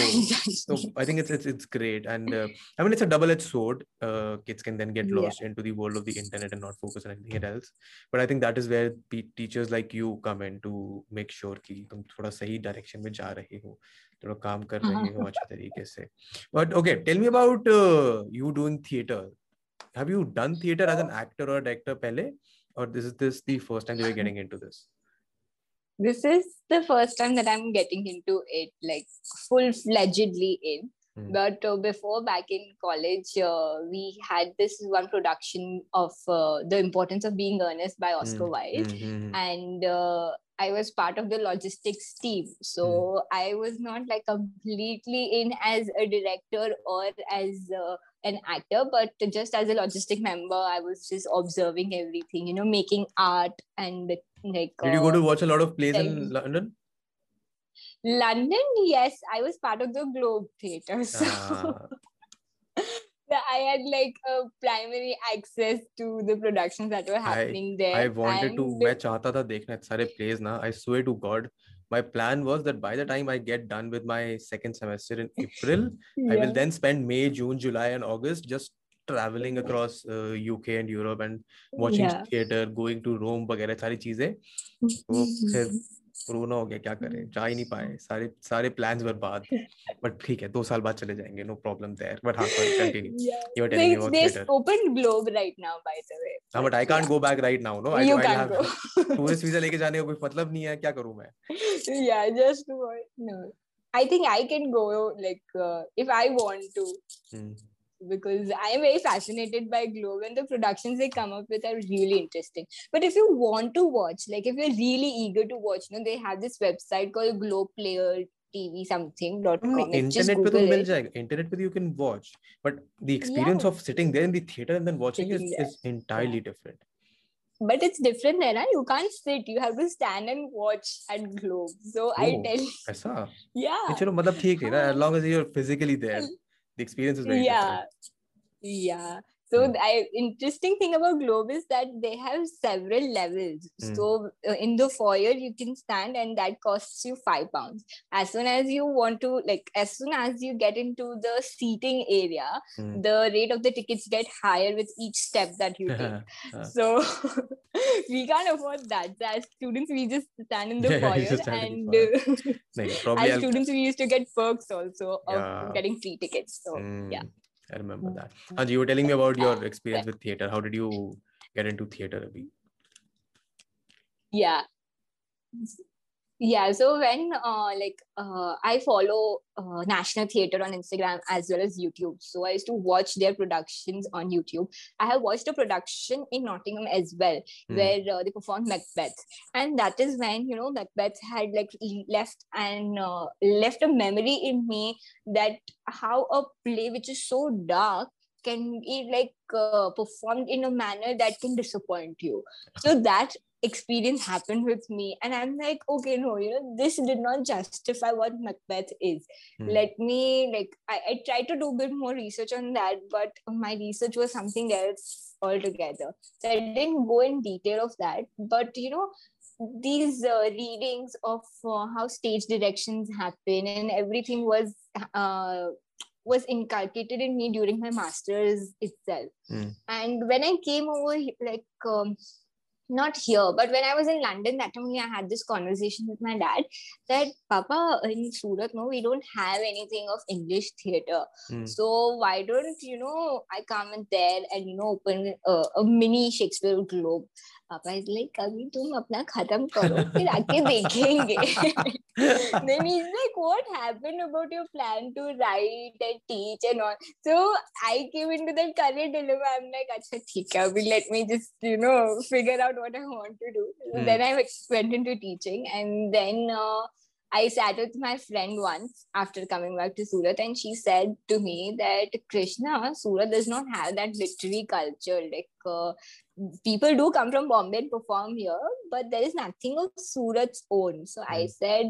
So 0.49 0.75
I 0.95 1.03
think 1.05 1.19
it's 1.19 1.29
it's 1.35 1.45
it's 1.45 1.65
great, 1.65 2.05
and 2.05 2.33
uh, 2.33 2.47
I 2.77 2.83
mean 2.83 2.93
it's 2.93 3.01
a 3.01 3.05
double-edged 3.05 3.41
sword. 3.41 3.83
Uh, 4.01 4.37
kids 4.45 4.63
can 4.67 4.77
then 4.77 4.93
get 4.97 5.07
Yeah. 5.09 5.21
lost 5.21 5.41
into 5.41 5.61
the 5.67 5.71
world 5.79 5.97
of 5.97 6.05
the 6.05 6.15
internet 6.21 6.53
and 6.53 6.61
not 6.61 6.77
focus 6.81 7.05
on 7.05 7.11
anything 7.15 7.43
else. 7.49 7.71
But 8.11 8.21
I 8.21 8.25
think 8.31 8.41
that 8.41 8.57
is 8.57 8.69
where 8.73 8.91
pe- 9.09 9.27
teachers 9.41 9.71
like 9.71 9.93
you 9.93 10.19
come 10.23 10.41
in 10.47 10.59
to 10.67 10.73
make 11.19 11.31
sure 11.31 11.55
कि 11.67 11.75
तुम 11.91 12.03
थोड़ा 12.13 12.29
सही 12.39 12.59
direction 12.67 13.03
में 13.03 13.11
जा 13.19 13.31
रहे 13.39 13.61
हो, 13.65 13.77
थोड़ा 14.23 14.35
काम 14.47 14.63
कर 14.73 14.81
रहे 14.81 15.13
हो 15.13 15.25
अच्छे 15.27 15.45
तरीके 15.55 15.85
से. 15.85 16.07
But 16.53 16.73
okay, 16.73 16.95
tell 17.03 17.19
me 17.25 17.27
about 17.27 17.67
uh, 17.67 18.23
you 18.41 18.51
doing 18.61 18.81
theater. 18.91 19.21
Have 19.95 20.09
you 20.09 20.25
done 20.41 20.55
theater 20.65 20.85
as 20.85 20.99
an 20.99 21.09
actor 21.09 21.49
or 21.49 21.57
a 21.57 21.63
director 21.63 21.95
पहले, 21.95 22.31
or 22.75 22.85
this 22.85 23.05
is 23.05 23.13
this 23.25 23.41
the 23.41 23.59
first 23.59 23.87
time 23.87 23.97
that 23.97 24.03
you're 24.03 24.21
getting 24.23 24.37
into 24.37 24.57
this? 24.57 24.87
this 25.98 26.24
is 26.24 26.44
the 26.68 26.82
first 26.82 27.16
time 27.18 27.34
that 27.36 27.48
I'm 27.48 27.72
getting 27.72 28.06
into 28.06 28.42
it, 28.48 28.70
like 28.82 29.06
full 29.48 29.70
fledgedly 29.70 30.58
in. 30.62 30.90
Hmm. 31.14 31.30
But 31.30 31.62
uh, 31.64 31.76
before, 31.76 32.24
back 32.24 32.44
in 32.48 32.72
college, 32.82 33.36
uh, 33.36 33.84
we 33.90 34.18
had 34.26 34.52
this 34.58 34.78
one 34.80 35.08
production 35.08 35.82
of 35.92 36.12
uh, 36.26 36.60
The 36.66 36.78
Importance 36.78 37.24
of 37.26 37.36
Being 37.36 37.60
Earnest 37.60 38.00
by 38.00 38.14
Oscar 38.14 38.44
Mm, 38.44 38.50
Wilde. 38.50 38.88
mm, 38.88 39.02
mm, 39.02 39.30
mm. 39.30 39.36
And 39.36 39.84
uh, 39.84 40.30
I 40.58 40.72
was 40.72 40.90
part 40.90 41.18
of 41.18 41.28
the 41.28 41.36
logistics 41.36 42.14
team. 42.14 42.46
So 42.62 43.22
I 43.30 43.52
was 43.54 43.78
not 43.78 44.02
like 44.08 44.24
completely 44.26 45.42
in 45.42 45.52
as 45.62 45.90
a 46.00 46.06
director 46.06 46.74
or 46.86 47.10
as 47.30 47.70
uh, 47.76 47.96
an 48.24 48.38
actor, 48.46 48.84
but 48.90 49.10
just 49.30 49.54
as 49.54 49.68
a 49.68 49.74
logistic 49.74 50.20
member, 50.22 50.54
I 50.54 50.80
was 50.80 51.08
just 51.08 51.28
observing 51.34 51.92
everything, 51.94 52.46
you 52.46 52.54
know, 52.54 52.64
making 52.64 53.04
art 53.18 53.60
and 53.76 54.10
like. 54.43 54.73
Did 54.83 54.93
you 54.93 54.99
go 54.99 55.09
uh, 55.09 55.11
to 55.13 55.21
watch 55.21 55.41
a 55.41 55.45
lot 55.45 55.61
of 55.61 55.77
plays 55.77 55.95
in 55.95 56.05
thing. 56.15 56.29
London? 56.31 56.73
London, 58.03 58.67
yes, 58.85 59.19
I 59.33 59.41
was 59.41 59.57
part 59.57 59.81
of 59.81 59.93
the 59.93 60.05
Globe 60.17 60.45
Theatre. 60.61 61.03
So 61.03 61.25
Ah, 63.29 63.43
I 63.53 63.57
had 63.57 63.81
like 63.91 64.15
a 64.29 64.43
primary 64.61 65.17
access 65.35 65.79
to 65.97 66.21
the 66.25 66.37
productions 66.37 66.89
that 66.91 67.07
were 67.09 67.19
happening 67.19 67.75
there. 67.77 67.95
I 67.95 68.07
wanted 68.07 68.55
to. 68.55 68.63
and- 68.65 68.83
मैं 68.83 68.93
चाहता 68.99 69.31
था 69.35 69.43
देखना 69.47 69.73
इतने 69.75 69.87
सारे 69.87 70.05
plays 70.17 70.39
ना. 70.39 70.53
I 70.63 70.71
swear 70.71 71.03
to 71.03 71.15
God, 71.25 71.49
my 71.91 72.01
plan 72.01 72.45
was 72.45 72.63
that 72.63 72.79
by 72.85 72.95
the 72.95 73.05
time 73.05 73.27
I 73.29 73.37
get 73.49 73.67
done 73.67 73.89
with 73.89 74.05
my 74.05 74.37
second 74.37 74.75
semester 74.75 75.19
in 75.25 75.29
April, 75.45 75.83
I 76.17 76.35
will 76.35 76.45
Yeah. 76.45 76.53
then 76.59 76.71
spend 76.71 77.05
May, 77.11 77.29
June, 77.41 77.59
July, 77.65 77.87
and 77.97 78.03
August 78.13 78.47
just 78.47 78.73
traveling 79.08 79.58
across 79.58 80.04
uh, 80.06 80.34
UK 80.52 80.76
and 80.80 80.88
Europe 80.90 81.20
and 81.20 81.40
watching 81.72 82.06
Yeah. 82.06 82.22
theater, 82.30 82.60
going 82.66 83.02
to 83.08 83.16
Rome 83.18 83.46
वगैरह 83.50 83.74
सारी 83.80 83.96
चीज़ें. 84.06 84.30
तो 84.84 85.24
फिर 85.52 85.80
corona 86.26 86.54
हो 86.54 86.66
गया 86.66 86.78
क्या 86.78 86.92
करें 86.94 87.30
जा 87.34 87.44
ही 87.46 87.54
नहीं 87.54 87.64
पाए 87.70 87.96
सारे 88.00 88.28
सारे 88.48 88.68
प्लान्स 88.78 89.02
बर्बाद 89.02 89.46
बट 90.04 90.18
ठीक 90.24 90.42
है 90.42 90.48
दो 90.56 90.62
साल 90.68 90.80
बाद 90.80 90.94
चले 90.96 91.14
जाएँगे 91.16 91.44
नो 91.44 91.54
प्रॉब्लम 91.64 91.94
देयर 92.02 92.20
बट 92.24 92.38
हाँ 92.38 92.46
continue 92.58 93.12
They, 93.12 93.94
about 93.94 94.12
they 94.12 94.20
theater 94.28 94.44
opened 94.56 94.96
Globe 94.98 95.30
right 95.38 95.58
now, 95.64 95.74
by 95.88 95.96
the 96.10 96.20
way. 96.24 96.36
हाँ 96.54 96.62
but 96.64 96.74
I 96.74 96.84
can't 96.92 97.06
go 97.08 97.18
back 97.26 97.40
right 97.46 97.62
now 97.62 97.80
no 97.82 97.90
I 97.96 98.08
you 98.10 98.18
can't 98.18 98.38
have 98.38 98.54
go. 98.54 99.16
Tourist 99.16 99.44
visa 99.44 99.58
लेके 99.66 99.78
जाने 99.78 99.98
का 99.98 100.04
कोई 100.12 100.16
मतलब 100.22 100.52
नहीं 100.52 100.64
है 100.64 100.76
क्या 100.76 100.90
करूँ 101.00 101.16
मैं 101.16 101.28
yeah, 102.06 102.24
just 102.38 102.72
what? 102.84 103.04
No. 103.30 103.40
I 103.94 104.04
think 104.12 104.26
I 104.34 104.40
can 104.54 104.70
go 104.74 104.84
like 105.22 105.58
uh, 105.68 105.82
if 106.04 106.12
I 106.18 106.24
want 106.40 106.70
to 106.78 106.84
Hmm. 107.32 107.52
because 108.08 108.50
I'm 108.62 108.80
very 108.80 108.98
fascinated 108.98 109.70
by 109.70 109.86
Globe 109.86 110.22
and 110.26 110.36
the 110.36 110.44
productions 110.44 110.98
they 110.98 111.08
come 111.08 111.32
up 111.32 111.46
with 111.48 111.64
are 111.64 111.76
really 111.76 112.18
interesting. 112.18 112.66
But 112.90 113.04
if 113.04 113.14
you 113.14 113.28
want 113.30 113.74
to 113.74 113.84
watch, 113.84 114.24
like 114.28 114.46
if 114.46 114.56
you're 114.56 114.76
really 114.76 115.08
eager 115.08 115.44
to 115.44 115.56
watch, 115.56 115.84
you 115.90 115.98
know, 115.98 116.04
they 116.04 116.18
have 116.18 116.40
this 116.40 116.58
website 116.58 117.12
called 117.12 117.40
Globe 117.40 117.68
Player 117.78 118.24
TV 118.54 118.84
something 118.84 119.42
dot 119.42 119.60
com. 119.62 119.72
Hmm, 119.72 119.94
internet 119.94 120.44
pe 120.44 120.50
tum 120.50 120.68
mil. 120.68 120.90
Internet 121.14 121.50
pe 121.50 121.60
you 121.60 121.70
can 121.70 121.96
watch, 121.96 122.32
but 122.62 122.80
the 123.00 123.14
experience 123.14 123.62
yeah. 123.62 123.68
of 123.68 123.80
sitting 123.80 124.12
there 124.12 124.24
in 124.24 124.32
the 124.32 124.40
theater 124.40 124.76
and 124.76 124.86
then 124.86 124.98
watching 124.98 125.30
is, 125.30 125.42
is, 125.58 125.78
entirely 125.84 126.40
different. 126.40 126.78
But 127.60 127.82
it's 127.82 128.00
different, 128.00 128.40
Nera. 128.40 128.64
You 128.72 128.84
can't 128.84 129.12
sit. 129.12 129.46
You 129.46 129.60
have 129.60 129.76
to 129.76 129.88
stand 129.88 130.28
and 130.28 130.48
watch 130.52 130.88
at 131.08 131.22
Globe. 131.36 131.70
So 131.82 132.12
oh, 132.16 132.22
I 132.22 132.30
tell. 132.44 132.66
Aisa? 132.88 133.28
Yeah. 133.54 133.84
Chalo, 133.90 134.14
matlab 134.20 134.40
hai 134.42 134.70
na. 134.70 134.78
As 134.92 134.96
long 134.96 135.14
as 135.14 135.24
you're 135.24 135.44
physically 135.44 135.96
there. 136.06 136.22
the 136.76 136.82
experience 136.82 137.18
is 137.18 137.26
very 137.26 137.44
yeah. 137.44 137.60
different. 137.60 137.88
Yeah 138.62 139.20
so 139.52 139.68
mm. 139.68 140.04
Interesting 140.14 140.76
thing 140.78 140.94
about 140.94 141.18
globe 141.18 141.50
is 141.50 141.66
that 141.68 141.86
they 142.02 142.16
have 142.16 142.46
several 142.46 143.12
levels. 143.12 143.68
Mm. 143.82 143.96
So 143.96 144.30
uh, 144.48 144.54
in 144.54 144.76
the 144.76 144.88
foyer 144.88 145.32
you 145.32 145.52
can 145.54 145.76
stand, 145.76 146.16
and 146.16 146.38
that 146.38 146.60
costs 146.62 147.04
you 147.04 147.16
five 147.16 147.52
pounds. 147.52 147.84
As 148.10 148.30
soon 148.30 148.46
as 148.46 148.70
you 148.70 148.86
want 148.86 149.20
to 149.20 149.42
like, 149.46 149.70
as 149.76 149.90
soon 149.98 150.14
as 150.14 150.42
you 150.42 150.54
get 150.54 150.78
into 150.78 151.16
the 151.20 151.42
seating 151.42 152.06
area, 152.08 152.48
mm. 152.78 153.02
the 153.02 153.30
rate 153.32 153.50
of 153.50 153.62
the 153.62 153.72
tickets 153.72 154.08
get 154.08 154.24
higher 154.42 154.74
with 154.74 154.90
each 154.98 155.16
step 155.16 155.50
that 155.58 155.78
you 155.78 155.88
take. 155.88 156.64
so 156.72 157.04
we 158.08 158.26
can't 158.26 158.54
afford 158.54 158.88
that. 158.88 159.10
As 159.22 159.44
students, 159.56 159.90
we 159.90 160.06
just 160.06 160.28
stand 160.46 160.72
in 160.72 160.80
the 160.80 160.90
yeah, 160.92 161.00
foyer, 161.00 161.52
and 161.52 161.92
the 161.92 162.56
foyer. 162.74 162.86
Uh, 163.06 163.20
as 163.20 163.32
I'll... 163.32 163.38
students, 163.38 163.70
we 163.70 163.80
used 163.80 163.98
to 163.98 164.06
get 164.06 164.26
perks 164.34 164.70
also 164.70 165.20
of 165.28 165.34
yeah. 165.34 165.70
getting 165.74 166.00
free 166.00 166.16
tickets. 166.16 166.60
So 166.64 166.78
yeah. 167.10 167.22
I 167.70 167.76
remember 167.76 168.10
Hmm. 168.10 168.14
that. 168.14 168.32
And 168.56 168.70
you 168.70 168.78
were 168.78 168.86
telling 168.86 169.06
me 169.06 169.12
about 169.12 169.36
your 169.38 169.62
experience 169.64 170.06
with 170.06 170.20
theater. 170.20 170.48
How 170.48 170.60
did 170.60 170.74
you 170.74 171.18
get 171.54 171.66
into 171.66 171.86
theater, 171.86 172.20
Abhi? 172.20 172.46
yeah 174.32 174.62
yeah 176.42 176.72
so 176.72 176.98
when 176.98 177.30
uh, 177.44 177.70
like 177.78 177.98
uh, 178.16 178.54
i 178.64 178.80
follow 178.84 179.38
uh, 179.56 179.82
national 179.86 180.26
theatre 180.26 180.60
on 180.62 180.72
instagram 180.72 181.20
as 181.30 181.48
well 181.50 181.60
as 181.60 181.78
youtube. 181.78 182.16
So 182.18 182.44
i 182.44 182.50
used 182.52 182.66
to 182.66 182.72
watch 182.72 183.14
their 183.14 183.34
productions 183.34 184.08
on 184.12 184.30
youtube. 184.30 184.66
I 184.98 185.06
have 185.06 185.22
watched 185.22 185.46
a 185.46 185.52
production 185.52 186.24
in 186.32 186.44
nottingham 186.44 186.86
as 186.86 187.14
well 187.18 187.40
Hmm. 187.68 187.76
where 187.76 188.00
uh, 188.12 188.22
they 188.24 188.30
performed 188.30 188.66
macbeth. 188.66 189.14
And 189.54 189.78
that 189.78 190.00
is 190.00 190.18
when 190.18 190.48
you 190.48 190.56
know 190.56 190.72
macbeth 190.72 191.18
had 191.32 191.50
like 191.54 191.70
left 192.08 192.44
and 192.54 192.98
uh, 192.98 193.26
left 193.40 193.82
a 193.82 193.88
memory 193.88 194.34
in 194.42 194.66
me 194.66 194.98
that 195.26 195.52
how 195.86 196.24
a 196.24 196.42
play 196.64 196.90
which 196.90 197.08
is 197.08 197.24
so 197.24 197.50
dark 197.66 198.08
can 198.44 198.80
be 198.80 199.08
like 199.12 199.34
uh, 199.56 199.90
performed 199.90 200.48
in 200.48 200.64
a 200.64 200.70
manner 200.70 201.16
that 201.18 201.40
can 201.40 201.54
disappoint 201.54 202.16
you. 202.20 202.42
So 202.78 203.00
that 203.10 203.34
experience 203.62 204.26
happened 204.26 204.64
with 204.64 204.84
me 204.90 205.16
and 205.22 205.32
i'm 205.32 205.56
like 205.56 205.78
okay 205.88 206.16
no 206.16 206.36
you 206.36 206.50
know 206.50 206.74
this 206.76 206.96
did 206.96 207.20
not 207.20 207.46
justify 207.46 208.10
what 208.10 208.32
macbeth 208.40 208.92
is. 209.00 209.24
Hmm. 209.58 209.68
let 209.68 209.96
me 209.98 210.52
like 210.52 210.76
I, 210.88 211.00
I 211.10 211.20
tried 211.24 211.46
to 211.48 211.58
do 211.58 211.68
a 211.68 211.76
bit 211.76 211.92
more 211.92 212.12
research 212.12 212.52
on 212.52 212.72
that 212.72 212.96
but 213.10 213.30
my 213.48 213.74
research 213.74 214.16
was 214.16 214.32
something 214.32 214.72
else 214.72 215.34
altogether. 215.40 216.12
So 216.40 216.50
i 216.50 216.58
didn't 216.58 217.06
go 217.06 217.20
in 217.20 217.40
detail 217.40 217.84
of 217.84 217.94
that 217.98 218.24
but 218.38 218.76
you 218.76 218.90
know 218.90 219.10
these 219.80 220.24
uh, 220.24 220.50
readings 220.50 221.14
of 221.22 221.42
uh, 221.64 221.86
how 221.96 222.08
stage 222.08 222.46
directions 222.46 223.08
happen 223.16 223.66
and 223.66 223.90
everything 223.90 224.44
was 224.44 224.74
uh, 225.14 225.66
was 226.24 226.44
inculcated 226.48 227.20
in 227.20 227.36
me 227.36 227.50
during 227.52 227.80
my 227.80 227.90
masters 227.90 228.72
itself 228.80 229.30
Hmm. 229.48 229.68
and 229.88 230.28
when 230.28 230.44
i 230.44 230.56
came 230.64 230.88
over 230.88 231.16
like 231.40 231.64
um, 231.94 232.16
not 232.88 233.16
here 233.16 233.52
but 233.56 233.70
when 233.74 233.84
i 233.90 233.94
was 233.94 234.08
in 234.12 234.20
london 234.22 234.58
that 234.58 234.72
time 234.74 234.84
only 234.84 234.98
i 234.98 235.06
had 235.06 235.28
this 235.28 235.42
conversation 235.50 236.06
with 236.08 236.18
my 236.20 236.36
dad 236.38 236.64
that 237.08 237.28
papa 237.52 237.78
in 238.04 238.30
surat 238.38 238.74
no 238.74 238.86
we 238.86 239.00
don't 239.06 239.24
have 239.36 239.60
anything 239.68 240.06
of 240.14 240.20
english 240.36 240.68
theater 240.82 241.20
Hmm. 241.48 241.64
so 241.74 241.86
why 242.24 242.42
don't 242.42 242.82
you 242.82 242.98
know 242.98 243.44
I 243.56 243.62
come 243.68 243.92
in 243.94 244.06
there 244.10 244.40
and 244.52 244.68
you 244.68 244.76
know 244.76 244.90
open 244.98 245.34
a, 245.46 245.54
a 245.80 245.84
mini 245.84 246.30
Shakespeare 246.30 246.82
globe? 246.92 247.24
Papa 247.71 247.89
is 247.99 248.05
like, 248.07 248.39
अभी 248.39 248.65
तुम 248.73 248.95
अपना 248.97 249.21
खत्म 249.29 249.67
करो 249.75 250.03
फिर 250.11 250.27
आके 250.27 250.59
देखेंगे. 250.67 251.35
then 252.67 252.85
he's 252.85 253.07
like, 253.17 253.35
what 253.35 253.65
happened 253.73 254.21
about 254.25 254.51
your 254.51 254.65
plan 254.75 255.13
to 255.15 255.23
write 255.41 256.05
and 256.09 256.21
teach 256.27 256.67
and 256.71 256.81
all? 256.81 256.95
So 257.27 257.55
I 257.83 258.09
came 258.13 258.31
into 258.31 258.53
that 258.53 258.75
career 258.75 259.11
dilemma. 259.11 259.53
I'm 259.55 259.71
like, 259.77 259.95
अच्छा 259.97 260.17
ठीक 260.33 260.55
है, 260.55 260.67
अभी 260.69 260.87
let 260.89 261.11
me 261.11 261.25
just 261.33 261.51
you 261.61 261.77
know 261.77 261.97
figure 262.29 262.59
out 262.61 262.75
what 262.75 262.95
I 262.95 263.05
want 263.15 263.39
to 263.39 263.51
do. 263.59 263.65
Hmm. 263.93 264.05
Then 264.05 264.21
I 264.21 264.33
went 264.69 264.93
into 264.93 265.15
teaching 265.15 265.67
and 265.73 266.13
then. 266.13 266.47
Uh, 266.51 266.85
I 267.29 267.49
sat 267.49 267.75
with 267.75 267.95
my 267.97 268.17
friend 268.17 268.53
once 268.57 269.05
after 269.13 269.45
coming 269.45 269.75
back 269.75 269.95
to 269.95 270.05
Surat, 270.05 270.39
and 270.39 270.57
she 270.57 270.73
said 270.75 271.15
to 271.27 271.39
me 271.39 271.75
that 271.77 272.17
Krishna, 272.29 272.95
Surat 272.95 273.31
does 273.31 273.47
not 273.47 273.65
have 273.73 273.95
that 273.97 274.15
literary 274.15 274.65
culture. 274.69 275.21
Like 275.21 275.49
uh, 275.65 275.91
people 276.64 276.96
do 276.96 277.10
come 277.10 277.30
from 277.30 277.48
Bombay 277.48 277.78
and 277.78 277.90
perform 277.90 278.36
here, 278.36 278.58
but 278.90 279.10
there 279.10 279.22
is 279.22 279.34
nothing 279.34 279.76
of 279.78 279.90
Surat's 279.98 280.64
own. 280.70 281.06
So 281.06 281.22
I 281.28 281.42
Hmm. 281.42 281.46
said, 281.48 281.86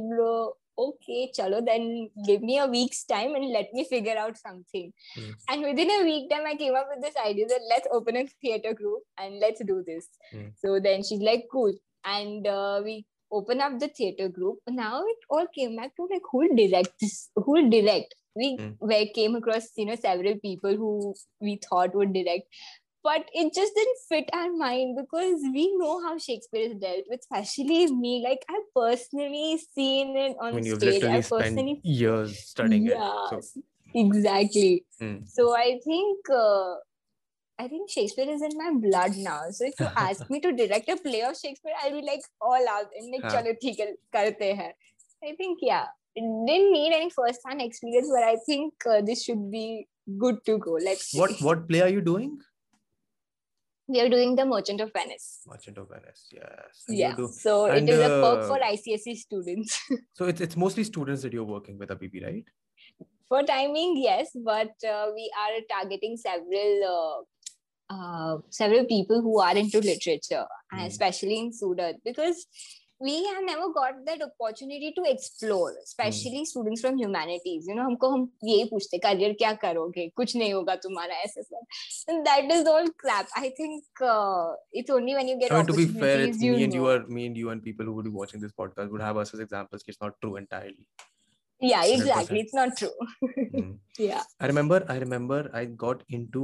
okay, 0.78 1.30
chalo, 1.36 1.64
then 1.64 2.08
give 2.26 2.42
me 2.42 2.58
a 2.58 2.66
week's 2.66 3.04
time 3.04 3.34
and 3.34 3.50
let 3.50 3.72
me 3.72 3.84
figure 3.84 4.16
out 4.16 4.38
something. 4.38 4.92
Hmm. 5.14 5.30
And 5.50 5.62
within 5.62 5.90
a 5.90 6.02
week 6.04 6.30
time, 6.30 6.44
I 6.46 6.54
came 6.54 6.74
up 6.74 6.88
with 6.94 7.02
this 7.02 7.14
idea 7.24 7.46
that 7.48 7.60
let's 7.68 7.86
open 7.92 8.16
a 8.16 8.26
theater 8.40 8.72
group 8.72 9.02
and 9.18 9.38
let's 9.38 9.62
do 9.64 9.82
this. 9.86 10.08
Hmm. 10.32 10.48
So 10.64 10.80
then 10.80 11.02
she's 11.02 11.20
like, 11.20 11.46
cool. 11.52 11.72
And 12.04 12.46
uh, 12.46 12.80
we 12.84 13.06
open 13.30 13.60
up 13.60 13.78
the 13.78 13.88
theater 13.88 14.28
group. 14.28 14.58
Now 14.68 15.02
it 15.04 15.18
all 15.30 15.46
came 15.54 15.76
back 15.76 15.94
to 15.96 16.08
like 16.10 16.22
who'll 16.30 16.54
direct 16.56 16.92
this, 17.00 17.30
who'll 17.36 17.70
direct. 17.70 18.14
We 18.34 18.56
Mm. 18.56 18.76
where 18.78 19.04
came 19.14 19.34
across 19.36 19.64
you 19.76 19.84
know 19.84 19.94
several 19.94 20.36
people 20.42 20.74
who 20.74 21.14
we 21.38 21.58
thought 21.64 21.94
would 21.94 22.14
direct, 22.14 22.46
but 23.02 23.28
it 23.32 23.52
just 23.52 23.74
didn't 23.74 23.98
fit 24.08 24.30
our 24.32 24.52
mind 24.52 24.96
because 24.96 25.40
we 25.52 25.76
know 25.76 26.00
how 26.02 26.16
Shakespeare 26.18 26.70
is 26.70 26.74
dealt 26.76 27.04
with, 27.08 27.20
especially 27.20 27.90
me. 27.90 28.22
Like 28.24 28.44
I 28.48 28.60
personally 28.74 29.60
seen 29.74 30.16
it 30.16 30.36
on 30.40 30.64
you've 30.64 30.78
stage. 30.78 31.02
literally 31.02 31.16
I 31.16 31.20
spent 31.20 31.42
personally 31.42 31.80
years 31.82 32.38
studying 32.38 32.86
it. 32.86 32.96
So, 32.96 33.40
exactly. 33.94 34.84
Hmm. 35.00 35.16
So 35.26 35.56
I 35.56 35.80
think 35.84 36.30
uh, 36.30 36.74
I 37.58 37.68
think 37.68 37.90
Shakespeare 37.90 38.28
is 38.28 38.42
in 38.42 38.56
my 38.56 38.72
blood 38.74 39.16
now. 39.16 39.42
So 39.50 39.66
if 39.66 39.80
you 39.80 39.88
ask 39.96 40.28
me 40.30 40.40
to 40.40 40.52
direct 40.52 40.88
a 40.88 40.96
play 40.96 41.22
of 41.22 41.36
Shakespeare, 41.36 41.74
I'll 41.82 41.90
be 41.90 42.06
like 42.06 42.22
all 42.40 42.68
out 42.68 42.86
and 42.96 43.10
like, 43.10 43.32
chalo 43.32 43.56
theek 43.64 43.82
karte 44.14 44.56
hai. 44.62 44.74
I 45.24 45.34
think 45.36 45.58
yeah, 45.62 45.86
it 46.14 46.22
didn't 46.22 46.72
need 46.72 46.92
any 46.92 47.10
first-hand 47.10 47.62
experience, 47.62 48.08
but 48.14 48.22
I 48.22 48.36
think 48.46 48.74
uh, 48.86 49.00
this 49.00 49.24
should 49.24 49.50
be 49.50 49.88
good 50.18 50.44
to 50.46 50.58
go. 50.58 50.72
Let's 50.72 51.10
see. 51.10 51.18
what 51.18 51.32
what 51.40 51.68
play 51.68 51.82
are 51.82 51.88
you 51.88 52.00
doing? 52.00 52.38
We 53.92 54.00
are 54.00 54.08
doing 54.08 54.34
the 54.34 54.44
Merchant 54.44 54.80
of 54.80 54.92
Venice. 54.92 55.40
Merchant 55.46 55.78
of 55.78 55.88
Venice. 55.88 56.26
Yes. 56.32 56.84
And 56.88 56.98
Yeah, 56.98 57.16
so 57.30 57.66
and, 57.66 57.88
it 57.88 57.92
is 57.92 58.00
a 58.00 58.08
perk 58.24 58.40
uh, 58.44 58.48
for 58.48 58.58
ICSE 58.58 59.16
students. 59.16 59.80
So 60.14 60.26
it's 60.26 60.40
it's 60.40 60.56
mostly 60.56 60.84
students 60.84 61.22
that 61.22 61.32
you're 61.32 61.50
working 61.56 61.78
with, 61.78 61.90
Abibi, 61.90 62.24
right? 62.24 62.44
for 63.32 63.42
timing 63.48 63.92
yes 63.96 64.30
but 64.46 64.72
uh, 64.86 65.06
we 65.18 65.30
are 65.42 65.52
targeting 65.70 66.16
several 66.22 66.72
uh, 66.94 67.94
uh, 67.94 68.34
several 68.50 68.84
people 68.84 69.22
who 69.22 69.40
are 69.40 69.56
into 69.56 69.80
literature 69.80 70.44
Hmm. 70.72 70.84
especially 70.88 71.38
in 71.44 71.48
surat 71.60 71.96
because 72.08 72.44
we 73.07 73.15
have 73.25 73.43
never 73.47 73.65
got 73.73 73.97
that 74.05 74.21
opportunity 74.25 74.91
to 74.97 75.03
explore 75.09 75.73
especially 75.83 76.43
students 76.51 76.81
from 76.85 76.95
humanities 77.01 77.67
you 77.71 77.75
know 77.79 77.83
हमको 77.89 78.09
हम 78.13 78.23
यही 78.43 78.63
पूछते 78.69 78.99
career 79.03 79.33
क्या 79.41 79.51
करोगे 79.65 80.07
कुछ 80.21 80.35
नहीं 80.35 80.53
होगा 80.53 80.75
तुम्हारा 80.85 81.19
ऐसे 81.27 81.43
सब 81.43 82.13
and 82.13 82.25
that 82.29 82.53
is 82.55 82.69
all 82.73 82.89
crap 83.03 83.35
i 83.41 83.49
think 83.59 84.01
uh, 84.13 84.47
it's 84.81 84.95
only 84.97 85.15
when 85.19 85.27
you 85.33 85.37
get 85.43 85.51
I 85.51 85.57
mean, 85.59 85.67
to 85.67 85.73
be 85.73 85.85
fair, 85.85 86.21
it's 86.21 86.41
opportunities 86.41 86.41
me 86.41 86.63
and 86.63 86.73
you 86.73 86.81
know. 86.81 86.89
are 86.95 87.05
me 87.17 87.27
and 87.31 87.37
you 87.43 87.51
and 87.55 87.63
people 87.67 87.85
who 87.85 87.93
would 87.99 88.05
be 88.09 88.15
watching 88.21 88.41
this 88.45 88.55
podcast 88.63 88.91
would 88.95 89.01
have 89.01 89.17
us 89.25 89.33
as 89.35 89.39
examples. 89.45 89.83
It's 89.93 90.01
not 90.07 90.19
true 90.25 90.35
entirely. 90.43 90.87
yeah 91.61 91.83
100%. 91.83 91.99
exactly 91.99 92.39
it's 92.45 92.53
not 92.57 92.75
true 92.79 92.95
Hmm. 93.53 93.69
yeah 94.07 94.23
I 94.39 94.47
remember, 94.49 94.77
I 94.95 94.97
remember, 95.03 95.37
I 95.59 95.65
got 95.83 96.03
into 96.17 96.43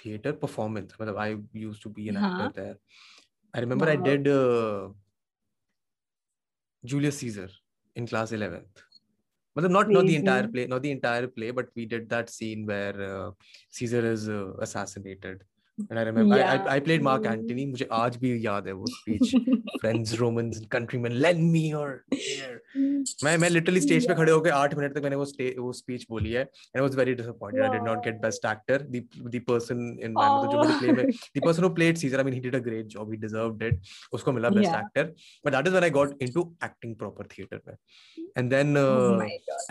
theater 0.00 0.32
performance. 0.42 0.92
Matlab, 0.98 1.16
I 1.22 1.36
used 1.52 1.82
to 1.86 1.88
be 1.88 2.04
an 2.12 2.18
actor 2.18 2.44
Uh-huh. 2.44 2.52
there. 2.58 2.76
I 3.54 3.60
remember 3.64 3.88
I 3.94 3.96
Wow. 3.96 4.04
did 4.08 4.28
uh, 4.34 4.88
Julius 6.83 7.17
Caesar 7.19 7.49
in 7.95 8.07
class 8.07 8.31
eleventh. 8.31 8.83
Matlab, 9.57 9.71
not 9.71 9.89
not 9.89 10.05
the 10.05 10.15
entire 10.15 10.47
play, 10.47 10.67
not 10.67 10.81
the 10.81 10.91
entire 10.91 11.27
play, 11.27 11.51
but 11.51 11.67
we 11.75 11.85
did 11.85 12.09
that 12.09 12.29
scene 12.29 12.65
where 12.65 13.01
uh, 13.01 13.31
Caesar 13.71 14.05
is 14.05 14.29
uh, 14.29 14.53
assassinated. 14.59 15.43
And 15.89 15.99
I 15.99 16.03
remember 16.03 16.35
I, 16.35 16.55
I, 16.55 16.75
I 16.75 16.79
played 16.79 17.03
Mark. 17.03 17.25
Antony. 17.25 17.65
मुझे 17.65 17.87
आज 17.99 18.17
भी 18.21 18.31
याद 18.45 18.67
है 18.67 18.73
वो 18.73 18.85
speech. 18.93 19.33
Friends, 19.81 20.13
Romans, 20.21 20.57
and 20.57 20.69
countrymen, 20.69 21.13
lend 21.25 21.45
me 21.55 21.61
your 21.69 21.89
ear. 22.21 22.55
मैं 23.23 23.37
मैं 23.37 23.49
literally 23.49 23.81
stage 23.81 24.07
पे 24.07 24.07
Yeah. 24.07 24.17
खड़े 24.17 24.31
होकर 24.31 24.51
आठ 24.51 24.75
मिनट 24.77 24.93
तक 24.95 25.03
मैंने 25.03 25.15
वो 25.15 25.25
वो 25.61 25.71
स्पीच 25.73 26.05
बोली 26.09 26.31
है 26.31 26.41
and 26.41 26.81
was 26.81 26.95
very 26.95 27.13
disappointed 27.21 27.63
I 27.63 27.69
did 27.77 27.83
not 27.87 28.03
get 28.05 28.19
best 28.21 28.45
actor 28.45 28.81
the 28.95 29.03
the 29.35 29.41
person 29.47 29.79
in 30.03 30.11
my 30.17 30.29
मतलब 30.29 30.51
जो 30.51 30.61
मैंने 30.61 30.79
प्ले 30.79 30.91
में 30.91 31.11
the 31.37 31.45
person 31.45 31.63
who 31.63 31.69
played 31.79 31.97
Caesar 32.03 32.17
I 32.17 32.23
mean 32.23 32.33
he 32.33 32.39
did 32.39 32.55
a 32.55 32.59
great 32.67 32.85
job 32.95 33.11
he 33.11 33.17
deserved 33.17 33.63
it 33.63 33.79
उसको 34.13 34.31
मिला 34.31 34.49
best 34.49 34.69
Yeah. 34.69 34.79
Actor 34.79 35.13
but 35.45 35.51
that 35.53 35.67
is 35.67 35.71
when 35.73 35.83
I 35.83 35.89
got 35.99 36.21
into 36.21 36.41
acting 36.65 36.95
proper 36.95 37.27
theatre 37.37 37.61
में 37.67 37.75
and 38.37 38.49
then 38.53 38.75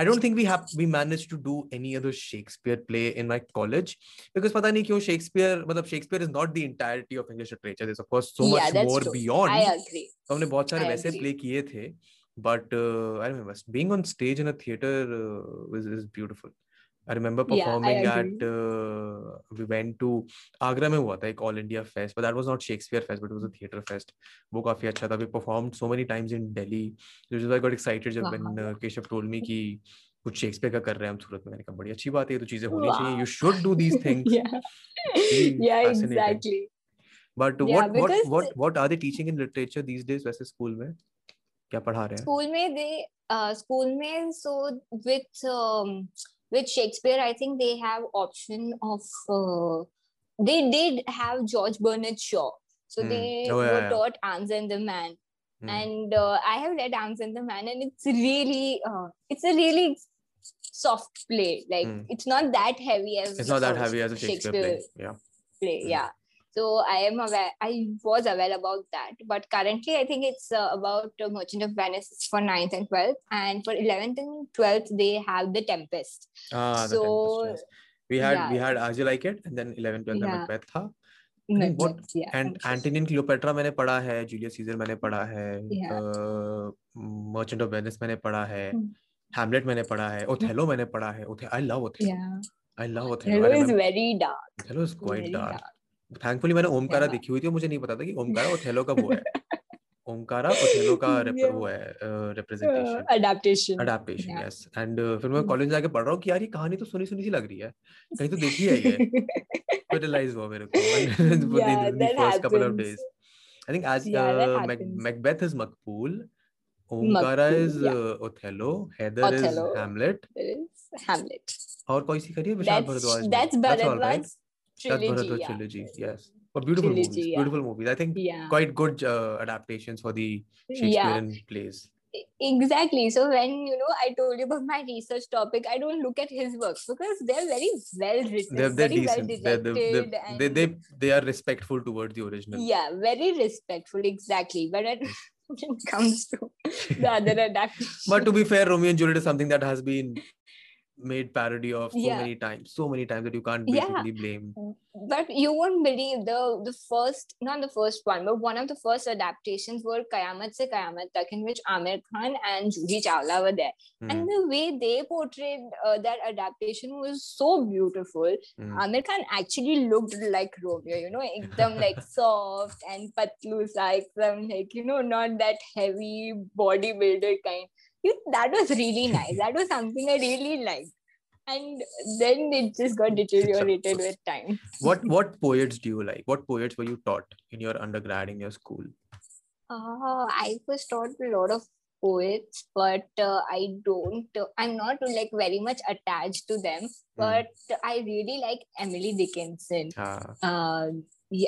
I 0.01 0.05
don't 0.09 0.25
think 0.25 0.37
we 0.39 0.45
have 0.49 0.75
we 0.81 0.87
managed 0.97 1.31
to 1.31 1.39
do 1.45 1.55
any 1.79 1.95
other 2.01 2.13
Shakespeare 2.23 2.81
play 2.91 3.07
in 3.23 3.31
my 3.33 3.39
college 3.59 3.95
because 4.37 4.53
पता 4.59 4.71
नहीं 4.71 4.85
क्यों 4.91 5.01
Shakespeare 5.11 5.57
मतलब 5.69 5.85
Shakespeare 5.99 6.23
is 6.23 6.31
not 6.31 6.53
the 6.55 6.59
entirety 6.59 7.17
of 7.17 7.27
English 7.31 7.53
literature 7.53 7.87
this 7.87 8.01
of 8.01 8.07
course 8.11 8.27
so 8.27 8.57
much 8.57 8.77
more 8.77 9.09
beyond 9.11 9.53
तो 10.29 10.35
हमने 10.35 10.47
बहुत 10.47 10.71
सारे 10.71 10.85
I 10.85 10.89
वैसे 10.89 11.11
play 11.11 11.33
किए 11.33 11.63
थे 11.63 11.89
but 12.39 12.75
I 13.23 13.29
remember 13.29 13.55
being 13.71 13.93
on 13.93 14.03
stage 14.03 14.41
in 14.41 14.49
a 14.49 14.53
theatre 14.53 15.13
was 15.73 15.93
is 15.93 16.07
beautiful 16.15 16.53
I 17.09 17.15
remember 17.15 17.43
performing 17.43 18.07
at 18.07 18.43
we 19.59 19.65
went 19.65 19.99
to 19.99 20.27
Agra 20.63 20.89
में 20.89 20.99
हुआ 20.99 21.17
था 21.17 21.29
एक 21.29 21.43
all 21.43 21.59
India 21.59 21.83
fest 21.83 22.19
but 22.19 22.25
that 22.25 22.35
was 22.35 22.47
not 22.47 22.63
Shakespeare 22.63 23.03
fest 23.03 23.23
but 23.23 23.33
was 23.33 23.45
a 23.45 23.49
theatre 23.49 23.81
fest 23.81 24.13
वो 24.55 24.63
काफ़ी 24.63 24.89
अच्छा 24.89 25.09
था। 25.09 25.15
We 25.15 25.27
performed 25.27 25.75
so 25.75 25.89
many 25.89 26.05
times 26.05 26.33
in 26.33 26.53
Delhi 26.53 26.85
I 27.33 27.59
got 27.59 27.73
excited 27.73 28.13
जब 28.13 28.27
when 28.27 28.75
Keshav 28.75 29.03
told 29.11 29.31
me 29.31 29.41
कि 29.41 29.59
कुछ 30.29 30.41
शेक्सपियर 30.41 30.73
का 30.73 30.81
कर 30.87 30.97
रहे 30.97 31.09
हैं 31.09 31.13
हम 31.13 31.19
सूरत 31.27 31.43
में 31.47 31.51
मैंने 31.53 31.63
कहा 31.65 31.77
बड़ी 31.77 31.91
अच्छी 31.91 32.11
बात 32.17 32.31
है 32.31 32.35
ये 32.35 32.41
तो 32.41 32.47
चीज़ें 32.47 32.69
होनी 32.69 32.89
चाहिए. 32.89 33.19
You 33.19 33.27
should 33.35 33.63
do 33.63 33.75
these 33.75 33.95
things 34.05 34.33
fascinating. 35.19 36.07
exactly. 36.07 36.59
But 37.39 37.61
what 37.63 37.91
what 37.97 38.11
what 38.27 38.49
what 38.59 38.79
are 38.79 38.89
they 38.89 38.97
teaching 39.05 39.29
in 39.29 39.39
literature 39.39 39.83
these 39.91 40.05
days 40.07 40.27
वैसे 40.27 40.45
स्कूल 40.45 40.75
में 40.77 40.93
क्या 41.71 41.81
पढ़ा 41.91 42.05
रहे 42.05 42.17
हैं 42.17 42.25
School 42.25 42.51
में 42.53 42.75
they 42.79 42.93
uh, 43.37 43.53
school 43.61 43.95
में 44.01 44.33
so 44.41 44.57
with 45.07 45.45
um, 45.59 45.95
with 46.57 46.69
Shakespeare, 46.75 47.21
I 47.21 47.33
think 47.43 47.61
they 47.63 47.71
have 47.79 48.05
option 48.25 48.69
of 48.91 49.09
uh, 49.37 49.79
they 50.39 50.59
did 50.75 51.01
have 51.21 51.47
George 51.55 51.81
Bernard 51.89 52.21
Shaw. 52.27 52.51
So 52.91 53.03
Hmm. 53.03 53.09
they 53.15 53.25
Oh, 53.55 53.63
yeah, 53.63 53.73
were 53.73 53.81
yeah. 53.81 53.89
taught 53.95 54.21
and 54.33 54.75
the 54.75 54.79
Man. 54.91 55.17
Hmm. 55.63 55.71
and 55.77 56.13
uh, 56.15 56.39
I 56.49 56.59
have 56.59 56.75
read 56.77 56.93
Anne 56.95 57.15
and 57.21 57.37
the 57.37 57.43
Man, 57.43 57.69
and 57.71 57.83
it's 57.85 58.07
really, 58.07 58.81
uh, 58.91 59.09
it's 59.29 59.47
a 59.53 59.55
really 59.55 59.87
soft 60.62 61.26
play. 61.30 61.66
Like 61.70 61.88
Hmm. 61.88 62.02
it's 62.10 62.28
not 62.28 62.52
that 62.54 62.80
heavy 62.80 63.20
as 63.20 63.38
it's 63.40 63.50
not 63.50 63.62
that 63.62 63.76
uh, 63.78 63.84
heavy 63.84 64.02
as 64.02 64.12
a 64.12 64.18
Shakespeare, 64.18 64.52
play 64.52 64.82
yeah 64.96 65.14
play. 65.62 65.82
Hmm. 65.84 65.90
Yeah. 65.90 66.10
So 66.56 66.64
I 66.88 66.98
am 67.10 67.20
aware. 67.20 67.52
I 67.68 67.88
was 68.04 68.28
aware 68.32 68.56
about 68.56 68.82
that, 68.96 69.14
but 69.26 69.46
currently 69.50 69.96
I 70.00 70.06
think 70.10 70.26
it's 70.26 70.52
uh, 70.52 70.70
about 70.74 71.12
uh, 71.28 71.30
Merchant 71.30 71.64
of 71.64 71.72
Venice 71.80 72.10
It's 72.16 72.28
for 72.28 72.42
9th 72.42 72.74
and 72.80 72.88
twelfth, 72.90 73.22
and 73.32 73.64
for 73.68 73.74
eleventh 73.74 74.20
and 74.24 74.48
twelfth 74.58 74.92
they 75.00 75.14
have 75.30 75.54
the 75.56 75.64
Tempest. 75.72 76.28
ah 76.54 76.84
the 76.84 76.90
So, 76.96 77.02
Tempest, 77.46 77.66
yes. 77.70 77.80
we 78.12 78.20
had 78.26 78.38
Yeah. 78.38 78.52
we 78.52 78.60
had 78.66 78.78
As 78.90 79.00
You 79.00 79.06
Like 79.10 79.26
It 79.32 79.42
and 79.46 79.58
then 79.62 79.74
11 79.86 80.04
12 80.10 80.20
में 80.20 80.28
Yeah. 80.28 80.36
Macbeth 80.42 80.68
था 80.76 80.84
think 81.62 81.82
what- 81.82 81.96
Macbeth, 81.96 82.14
yeah, 82.22 82.30
and 82.42 82.52
Macbeth. 82.54 82.70
Antony 82.74 83.02
and 83.04 83.10
Cleopatra 83.14 83.54
मैंने 83.62 83.72
पढ़ा 83.82 84.00
है 84.10 84.20
Julius 84.34 84.60
Caesar 84.60 84.76
मैंने 84.84 84.96
पढ़ा 85.08 85.24
है 85.34 85.48
Yeah. 85.80 85.96
uh, 86.02 86.72
Merchant 87.40 87.66
of 87.68 87.74
Venice 87.78 88.02
मैंने 88.04 88.16
पढ़ा 88.28 88.44
है 88.54 88.66
Hmm. 88.74 88.86
हैमलेट 89.33 89.67
मैंने 89.67 89.83
पढ़ा 89.83 90.09
है 90.09 90.25
ओथेलो 90.27 90.67
मैंने 90.67 90.85
पढ़ा 90.95 91.11
है 91.13 91.25
ओथे 91.27 91.47
I 91.53 91.63
love 91.63 91.83
Othello 91.85 92.41
I 92.79 92.89
love 92.89 93.11
Othello 93.13 93.45
Othello 93.45 93.63
is 93.63 93.73
very 93.75 94.13
dark 94.19 94.65
Othello 94.65 94.83
is 94.83 94.95
quite 94.97 95.33
dark 95.33 95.75
thankfully 96.25 96.55
मैंने 96.55 96.69
ओमकारा 96.77 97.07
देखी 97.07 97.33
हुई 97.33 97.41
थी 97.41 97.49
मुझे 97.51 97.69
नहीं 97.69 97.79
पता 97.79 97.97
था 97.97 98.05
कि 98.05 98.13
ओमकारा 98.19 98.51
ओथेलो 98.53 98.85
का 98.91 98.93
वो 98.93 99.11
है। 99.13 99.21
ओमकारा 100.07 100.51
ओथेलो 100.51 100.95
का 100.97 101.09
वो 101.51 101.67
है 101.67 101.95
representation 102.37 103.05
adaptation 103.15 103.79
adaptation 103.81 104.39
yes 104.47 104.65
and 104.79 105.01
फिर 105.23 105.31
मैं 105.31 105.43
कॉलेज 105.45 105.69
जाके 105.71 105.89
पढ़ 105.89 106.03
रहा 106.05 106.13
हूँ 106.13 106.21
कि 106.23 106.31
यार 106.31 106.41
ये 106.43 106.47
कहानी 106.55 106.77
तो 106.77 106.85
सुनी 106.85 107.07
सुनी 107.07 107.23
सी 107.23 107.31
लग 107.31 107.49
रही 107.49 107.59
है। 107.59 107.73
कहीं 108.13 108.29
तो 108.29 108.37
देखी 108.37 108.67
है 108.67 108.77
ये। 108.79 108.93
तो 109.93 109.97
रियलाइज़ 109.97 110.35
हुआ 110.37 110.49
मेरे 110.49 110.67
को। 110.67 110.81
First 112.17 112.43
couple 112.43 112.63
of 112.63 112.73
days 112.73 113.05
I 113.69 113.75
think 113.75 113.85
as 113.87 114.09
Macbeth 115.05 115.43
is 115.43 115.57
Maqbool 115.57 116.19
Omkara 116.93 117.49
is 117.63 117.85
Othello 118.29 118.73
Haider 119.01 119.35
is 119.35 119.59
Hamlet 119.77 120.27
Hamlet 121.09 121.53
और 121.91 122.05
कोई 122.05 122.21
सी 122.21 122.33
करी 122.33 122.51
है 122.51 122.57
Vishal 122.57 122.83
Bhardwaj 122.93 123.27
that's 123.37 123.57
Bhardwaj 123.69 124.37
trilogy 124.83 125.39
trilogy 125.45 125.87
yes. 125.99 126.31
But 126.55 126.67
beautiful 126.67 126.91
trilogy, 126.91 127.09
movies 127.09 127.27
yeah. 127.27 127.37
beautiful 127.37 127.63
movies. 127.63 127.89
I 127.89 127.95
think 127.95 128.17
yeah. 128.17 128.49
quite 128.49 128.75
good 128.75 129.05
uh, 129.05 129.39
adaptations 129.41 130.01
for 130.01 130.13
the 130.13 130.45
shakespearean 130.69 131.31
yeah. 131.31 131.41
plays. 131.49 131.89
Exactly. 132.41 133.11
So 133.11 133.29
when 133.29 133.51
you 133.67 133.77
know 133.77 133.91
i 134.03 134.15
told 134.19 134.39
you 134.39 134.47
about 134.47 134.63
my 134.65 134.83
research 134.87 135.25
topic 135.31 135.67
i 135.71 135.77
don't 135.79 136.03
look 136.03 136.19
at 136.19 136.31
his 136.31 136.57
works 136.57 136.87
because 136.89 137.19
they're 137.31 137.47
very 137.49 137.71
well 138.03 138.23
written 138.31 138.57
they're, 138.57 138.71
they're 138.71 138.89
very 138.89 139.01
decent. 139.01 139.19
well 139.19 139.27
directed 139.27 139.75
they're, 139.75 140.03
they're, 140.03 140.23
and... 140.27 140.39
they 140.41 140.49
they 140.49 140.67
they 141.03 141.11
are 141.13 141.21
respectful 141.21 141.83
towards 141.83 142.15
the 142.15 142.25
original. 142.25 142.61
Yeah 142.61 142.89
very 142.95 143.37
respectful 143.39 144.01
exactly. 144.13 144.71
But 144.73 144.87
at, 144.87 144.99
comes 145.87 146.27
to 146.27 146.51
the 146.65 147.11
other 147.11 147.41
adaptation, 147.41 147.87
But 148.07 148.25
to 148.25 148.33
be 148.33 148.45
fair, 148.45 148.67
Romeo 148.67 148.91
and 148.91 148.99
Juliet 148.99 149.17
is 149.17 149.25
something 149.25 149.49
that 149.49 149.63
has 149.63 149.83
been 149.83 150.17
made 151.01 151.33
parody 151.35 151.73
of 151.73 151.93
so 151.93 151.99
Yeah. 151.99 152.17
many 152.19 152.37
times, 152.37 152.73
so 152.73 152.89
many 152.89 153.07
times 153.07 153.25
that 153.25 153.35
you 153.35 153.43
can't 153.43 153.69
Yeah. 153.69 153.87
basically 153.87 154.13
blame. 154.13 154.55
but 155.11 155.29
you 155.31 155.53
won't 155.57 155.85
believe 155.87 156.23
the 156.29 156.39
the 156.69 156.73
first 156.73 157.35
not 157.49 157.61
the 157.65 157.69
first 157.75 158.01
one 158.11 158.25
but 158.29 158.41
one 158.45 158.57
of 158.63 158.67
the 158.71 158.75
first 158.85 159.07
adaptations 159.13 159.85
were 159.89 159.99
Kayamat 160.15 160.55
se 160.57 160.67
Kayamat 160.73 161.13
Tak 161.19 161.29
in 161.37 161.45
which 161.49 161.61
Aamir 161.75 162.01
Khan 162.09 162.35
and 162.53 162.73
Juhi 162.77 162.99
Chawla 163.05 163.37
were 163.45 163.53
there 163.61 163.71
Hmm, 164.01 164.11
and 164.11 164.29
the 164.33 164.41
way 164.53 164.65
they 164.81 165.05
portrayed 165.13 165.61
uh, 165.87 165.99
that 166.07 166.19
adaptation 166.31 166.97
was 167.05 167.23
so 167.25 167.65
beautiful 167.67 168.35
hmm. 168.57 168.73
Aamir 168.87 169.05
Khan 169.11 169.25
actually 169.41 169.77
looked 169.95 170.17
like 170.37 170.59
Romeo 170.65 170.97
you 171.05 171.11
know 171.15 171.23
ekdam 171.39 171.79
like 171.85 172.03
soft 172.09 172.83
and 172.91 173.15
patlu 173.21 173.63
like 173.77 174.11
some 174.19 174.43
like 174.49 174.75
you 174.81 174.85
know 174.85 175.01
not 175.15 175.39
that 175.45 175.63
heavy 175.77 176.35
bodybuilder 176.65 177.35
kind 177.47 177.69
you, 178.03 178.15
that 178.33 178.51
was 178.53 178.71
really 178.71 179.07
nice 179.09 179.37
that 179.39 179.55
was 179.55 179.69
something 179.69 180.09
I 180.09 180.17
really 180.17 180.65
liked 180.65 180.91
and 181.47 181.83
then 182.21 182.51
it 182.53 182.77
just 182.77 182.97
got 182.99 183.15
deteriorated 183.15 183.97
with 183.97 184.17
time 184.27 184.59
What 184.81 185.05
what 185.05 185.41
poets 185.41 185.79
do 185.79 185.89
you 185.89 186.03
like? 186.05 186.23
What 186.27 186.47
poets 186.47 186.77
were 186.77 186.85
you 186.85 187.01
taught 187.07 187.25
in 187.51 187.61
your 187.61 187.81
undergrad 187.81 188.29
in 188.29 188.39
your 188.39 188.51
school? 188.51 188.85
Uh, 189.71 190.27
I 190.45 190.59
was 190.67 190.87
taught 190.87 191.11
a 191.23 191.31
lot 191.37 191.51
of 191.51 191.63
poets, 192.01 192.65
but 192.75 193.09
uh, 193.19 193.41
I 193.51 193.77
don't, 193.85 194.27
I'm 194.57 194.77
not 194.77 194.97
like 195.03 195.31
very 195.33 195.59
much 195.61 195.81
attached 195.89 196.49
to 196.49 196.59
them, 196.59 196.89
but 197.17 197.47
I 197.85 197.99
really 197.99 198.39
like 198.41 198.61
Emily 198.79 199.13
Dickinson. 199.15 199.91
Ah, 199.97 200.35
Uh, 200.43 200.89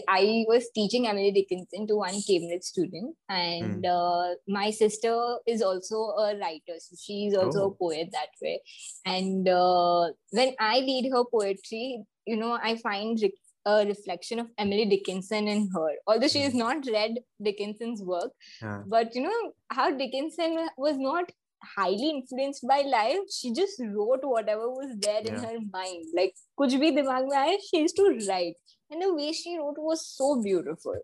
I 0.09 0.45
was 0.47 0.69
teaching 0.75 1.07
Emily 1.07 1.33
Dickinson 1.33 1.87
to 1.87 1.97
one 1.97 2.21
Cambridge 2.27 2.63
student, 2.63 3.17
and 3.29 3.83
mm. 3.83 3.89
uh, 3.89 4.35
my 4.47 4.71
sister 4.71 5.37
is 5.47 5.63
also 5.63 5.97
a 5.97 6.37
writer, 6.39 6.79
so 6.79 6.97
she's 7.01 7.35
also 7.35 7.63
oh. 7.63 7.67
a 7.69 7.75
poet 7.75 8.11
that 8.13 8.29
way. 8.43 8.61
And 9.07 9.49
uh, 9.49 10.09
when 10.31 10.55
I 10.61 10.81
read 10.81 11.11
her 11.13 11.25
poetry, 11.25 12.03
you 12.27 12.37
know, 12.37 12.59
I 12.63 12.77
find 12.77 13.19
re- 13.23 13.33
a 13.65 13.87
reflection 13.87 14.41
of 14.41 14.49
Emily 14.59 14.85
Dickinson 14.85 15.49
in 15.49 15.71
her. 15.75 15.93
Although 16.07 16.29
she 16.29 16.41
has 16.41 16.53
hmm. 16.53 16.59
not 16.59 16.87
read 16.87 17.19
Dickinson's 17.43 18.03
work, 18.03 18.33
yeah. 18.61 18.83
but 18.87 19.15
you 19.15 19.23
know 19.23 19.53
how 19.69 19.91
Dickinson 19.91 20.69
was 20.77 20.99
not 20.99 21.31
highly 21.77 22.11
influenced 22.11 22.67
by 22.67 22.81
life 22.81 23.19
she 23.31 23.53
just 23.53 23.81
wrote 23.95 24.21
whatever 24.23 24.71
was 24.71 24.95
there 24.99 25.21
yeah. 25.23 25.35
in 25.35 25.45
her 25.45 25.59
mind 25.73 26.07
like 26.15 26.35
kuch 26.59 26.77
bhi 26.83 26.91
dimag 26.99 27.27
mein 27.31 27.39
aaya 27.41 27.59
she 27.67 27.83
used 27.83 27.99
to 27.99 28.07
write 28.29 28.57
and 28.92 29.02
the 29.02 29.14
way 29.14 29.32
she 29.34 29.58
wrote 29.58 29.78
was 29.78 30.08
so 30.08 30.42
beautiful. 30.42 30.96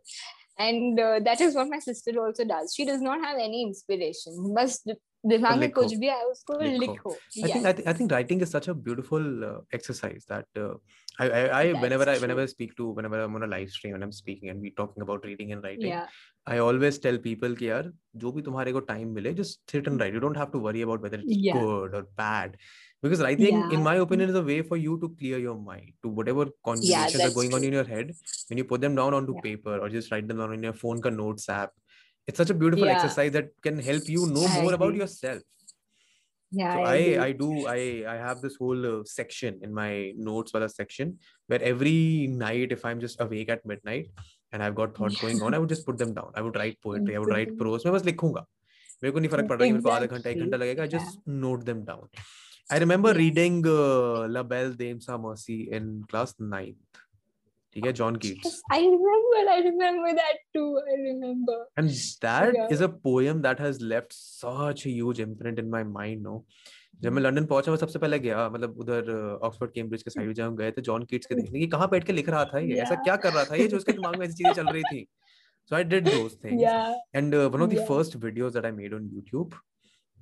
And 0.59 0.99
uh, 0.99 1.19
that 1.25 1.39
is 1.41 1.55
what 1.55 1.69
my 1.69 1.79
sister 1.79 2.11
also 2.23 2.43
does. 2.45 2.73
She 2.75 2.85
does 2.85 3.01
not 3.01 3.21
have 3.27 3.37
any 3.39 3.63
inspiration. 3.67 4.33
बस 4.57 4.83
दि- 4.87 4.95
दिमाग 5.31 5.57
में 5.59 5.67
लिखो, 5.67 5.81
कुछ 5.81 5.93
भी 6.01 6.07
आया 6.09 6.23
उसको 6.29 6.57
लिखो। 6.61 6.79
लिखो. 6.85 7.11
I 7.43 7.47
think 7.51 7.63
Yeah. 7.63 7.69
I, 7.69 7.73
th- 7.73 7.87
I 7.87 7.93
think 7.93 8.11
writing 8.11 8.41
is 8.45 8.51
such 8.55 8.67
a 8.67 8.73
beautiful 8.73 9.43
uh, 9.49 9.59
exercise 9.77 10.25
that 10.33 10.45
uh, 10.63 10.73
I 11.19 11.25
I, 11.29 11.41
I 11.59 11.63
That's 11.71 11.81
whenever 11.85 12.07
I 12.09 12.13
true. 12.15 12.21
whenever 12.25 12.41
I 12.41 12.45
speak 12.53 12.75
to 12.81 12.89
whenever 12.99 13.21
I'm 13.23 13.35
on 13.39 13.43
a 13.43 13.47
live 13.53 13.69
stream 13.77 13.95
and 13.95 14.03
I'm 14.07 14.11
speaking 14.19 14.49
and 14.53 14.61
we 14.67 14.71
talking 14.81 15.01
about 15.07 15.25
reading 15.31 15.51
and 15.57 15.63
writing, 15.63 15.87
Yeah. 15.93 16.07
I 16.45 16.57
always 16.67 16.99
tell 17.07 17.17
people 17.27 17.55
कि 17.61 17.69
यार 17.69 17.91
जो 18.25 18.31
भी 18.37 18.41
तुम्हारे 18.49 18.73
को 18.77 18.85
time 18.93 19.13
मिले 19.19 19.35
just 19.41 19.59
sit 19.75 19.87
and 19.93 19.99
write. 20.01 20.13
You 20.19 20.23
don't 20.27 20.41
have 20.43 20.51
to 20.57 20.63
worry 20.69 20.81
about 20.89 21.01
whether 21.07 21.19
it's 21.25 21.37
Yeah. 21.49 21.59
good 21.59 21.99
or 22.01 22.05
bad. 22.23 22.57
Because 23.03 23.21
writing, 23.25 23.55
in 23.55 23.71
Yeah. 23.71 23.83
my 23.85 23.95
opinion, 24.05 24.29
is 24.29 24.35
a 24.35 24.43
way 24.47 24.61
for 24.71 24.77
you 24.77 24.97
to 25.03 25.07
clear 25.19 25.37
your 25.43 25.55
mind 25.69 25.93
to 26.03 26.09
whatever 26.17 26.45
conversations 26.69 27.15
are 27.15 27.21
that's 27.23 27.33
going 27.37 27.53
on 27.53 27.61
true. 27.61 27.67
in 27.69 27.73
your 27.73 27.83
head. 27.93 28.11
When 28.49 28.59
you 28.63 28.65
put 28.73 28.81
them 28.81 28.95
down 28.99 29.15
onto 29.19 29.35
Yeah. 29.37 29.45
paper 29.47 29.77
or 29.77 29.89
just 29.93 30.11
write 30.11 30.27
them 30.33 30.37
down 30.43 30.53
in 30.57 30.67
your 30.69 30.73
phone 30.81 31.01
ka 31.07 31.09
notes 31.21 31.47
app, 31.49 31.71
it's 32.27 32.37
such 32.43 32.51
a 32.55 32.57
beautiful 32.65 32.85
Yeah. 32.85 32.97
exercise 32.97 33.31
that 33.37 33.49
can 33.69 33.79
help 33.87 34.11
you 34.17 34.27
know 34.35 34.45
I 34.51 34.61
more 34.61 34.73
about 34.73 34.89
agree. 34.89 34.99
yourself. 35.05 35.41
Yeah. 36.59 36.73
So 36.75 36.79
I, 36.83 36.91
I, 36.91 36.95
agree. 36.95 37.17
I 37.25 37.31
do 37.41 37.49
I 37.73 37.79
I 38.13 38.15
have 38.27 38.41
this 38.45 38.55
whole 38.61 38.85
uh, 38.91 39.03
section 39.15 39.59
in 39.67 39.73
my 39.81 39.89
notes 40.29 40.53
wala 40.55 40.67
section 40.69 41.13
where 41.47 41.61
every 41.73 42.27
night 42.45 42.73
if 42.77 42.83
I'm 42.89 42.99
just 43.07 43.21
awake 43.25 43.49
at 43.55 43.65
midnight 43.71 44.09
and 44.51 44.61
I've 44.67 44.75
got 44.81 44.93
thoughts 44.97 45.21
going 45.25 45.41
on 45.41 45.53
I 45.53 45.59
would 45.63 45.69
just 45.75 45.85
put 45.89 45.97
them 46.03 46.13
down 46.17 46.33
I 46.41 46.41
would 46.47 46.57
write 46.61 46.77
poetry 46.87 47.15
I 47.15 47.19
would 47.25 47.31
write 47.35 47.53
Exactly. 47.53 47.61
prose 47.61 47.85
मैं 47.85 47.93
बस 47.95 48.05
लिखूंगा 48.11 48.45
मेरे 49.03 49.11
को 49.13 49.19
नहीं 49.19 49.29
फर्क 49.35 49.47
पड़ 49.49 49.57
रहा 49.59 49.65
कि 49.67 49.71
मेरे 49.77 49.83
को 49.83 49.89
आधा 49.89 50.05
घंटा 50.05 50.29
एक 50.29 50.37
घंटा 50.37 50.57
Exactly. 50.57 50.59
लगेगा 50.65 50.83
I 50.83 50.89
Yeah. 50.89 50.97
just 50.97 51.21
note 51.47 51.65
them 51.71 51.85
down 51.91 52.03
I 52.70 52.78
remember 52.78 53.10
Yeah. 53.10 53.18
reading 53.18 53.58
uh, 53.66 54.26
La 54.36 54.42
Belle 54.42 54.72
Dame 54.74 55.00
Sa 55.00 55.16
Mercy 55.18 55.58
in 55.78 55.90
class 56.12 56.34
9th 56.40 57.02
ठीक 57.76 57.86
है 57.86 57.92
John 57.98 58.16
Keats 58.24 58.46
Yes, 58.48 58.56
I 58.74 58.78
remember. 58.82 59.40
I 59.54 59.58
remember 59.64 60.12
that 60.18 60.38
too. 60.56 60.68
I 60.92 60.96
remember. 61.02 61.56
and 61.82 61.90
that 62.24 62.56
is 62.76 62.80
Yeah. 62.80 62.86
a 62.86 62.88
poem 63.08 63.42
that 63.46 63.60
has 63.66 63.80
left 63.92 64.16
such 64.18 64.86
a 64.86 64.94
huge 64.96 65.20
imprint 65.26 65.62
in 65.64 65.70
my 65.76 65.82
mind 65.98 66.26
no 66.30 66.34
जब 67.04 67.12
मैं 67.12 67.22
London 67.22 67.46
पहुँचा 67.46 67.70
मैं 67.72 67.78
सबसे 67.78 67.98
पहले 68.02 68.18
गया 68.26 68.48
मतलब 68.52 68.78
उधर 68.80 69.10
ऑक्सफोर्ड 69.48 69.72
कैम्ब्रिज 69.72 70.02
के 70.02 70.10
साइड 70.10 70.32
जब 70.34 70.44
हम 70.44 70.56
गए 70.56 70.70
थे 70.76 70.82
जॉन 70.88 71.02
कीट्स 71.10 71.26
के 71.26 71.34
देखने 71.34 71.58
की 71.60 71.66
कहाँ 71.74 71.88
बैठ 71.94 72.04
के 72.04 72.12
लिख 72.12 72.28
रहा 72.34 72.44
था 72.52 72.58
ये 72.68 72.78
ऐसा 72.84 72.94
क्या 73.02 73.16
कर 73.24 73.32
रहा 73.32 73.44
था 73.50 73.56
ये 73.62 73.66
जो 73.68 73.76
उसके 73.76 73.92
दिमाग 73.98 74.16
में 74.18 74.26
ऐसी 74.26 74.34
चीज़ें 74.42 74.52
चल 74.60 74.66
रही 74.76 74.82
थी 74.92 75.06
so 75.70 75.76
i 75.76 75.82
did 75.92 76.08
those 76.12 76.34
things 76.46 76.60
Yeah. 76.62 76.94
and 77.20 77.34
uh, 77.36 77.46
one 77.56 77.62
of 77.66 77.70
the 77.74 77.78
Yeah. 77.80 77.86
first 77.90 78.16
videos 78.24 78.56
that 78.58 78.68
i 78.68 78.72
made 78.80 78.92
on 79.00 79.06
youtube 79.18 79.54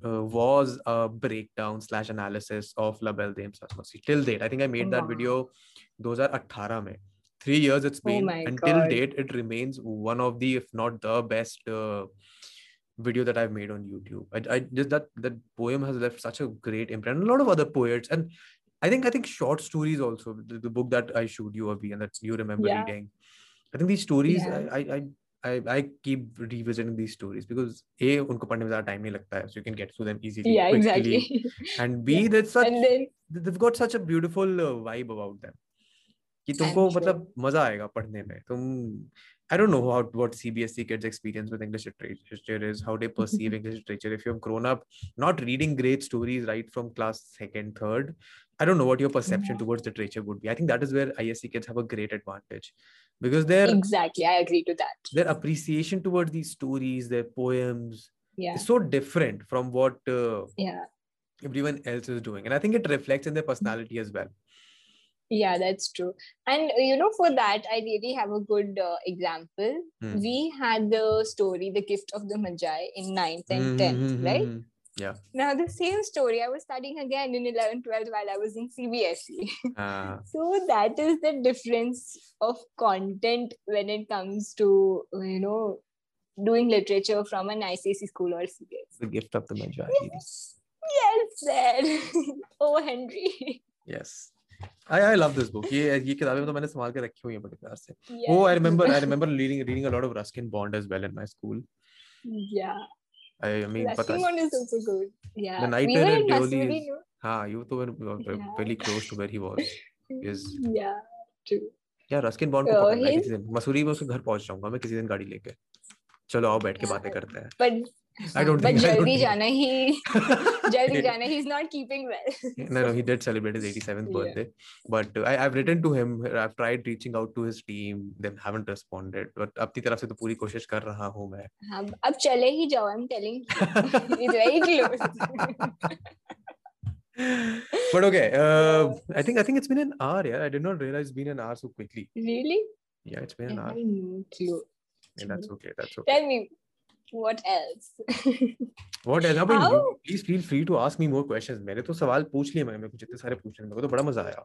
uh, 0.05 0.23
was 0.23 0.79
a 0.87 1.09
breakdown 1.09 1.81
slash 1.81 2.11
analysis 2.11 2.73
of 2.77 3.01
La 3.03 3.13
Belle 3.13 3.33
Dame 3.33 3.53
sans 3.55 3.77
Merci 3.77 4.01
till 4.07 4.23
date 4.23 4.43
i 4.43 4.49
think 4.49 4.63
i 4.63 4.67
made 4.67 4.91
that 4.91 5.07
video 5.07 5.49
2018 6.03 6.85
mein 6.85 6.97
three 7.41 7.59
years 7.59 7.85
it's 7.85 8.01
been 8.01 8.25
my 8.27 8.43
until 8.53 8.81
God. 8.81 8.91
date 8.91 9.15
it 9.25 9.35
remains 9.35 9.79
one 9.83 10.21
of 10.21 10.39
the 10.41 10.57
if 10.57 10.67
not 10.73 11.01
the 11.01 11.23
best 11.23 11.61
uh, 11.69 12.05
video 12.99 13.25
that 13.25 13.37
I've 13.37 13.53
made 13.53 13.71
on 13.71 13.85
YouTube. 13.85 14.27
I, 14.33 14.57
I 14.57 14.59
just 14.61 14.91
that 14.91 15.07
that 15.17 15.33
poem 15.57 15.83
has 15.85 15.97
left 15.97 16.21
such 16.21 16.41
a 16.41 16.47
great 16.47 16.91
imprint. 16.91 17.19
And 17.19 17.29
a 17.29 17.33
lot 17.33 17.41
of 17.41 17.49
other 17.49 17.65
poets, 17.65 18.09
and 18.09 18.31
I 18.83 18.89
think 18.89 19.07
I 19.07 19.11
think 19.11 19.27
short 19.27 19.61
stories 19.61 20.01
also. 20.01 20.37
The, 20.47 20.59
the 20.59 20.71
book 20.71 20.91
that 20.91 21.17
I 21.17 21.27
showed 21.27 21.55
you, 21.57 21.71
Avi, 21.71 21.93
and 21.93 22.03
that 22.03 22.17
you 22.21 22.37
remember 22.37 22.69
Yeah. 22.69 22.79
reading. 22.79 23.11
I 23.75 23.79
think 23.79 23.89
these 23.89 24.03
stories, 24.03 24.45
Yeah. 24.47 24.69
I, 24.71 24.79
I 24.79 24.97
I 24.97 25.03
I 25.45 25.61
I 25.69 25.83
keep 26.03 26.39
revisiting 26.39 26.97
these 26.97 27.13
stories 27.15 27.47
because 27.47 27.83
a 28.01 28.19
उनको 28.21 28.47
पढ़ने 28.47 28.65
में 28.65 28.71
ज़्यादा 28.71 28.87
time 28.93 29.03
नहीं 29.03 29.13
लगता 29.13 29.39
है, 29.39 29.47
so 29.49 29.61
you 29.61 29.65
can 29.65 29.77
get 29.81 29.93
through 29.95 30.07
them 30.11 30.21
easily, 30.31 30.55
Yeah. 30.55 30.69
quickly. 30.75 31.17
Exactly. 31.17 31.47
And 31.85 32.05
b 32.05 32.17
Yeah. 32.17 32.29
that's 32.29 32.53
such 32.53 32.69
and 32.69 32.85
then 32.85 33.07
they've 33.31 33.59
got 33.67 33.77
such 33.77 33.95
a 33.95 34.01
beautiful 34.13 34.61
uh, 34.69 34.73
vibe 34.91 35.13
about 35.17 35.41
them 35.43 35.55
कि 36.49 36.55
तुमको 36.55 36.91
sure. 36.91 36.95
मतलब 36.97 37.33
मज़ा 37.47 37.63
आएगा 37.65 37.87
पढ़ने 37.97 38.23
में 38.25 38.39
तुम 38.49 38.61
I 39.51 39.57
don't 39.59 39.71
know 39.71 39.91
how 39.91 40.03
what 40.05 40.33
CBSE 40.33 40.89
kids 40.89 41.05
experience 41.05 41.51
with 41.51 41.61
English 41.63 41.87
literature 41.87 42.65
is, 42.67 42.83
how 42.83 42.97
they 42.97 43.09
perceive 43.09 43.53
English 43.59 43.75
literature. 43.75 44.13
If 44.15 44.25
you've 44.25 44.41
grown 44.41 44.65
up 44.65 44.85
not 45.17 45.41
reading 45.43 45.77
great 45.77 46.03
stories 46.03 46.47
right 46.47 46.71
from 46.73 46.95
class 46.95 47.23
second, 47.37 47.77
third, 47.79 48.17
I 48.59 48.65
don't 48.65 48.79
know 48.79 48.87
what 48.87 49.01
your 49.01 49.11
perception 49.11 49.59
towards 49.59 49.85
literature 49.85 50.23
would 50.23 50.41
be. 50.41 50.49
I 50.49 50.55
think 50.55 50.69
that 50.69 50.83
is 50.83 50.95
where 50.95 51.09
ISC 51.13 51.53
kids 51.53 51.67
have 51.67 51.77
a 51.77 51.83
great 51.83 52.13
advantage 52.13 52.73
because 53.21 53.45
their 53.45 53.69
exactly, 53.69 54.25
I 54.25 54.35
agree 54.39 54.65
to 54.65 54.75
that. 54.75 54.97
their 55.13 55.29
appreciation 55.29 56.03
towards 56.03 56.31
these 56.31 56.51
stories, 56.53 57.09
their 57.09 57.25
poems, 57.25 58.11
Yeah. 58.37 58.55
is 58.55 58.65
so 58.67 58.79
different 58.79 59.43
from 59.49 59.71
what 59.73 59.99
uh, 60.09 60.47
Yeah. 60.57 60.85
everyone 61.45 61.83
else 61.85 62.09
is 62.09 62.23
doing, 62.23 62.47
and 62.47 62.55
I 62.55 62.59
think 62.59 62.75
it 62.75 62.89
reflects 62.89 63.27
in 63.27 63.35
their 63.35 63.43
personality 63.43 63.99
as 63.99 64.11
well. 64.11 64.29
Yeah 65.31 65.57
that's 65.59 65.91
true 65.93 66.13
and 66.47 66.71
uh, 66.71 66.81
you 66.81 66.97
know 66.97 67.11
for 67.17 67.31
that 67.31 67.63
i 67.73 67.77
really 67.85 68.13
have 68.13 68.31
a 68.31 68.41
good 68.41 68.79
uh, 68.79 68.97
example 69.07 69.75
Hmm. 70.01 70.21
we 70.21 70.53
had 70.59 70.91
the 70.91 71.25
story 71.29 71.71
the 71.75 71.83
gift 71.83 72.13
of 72.15 72.29
the 72.29 72.39
magi 72.39 72.87
in 72.97 73.15
9th 73.15 73.51
and 73.51 73.79
10th 73.79 74.11
Mhm, 74.11 74.25
right 74.25 74.49
mhm. 74.49 74.65
Yeah. 74.97 75.15
now 75.33 75.55
the 75.55 75.69
same 75.69 76.03
story 76.09 76.43
i 76.43 76.49
was 76.49 76.63
studying 76.63 76.99
again 77.05 77.35
in 77.35 77.47
11th 77.53 77.85
12th 77.87 78.11
while 78.17 78.29
i 78.35 78.37
was 78.43 78.57
in 78.57 78.69
cbse 78.77 79.49
Ah, 79.77 80.19
so 80.33 80.45
that 80.69 80.99
is 81.07 81.17
the 81.25 81.33
difference 81.47 82.03
of 82.41 82.59
content 82.85 83.55
when 83.65 83.89
it 83.97 84.09
comes 84.09 84.53
to 84.61 84.69
you 85.33 85.41
know 85.41 85.81
doing 86.51 86.69
literature 86.69 87.25
from 87.25 87.49
an 87.49 87.61
ICSE 87.63 88.07
school 88.09 88.35
or 88.35 88.43
CBSE. 88.43 88.99
the 89.01 89.07
gift 89.07 89.35
of 89.37 89.47
the 89.49 89.55
Magi. 89.55 89.87
Yes, 90.03 90.55
sir. 91.37 91.75
oh, 92.61 92.83
Henry. 92.83 93.63
Yes. 93.87 94.31
I 94.91 95.01
I 95.01 95.15
love 95.15 95.35
this 95.35 95.49
book 95.51 95.73
ये 95.73 95.99
ये 95.99 96.15
किताबें 96.15 96.47
तो 96.47 96.53
मैंने 96.53 96.67
संभाल 96.67 96.93
के 96.93 97.01
रखी 97.01 97.21
हुई 97.25 97.33
हैं 97.35 97.43
बड़े 97.43 97.57
प्यार 97.57 97.77
से। 97.77 97.95
वो 98.29 98.45
I 98.47 98.55
remember 98.55 98.91
I 98.91 99.01
remember 99.01 99.29
reading 99.29 99.63
reading 99.69 99.87
a 99.87 99.91
lot 99.91 100.05
of 100.05 100.19
Ruskin 100.19 100.51
Bond 100.51 100.75
as 100.75 100.87
well 100.87 101.05
in 101.05 101.15
my 101.15 101.27
school 101.27 101.65
या 102.53 102.73
आई 103.45 103.67
मीन 103.67 103.87
गुड 103.89 105.11
या 105.39 105.59
द 105.59 105.71
नाइट 105.71 106.99
हाँ 107.23 107.49
यू 107.49 107.63
तो 107.65 107.77
very 107.79 108.75
close 108.75 109.11
to 109.11 109.17
where 109.17 109.31
he 109.31 109.39
was 109.39 109.61
is 110.13 110.45
या 110.77 110.99
ट्रू 111.47 111.59
या 112.13 112.21
रस्किन 112.21 112.51
बॉन्ड 112.51 112.69
को 112.71 113.53
मसूरी 113.53 113.85
में 113.85 113.93
उसके 113.93 114.07
घर 114.07 114.19
पहुँच 114.19 114.47
जाऊँगा 114.47 114.69
मैं 114.69 114.81
किसी 114.81 114.95
दिन 114.95 115.07
गाड़ी 115.07 115.25
लेके। 115.25 115.51
चलो 116.31 116.49
आओ 116.49 116.59
बैठ 116.61 116.79
के 116.79 116.87
बातें 116.87 117.13
करते 117.13 117.41
हैं। 117.41 117.49
But 117.61 117.89
I 118.41 118.43
don't 118.47 118.63
but 118.63 118.67
think- 118.67 118.79
I 118.79 118.89
don't 118.89 118.99
जल्दी 118.99 119.13
think- 119.13 119.21
जाना 119.21 119.45
ही 119.45 119.71
जल्दी 120.75 120.97
no 120.97 121.01
जाना 121.07 121.29
he's 121.31 121.47
not 121.53 121.71
keeping 121.71 122.05
well. 122.11 122.29
no 122.75 122.83
no, 122.87 122.93
he 122.99 123.03
did 123.09 123.25
celebrate 123.27 123.57
his 123.59 123.65
87th 123.71 124.11
Yeah. 124.11 124.19
birthday 124.19 124.45
but 124.95 125.17
uh, 125.17 125.25
I, 125.31 125.33
I've 125.45 125.55
written 125.59 125.83
to 125.87 125.93
him 125.97 126.13
I've 126.43 126.55
tried 126.61 126.87
reaching 126.91 127.17
out 127.23 127.35
to 127.39 127.47
his 127.49 127.59
team 127.73 128.05
they 128.27 128.33
haven't 128.45 128.71
responded 128.75 129.33
but 129.43 129.59
अपनी 129.67 129.83
तरफ़ 129.89 130.01
से 130.01 130.07
तो 130.13 130.19
पूरी 130.23 130.35
कोशिश 130.45 130.67
कर 130.75 130.83
रहा 130.93 131.07
हूँ 131.19 131.29
मैं 131.33 131.47
अब 131.81 131.93
अब 132.11 132.15
चले 132.29 132.51
ही 132.61 132.67
जाओ 132.77 132.89
I'm 132.95 133.05
telling 133.15 133.41
you. 133.41 133.47
It's 134.23 134.39
very 134.41 134.61
close. 134.69 135.03
but 137.93 138.05
okay 138.13 138.27
uh, 138.35 138.83
I 139.15 139.23
think 139.23 139.39
I 139.39 139.43
think 139.49 139.59
it's 139.59 139.69
been 139.69 139.79
an 139.87 139.93
hour 140.01 140.23
yeah 140.27 140.43
I 140.45 140.49
did 140.49 140.63
not 140.63 140.81
realize 140.81 141.07
it's 141.11 141.17
been 141.23 141.29
an 141.37 141.41
hour 141.41 141.55
so 141.57 141.69
quickly 141.69 142.09
really? 142.17 142.61
yeah 143.05 143.21
it's 143.21 143.35
been 143.35 143.51
an 143.53 143.59
hour 143.59 143.75
yeah, 143.77 145.27
that's 145.33 145.49
okay 145.57 145.73
that's 145.79 145.97
okay 145.99 146.13
Tell 146.13 146.27
me 146.27 146.39
what 147.23 147.41
else? 147.47 147.91
what 149.11 149.25
else 149.25 149.39
Abhi, 149.45 149.59
How- 149.65 149.97
please 150.07 150.23
feel 150.29 150.43
free 150.51 150.65
to 150.71 150.79
ask 150.87 151.03
me 151.03 151.09
more 151.15 151.25
questions 151.33 151.61
मेरे 151.71 151.83
तो 151.89 151.95
सवाल 151.95 152.23
पूछ 152.33 152.55
लिए 152.55 152.65
मैंने 152.65 152.79
मेरे 152.79 152.91
को 152.91 152.99
जितने 152.99 153.19
सारे 153.19 153.37
पूछने 153.43 153.67
मेरे 153.67 153.75
को 153.75 153.87
तो 153.87 153.89
बड़ा 153.97 154.03
मज़ा 154.11 154.23
आया 154.23 154.45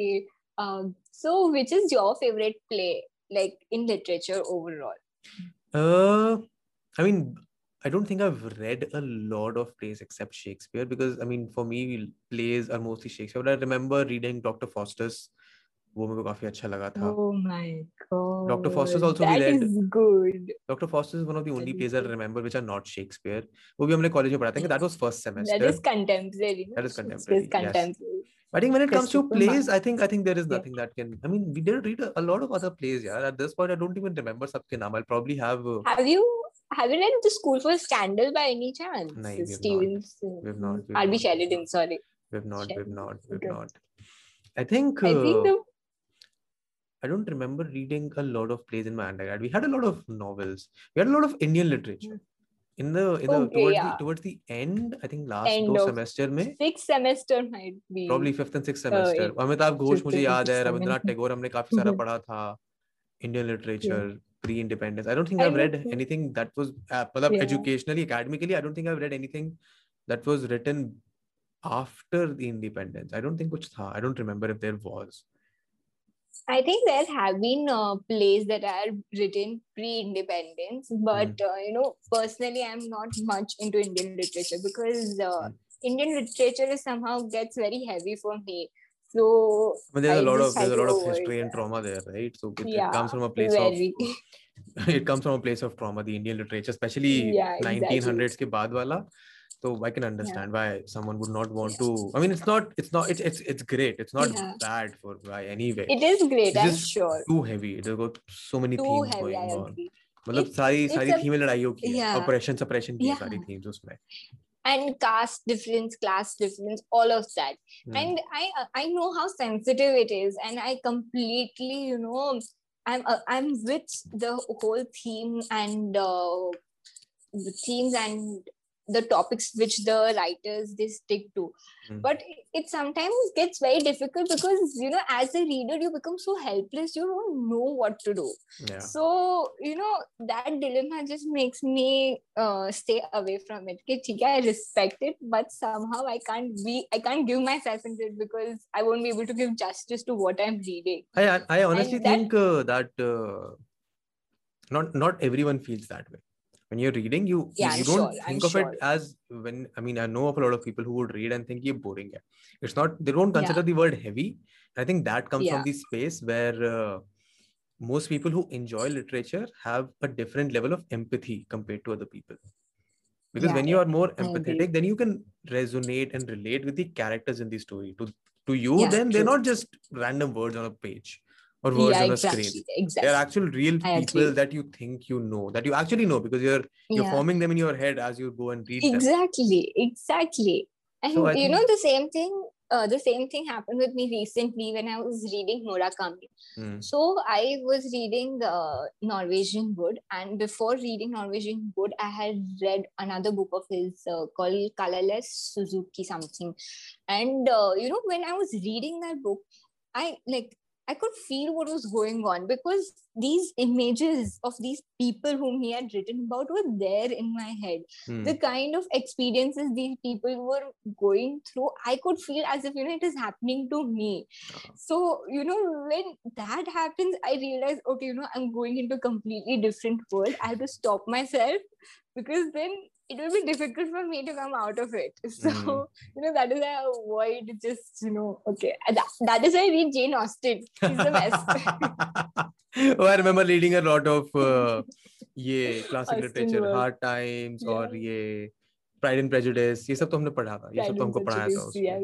okay. 0.00 0.26
Um, 0.58 0.94
so 1.10 1.50
which 1.50 1.72
is 1.72 1.92
your 1.92 2.16
favorite 2.16 2.56
play, 2.70 3.04
like 3.30 3.58
in 3.70 3.86
literature 3.86 4.42
overall? 4.46 4.92
Uh, 5.72 6.38
I 6.98 7.02
mean, 7.02 7.36
I 7.84 7.88
don't 7.88 8.04
think 8.04 8.20
I've 8.20 8.42
read 8.58 8.88
a 8.92 9.00
lot 9.00 9.56
of 9.56 9.76
plays 9.78 10.00
except 10.02 10.34
Shakespeare 10.34 10.84
because 10.84 11.18
I 11.20 11.24
mean, 11.24 11.48
for 11.48 11.64
me, 11.64 12.12
plays 12.30 12.68
are 12.68 12.78
mostly 12.78 13.08
Shakespeare. 13.08 13.42
But 13.42 13.52
I 13.52 13.60
remember 13.60 14.04
reading 14.04 14.40
Dr. 14.40 14.66
Foster's. 14.66 15.30
वो 15.96 16.06
मेरे 16.08 16.22
काफ़ी 16.24 16.46
अच्छा 16.46 16.68
लगा 16.68 16.88
था 16.90 17.10
Doctor 18.48 18.70
Faustus 18.74 19.02
also 19.02 19.26
we 19.26 19.38
led 19.38 19.64
good 19.96 20.50
Doctor 20.68 20.86
Faustus 20.86 21.24
one 21.28 21.36
of 21.36 21.44
the 21.44 21.50
only 21.52 21.72
plays 21.72 21.94
I 21.94 22.00
remember 22.06 22.40
which 22.40 22.56
are 22.56 22.62
not 22.62 22.86
Shakespeare 22.86 23.48
वो 23.80 23.86
भी 23.86 23.94
हमने 23.94 24.08
college 24.18 24.32
में 24.32 24.40
पढ़ा 24.40 24.50
था 24.50 24.66
that 24.66 24.82
was 24.82 24.98
first 24.98 25.24
semester 25.24 25.58
that 25.58 25.70
is 25.70 25.80
contemporary 25.90 26.64
that 26.64 26.84
is 26.84 26.96
contemporary 27.00 27.40
this 27.40 27.48
contemporary 27.52 28.22
but 28.54 28.64
I 28.64 28.70
when 28.70 28.82
it 28.82 28.90
comes 28.90 29.12
to 29.12 29.22
plays 29.28 29.68
I 29.70 29.80
think 29.86 30.00
I 30.00 30.08
think 30.12 30.24
there 30.24 30.38
is 30.38 30.52
nothing 30.52 30.76
that 30.76 30.92
can 30.96 31.14
I 31.24 31.30
mean 31.30 31.52
we 31.52 31.60
didn't 31.60 31.86
read 31.86 32.02
a 32.02 32.20
lot 32.20 32.42
of 32.42 32.58
other 32.60 32.70
plays 32.82 33.04
यार 33.04 33.26
at 33.26 33.34
this 33.42 33.54
point 33.58 33.70
I 33.70 33.86
don't 33.86 33.98
even 33.98 34.16
remember 34.16 34.46
सबके 34.56 34.76
नाम 34.84 34.96
I 34.96 35.02
probably 35.08 35.36
have 35.46 35.68
have 35.88 36.06
you 36.08 36.28
Have 36.72 36.92
you 36.92 36.98
read 36.98 37.14
the 37.22 37.30
school 37.30 37.60
for 37.60 37.72
scandal 37.78 38.28
by 38.32 38.42
any 38.48 38.72
chance? 38.72 39.12
No, 39.16 39.30
we've 39.30 39.48
Stevens. 39.48 40.16
not. 40.22 40.44
We've 40.44 40.60
not. 40.60 40.76
We've 40.88 40.96
I'll 40.96 41.06
not. 41.06 41.12
be 41.12 41.18
Sheridan, 41.18 41.66
sorry. 41.66 41.98
We've 42.32 42.44
not. 42.44 42.68
Sheridan. 42.68 42.84
We've 42.84 42.94
not. 42.94 43.16
We've 43.28 44.04
I 44.56 44.64
think. 44.64 45.02
I 45.02 45.12
think 45.14 45.48
the 45.48 45.56
I 47.03 47.07
don't 47.07 47.27
remember 47.29 47.63
reading 47.63 48.11
a 48.17 48.23
lot 48.23 48.51
of 48.51 48.65
plays 48.67 48.87
in 48.87 48.95
my 48.95 49.07
undergrad. 49.09 49.41
We 49.41 49.49
had 49.49 49.63
a 49.63 49.67
lot 49.67 49.83
of 49.83 49.97
novels. 50.07 50.69
We 50.95 50.99
had 51.01 51.07
a 51.07 51.11
lot 51.11 51.23
of 51.23 51.35
Indian 51.39 51.69
literature. 51.69 52.19
In 52.77 52.91
the 52.93 53.03
in 53.25 53.27
the 53.27 53.35
Okay, 53.41 53.55
towards 53.57 53.75
yeah. 53.75 53.91
the 53.91 53.97
towards 53.99 54.21
the 54.21 54.31
end, 54.49 54.95
I 55.03 55.07
think 55.11 55.29
last 55.33 55.49
End 55.51 55.67
दो 55.67 55.75
of- 55.81 55.89
semester 55.89 56.27
में 56.39 56.43
sixth 56.63 56.85
semester 56.85 57.37
might 57.51 57.75
be. 57.97 58.07
probably 58.09 58.33
fifth 58.39 58.55
and 58.59 58.65
sixth 58.69 58.81
semester. 58.87 59.27
it- 59.27 59.37
Amitabh 59.43 59.77
Ghosh 59.77 59.93
fifth 59.99 60.05
मुझे 60.05 60.17
and 60.17 60.25
याद 60.25 60.49
है 60.49 60.55
sixth 60.55 60.67
Rabindranath 60.69 60.99
semester. 61.03 61.07
Tagore 61.13 61.31
हमने 61.31 61.49
काफी 61.57 61.75
सारा 61.77 61.91
पढ़ा 62.01 62.17
था 62.25 62.41
Indian 63.21 63.47
literature 63.51 64.01
pre-independence. 64.47 65.07
I 65.07 65.15
don't 65.19 65.29
think 65.33 65.41
I 65.41 65.45
I've 65.45 65.55
read 65.61 65.77
know. 65.83 65.93
anything 65.97 66.25
that 66.39 66.51
was 66.61 66.73
uh, 66.97 67.05
मतलब 67.15 67.37
Yeah. 67.37 67.45
educationally 67.47 68.03
academically. 68.09 68.57
I 68.57 68.61
don't 68.65 68.75
think 68.79 68.89
I've 68.93 68.99
read 69.05 69.15
anything 69.19 69.47
that 70.13 70.27
was 70.31 70.43
written 70.53 70.83
after 71.63 72.21
the 72.41 72.49
independence. 72.55 73.13
I 73.13 73.21
don't 73.27 73.37
think 73.43 73.51
कुछ 73.55 73.69
था. 73.77 73.87
I 73.95 74.01
don't 74.07 74.19
remember 74.25 74.51
if 74.55 74.59
there 74.65 74.75
was. 74.89 75.23
I 76.47 76.61
think 76.61 76.87
there 76.87 77.05
have 77.05 77.41
been 77.41 77.67
uh, 77.69 77.95
plays 78.07 78.45
that 78.47 78.63
are 78.63 78.87
written 79.17 79.61
pre-independence, 79.75 80.91
but 81.03 81.29
Hmm. 81.29 81.35
uh, 81.41 81.55
you 81.55 81.73
know, 81.73 81.95
personally, 82.11 82.63
I'm 82.63 82.87
not 82.89 83.09
much 83.17 83.53
into 83.59 83.79
Indian 83.79 84.15
literature 84.15 84.57
because 84.61 85.19
uh, 85.19 85.41
Hmm. 85.41 85.55
Indian 85.83 86.15
literature 86.15 86.69
is 86.71 86.83
somehow 86.83 87.21
gets 87.21 87.57
very 87.57 87.83
heavy 87.85 88.15
for 88.15 88.37
me. 88.45 88.69
So 89.09 89.79
I 89.93 89.95
mean, 89.95 90.03
there's 90.03 90.17
a 90.17 90.21
I 90.21 90.23
lot 90.23 90.41
of 90.41 90.53
just 90.53 90.55
try 90.55 90.63
there's 90.63 90.71
a 90.71 90.75
to 90.75 90.81
lot 90.81 90.89
of 90.89 91.01
avoid 91.01 91.01
history 91.01 91.39
and 91.39 91.51
that. 91.51 91.51
trauma 91.51 91.81
there, 91.81 92.01
right? 92.05 92.35
So 92.35 92.53
it, 92.59 92.69
it 92.73 92.89
Yeah, 92.89 92.91
comes 92.91 93.11
from 93.11 93.23
a 93.23 93.29
place 93.29 93.55
very. 93.55 93.59
of 93.59 93.81
it 94.87 95.05
comes 95.05 95.23
from 95.23 95.33
a 95.33 95.39
place 95.41 95.61
of 95.61 95.77
trauma. 95.77 96.03
The 96.03 96.15
Indian 96.15 96.37
literature, 96.37 96.71
especially 96.71 97.37
Yeah, 97.37 97.55
exactly. 97.59 97.99
1900s 97.99 98.35
के 98.37 98.45
बाद 98.57 98.73
वाला. 98.73 99.05
So 99.63 99.69
I 99.87 99.89
can 99.89 100.03
understand 100.03 100.51
why 100.53 100.83
someone 100.85 101.17
would 101.19 101.31
not 101.35 101.51
want 101.59 101.77
to. 101.79 102.11
I 102.13 102.19
mean, 102.19 102.31
it's 102.31 102.45
not 102.45 102.73
it's 102.77 102.91
not 102.95 103.09
it's 103.13 103.21
it's 103.29 103.39
it's 103.53 103.63
great. 103.63 103.95
It's 104.03 104.13
not 104.13 104.33
Yeah. 104.39 104.53
bad 104.63 104.95
for 105.01 105.15
by 105.27 105.45
any 105.53 105.69
way. 105.77 105.85
It 105.95 106.03
is 106.09 106.23
great, 106.33 106.49
It's 106.49 106.57
I'm 106.63 106.69
just 106.69 106.91
sure. 106.95 107.23
too 107.29 107.41
heavy. 107.51 107.71
There's 107.81 107.97
got 107.97 108.19
so 108.39 108.59
many 108.65 108.77
Too 108.77 108.83
themes 108.89 109.15
heavy, 109.15 109.35
I 109.35 109.47
going 109.47 109.59
on. 109.61 109.71
agree. 109.71 109.89
मतलब 110.27 110.43
It's- 110.45 110.55
सारी 110.57 110.85
it's 110.85 110.95
सारी 110.99 111.11
a- 111.15 111.17
थीमें 111.23 111.37
लड़ाइयों 111.37 111.73
की 111.79 111.87
है 111.91 111.97
Yeah. 111.97 112.15
Operation 112.21 112.55
suppression 112.63 112.97
की 112.97 113.07
है 113.07 113.11
Yeah. 113.13 113.19
सारी 113.23 113.39
themes 113.49 113.67
उसमें 113.75 113.97
And 114.69 114.93
caste 115.01 115.43
difference, 115.49 115.95
class 116.03 116.29
difference, 116.43 116.79
all 116.99 117.11
of 117.15 117.25
that. 117.39 117.57
Hmm. 117.89 117.97
and 118.01 118.21
i 118.37 118.45
uh, 118.61 118.63
i 118.79 118.85
know 118.93 119.09
how 119.17 119.25
sensitive 119.33 119.97
it 120.03 120.13
is 120.15 120.39
and 120.47 120.61
i 120.69 120.71
completely 120.87 121.75
you 121.89 121.97
know 122.05 122.23
i'm 122.93 123.03
uh, 123.13 123.17
i'm 123.35 123.51
with 123.71 123.93
the 124.23 124.31
whole 124.63 124.81
theme 125.01 125.35
and 125.59 125.99
uh, 126.05 126.47
the 127.45 127.53
themes 127.59 127.99
and 128.05 128.49
the 128.92 129.02
topics 129.02 129.50
which 129.56 129.84
the 129.84 129.98
writers 130.16 130.74
they 130.78 130.88
stick 130.88 131.26
to. 131.34 131.52
Hmm. 131.88 131.98
but 132.04 132.20
it, 132.58 132.66
sometimes 132.72 133.30
gets 133.36 133.58
very 133.64 133.78
difficult 133.86 134.28
because 134.32 134.74
you 134.82 134.90
know 134.90 135.00
as 135.14 135.34
a 135.38 135.40
reader 135.52 135.76
you 135.84 135.88
become 135.94 136.18
so 136.24 136.34
helpless 136.42 136.94
you 136.98 137.04
don't 137.12 137.48
know 137.52 137.68
what 137.80 137.96
to 138.04 138.12
do. 138.18 138.26
Yeah. 138.68 138.78
So 138.78 139.02
you 139.68 139.72
know 139.80 139.94
that 140.32 140.50
dilemma 140.64 141.00
just 141.12 141.26
makes 141.38 141.62
me 141.62 141.88
uh, 142.36 142.70
stay 142.80 142.98
away 143.20 143.38
from 143.46 143.68
it. 143.72 143.80
Okay, 143.96 144.18
i 144.32 144.36
respect 144.50 144.98
it 145.10 145.16
but 145.36 145.50
somehow 145.56 146.02
i 146.14 146.18
can't 146.28 146.54
be 146.68 146.76
i 146.98 147.00
can't 147.08 147.26
give 147.32 147.42
myself 147.50 147.80
into 147.92 148.04
it 148.10 148.16
because 148.24 148.68
i 148.74 148.82
won't 148.88 149.02
be 149.08 149.12
able 149.16 149.26
to 149.32 149.38
give 149.42 149.56
justice 149.64 150.04
to 150.10 150.14
what 150.26 150.40
i'm 150.46 150.60
reading. 150.70 151.02
I 151.16 151.28
I- 151.36 151.44
I 151.58 151.64
honestly 151.72 151.98
that- 151.98 152.04
think 152.14 152.34
uh, 152.34 152.62
that 152.74 152.90
uh, 153.10 153.50
not 154.70 154.94
not 154.94 155.22
everyone 155.30 155.58
feels 155.68 155.86
that 155.88 156.10
way. 156.12 156.20
When 156.70 156.78
you're 156.78 156.92
reading, 156.92 157.26
you 157.26 157.52
you, 157.58 157.64
Yeah, 157.64 157.70
you 157.70 157.82
I'm 157.82 157.84
don't 157.84 157.96
sure, 157.96 158.10
I'm 158.26 158.40
think 158.40 158.44
of 158.44 158.52
sure. 158.52 158.70
it 158.72 158.78
as 158.80 159.16
when 159.28 159.66
I 159.76 159.80
mean 159.80 159.98
I 159.98 160.06
know 160.06 160.28
of 160.28 160.38
a 160.38 160.40
lot 160.40 160.54
of 160.54 160.64
people 160.64 160.84
who 160.84 160.92
would 160.98 161.14
read 161.14 161.32
and 161.32 161.46
think 161.46 161.64
ये 161.64 161.72
boring 161.86 162.10
है. 162.14 162.20
It's 162.62 162.76
not 162.76 162.96
they 163.04 163.12
don't 163.12 163.32
consider 163.32 163.62
the 163.62 163.72
word 163.72 163.94
heavy. 163.94 164.38
I 164.76 164.84
think 164.84 165.04
that 165.04 165.30
comes 165.30 165.46
Yeah. 165.46 165.56
from 165.56 165.64
the 165.64 165.72
space 165.72 166.22
where 166.22 166.64
uh, 166.72 167.00
most 167.80 168.08
people 168.08 168.30
who 168.30 168.46
enjoy 168.50 168.88
literature 168.88 169.46
have 169.64 169.90
a 170.02 170.08
different 170.08 170.52
level 170.52 170.72
of 170.72 170.84
empathy 170.92 171.46
compared 171.48 171.84
to 171.86 171.92
other 171.92 172.06
people. 172.06 172.36
Because 173.34 173.50
Yeah, 173.50 173.54
when 173.54 173.68
you 173.68 173.78
are 173.78 173.86
more 173.86 174.08
empathetic, 174.14 174.72
then 174.72 174.84
you 174.84 174.96
can 174.96 175.24
resonate 175.48 176.14
and 176.14 176.28
relate 176.28 176.64
with 176.64 176.76
the 176.76 176.84
characters 176.86 177.40
in 177.40 177.48
the 177.48 177.58
story. 177.58 177.94
To 177.98 178.12
to 178.46 178.54
you, 178.54 178.80
Yeah, 178.80 178.90
then 178.90 179.10
they're 179.12 179.24
not 179.24 179.42
just 179.42 179.66
random 179.92 180.34
words 180.34 180.56
on 180.56 180.64
a 180.64 180.70
page 180.70 181.20
or 181.62 181.72
words 181.74 181.98
yeah 181.98 182.02
on 182.02 182.10
a 182.10 182.16
exactly 182.16 182.42
screen. 182.44 182.64
exactly 182.76 183.08
They're 183.08 183.16
actual 183.16 183.46
real 183.48 183.78
I 183.82 183.90
people 184.00 184.22
agree. 184.22 184.34
that 184.34 184.52
you 184.52 184.62
think 184.78 185.08
you 185.08 185.20
know, 185.20 185.50
that 185.50 185.64
you 185.66 185.74
actually 185.74 186.06
know 186.06 186.20
because 186.20 186.42
you're 186.42 186.64
you're 186.94 187.04
yeah 187.04 187.10
forming 187.10 187.38
them 187.38 187.50
in 187.50 187.56
your 187.56 187.76
head 187.76 187.98
as 187.98 188.18
you 188.18 188.30
go 188.32 188.50
and 188.50 188.66
read 188.68 188.82
them. 188.82 188.94
exactly 188.94 189.72
exactly 189.76 190.68
and 191.02 191.14
So 191.14 191.30
you 191.30 191.48
know 191.48 191.64
the 191.66 191.78
same 191.82 192.08
thing 192.10 192.32
uh, 192.70 192.86
the 192.86 192.98
same 192.98 193.28
thing 193.28 193.46
happened 193.46 193.78
with 193.78 193.94
me 193.94 194.08
recently 194.10 194.72
when 194.72 194.86
I 194.86 195.00
was 195.00 195.28
reading 195.32 195.64
Murakami. 195.66 196.28
Hmm. 196.56 196.80
So 196.80 197.16
I 197.26 197.56
was 197.62 197.84
reading 197.92 198.38
the 198.38 198.88
Norwegian 199.02 199.74
Wood, 199.76 199.98
and 200.12 200.38
before 200.38 200.74
reading 200.76 201.10
Norwegian 201.10 201.72
Wood, 201.76 201.92
I 201.98 202.10
had 202.10 202.36
read 202.62 202.82
another 202.98 203.32
book 203.32 203.48
of 203.52 203.64
his 203.68 204.00
uh, 204.08 204.26
called 204.36 204.70
Colorless 204.76 205.50
Suzuki 205.54 206.04
something. 206.04 206.54
And 207.08 207.48
uh, 207.48 207.72
you 207.76 207.88
know, 207.88 208.00
when 208.04 208.22
I 208.24 208.34
was 208.34 208.52
reading 208.52 209.00
that 209.00 209.20
book, 209.22 209.40
I 209.94 210.16
like 210.26 210.56
I 210.90 210.94
could 210.94 211.12
feel 211.28 211.54
what 211.54 211.68
was 211.68 211.86
going 211.86 212.22
on 212.24 212.46
because 212.48 212.92
these 213.14 213.52
images 213.56 214.38
of 214.42 214.54
these 214.58 214.82
people 215.00 215.36
whom 215.36 215.60
he 215.60 215.70
had 215.72 215.92
written 215.94 216.26
about 216.26 216.50
were 216.50 216.70
there 216.78 217.10
in 217.12 217.32
my 217.32 217.54
head. 217.62 217.82
Hmm. 218.06 218.24
The 218.24 218.36
kind 218.36 218.74
of 218.74 218.84
experiences 218.92 219.70
these 219.74 219.96
people 220.02 220.44
were 220.46 220.62
going 220.98 221.40
through, 221.52 221.70
I 221.86 221.98
could 222.02 222.18
feel 222.18 222.44
as 222.54 222.64
if 222.64 222.74
you 222.74 222.84
know 222.84 222.96
it 222.96 223.04
is 223.04 223.14
happening 223.16 223.68
to 223.70 223.84
me. 223.86 224.26
Uh-huh. 224.54 224.72
So 224.76 225.20
you 225.28 225.44
know 225.44 225.60
when 225.90 226.14
that 226.36 226.66
happens, 226.80 227.16
I 227.24 227.34
realize 227.34 227.78
okay, 227.86 228.06
you 228.06 228.14
know 228.14 228.26
I'm 228.34 228.52
going 228.52 228.78
into 228.78 228.96
a 228.96 229.04
completely 229.08 229.58
different 229.58 230.00
world. 230.10 230.34
I 230.42 230.48
have 230.48 230.58
to 230.58 230.68
stop 230.68 231.04
myself 231.06 231.62
because 232.16 232.50
then 232.52 232.70
it 233.10 233.18
will 233.18 233.32
be 233.32 233.42
difficult 233.52 233.88
for 233.90 234.06
me 234.06 234.24
to 234.24 234.34
come 234.34 234.54
out 234.54 234.78
of 234.78 234.94
it. 234.94 235.14
So, 235.30 235.50
mm. 235.50 235.86
you 236.14 236.22
know, 236.22 236.32
that 236.32 236.52
is 236.52 236.60
why 236.60 236.68
I 236.68 236.84
avoid 236.92 237.50
just, 237.62 238.02
you 238.02 238.10
know, 238.10 238.40
okay. 238.46 238.76
That, 238.88 239.06
that 239.26 239.44
is 239.44 239.54
why 239.54 239.66
I 239.66 239.68
read 239.68 239.92
Jane 239.92 240.14
Austen. 240.14 240.64
She's 240.80 240.96
the 240.96 241.10
best. 241.18 242.96
oh, 242.98 243.06
I 243.06 243.16
remember 243.16 243.44
reading 243.44 243.74
a 243.74 243.80
lot 243.80 244.06
of 244.06 244.34
uh, 244.34 244.82
yeah, 245.34 245.82
classic 245.82 246.18
Austen 246.18 246.20
literature, 246.20 246.62
work. 246.62 246.74
Hard 246.74 247.00
Times 247.00 247.64
yeah. 247.66 248.46
Pride 249.00 249.18
and 249.18 249.30
Prejudice 249.30 249.88
ये 249.88 249.96
सब 249.96 250.10
yes. 251.74 252.02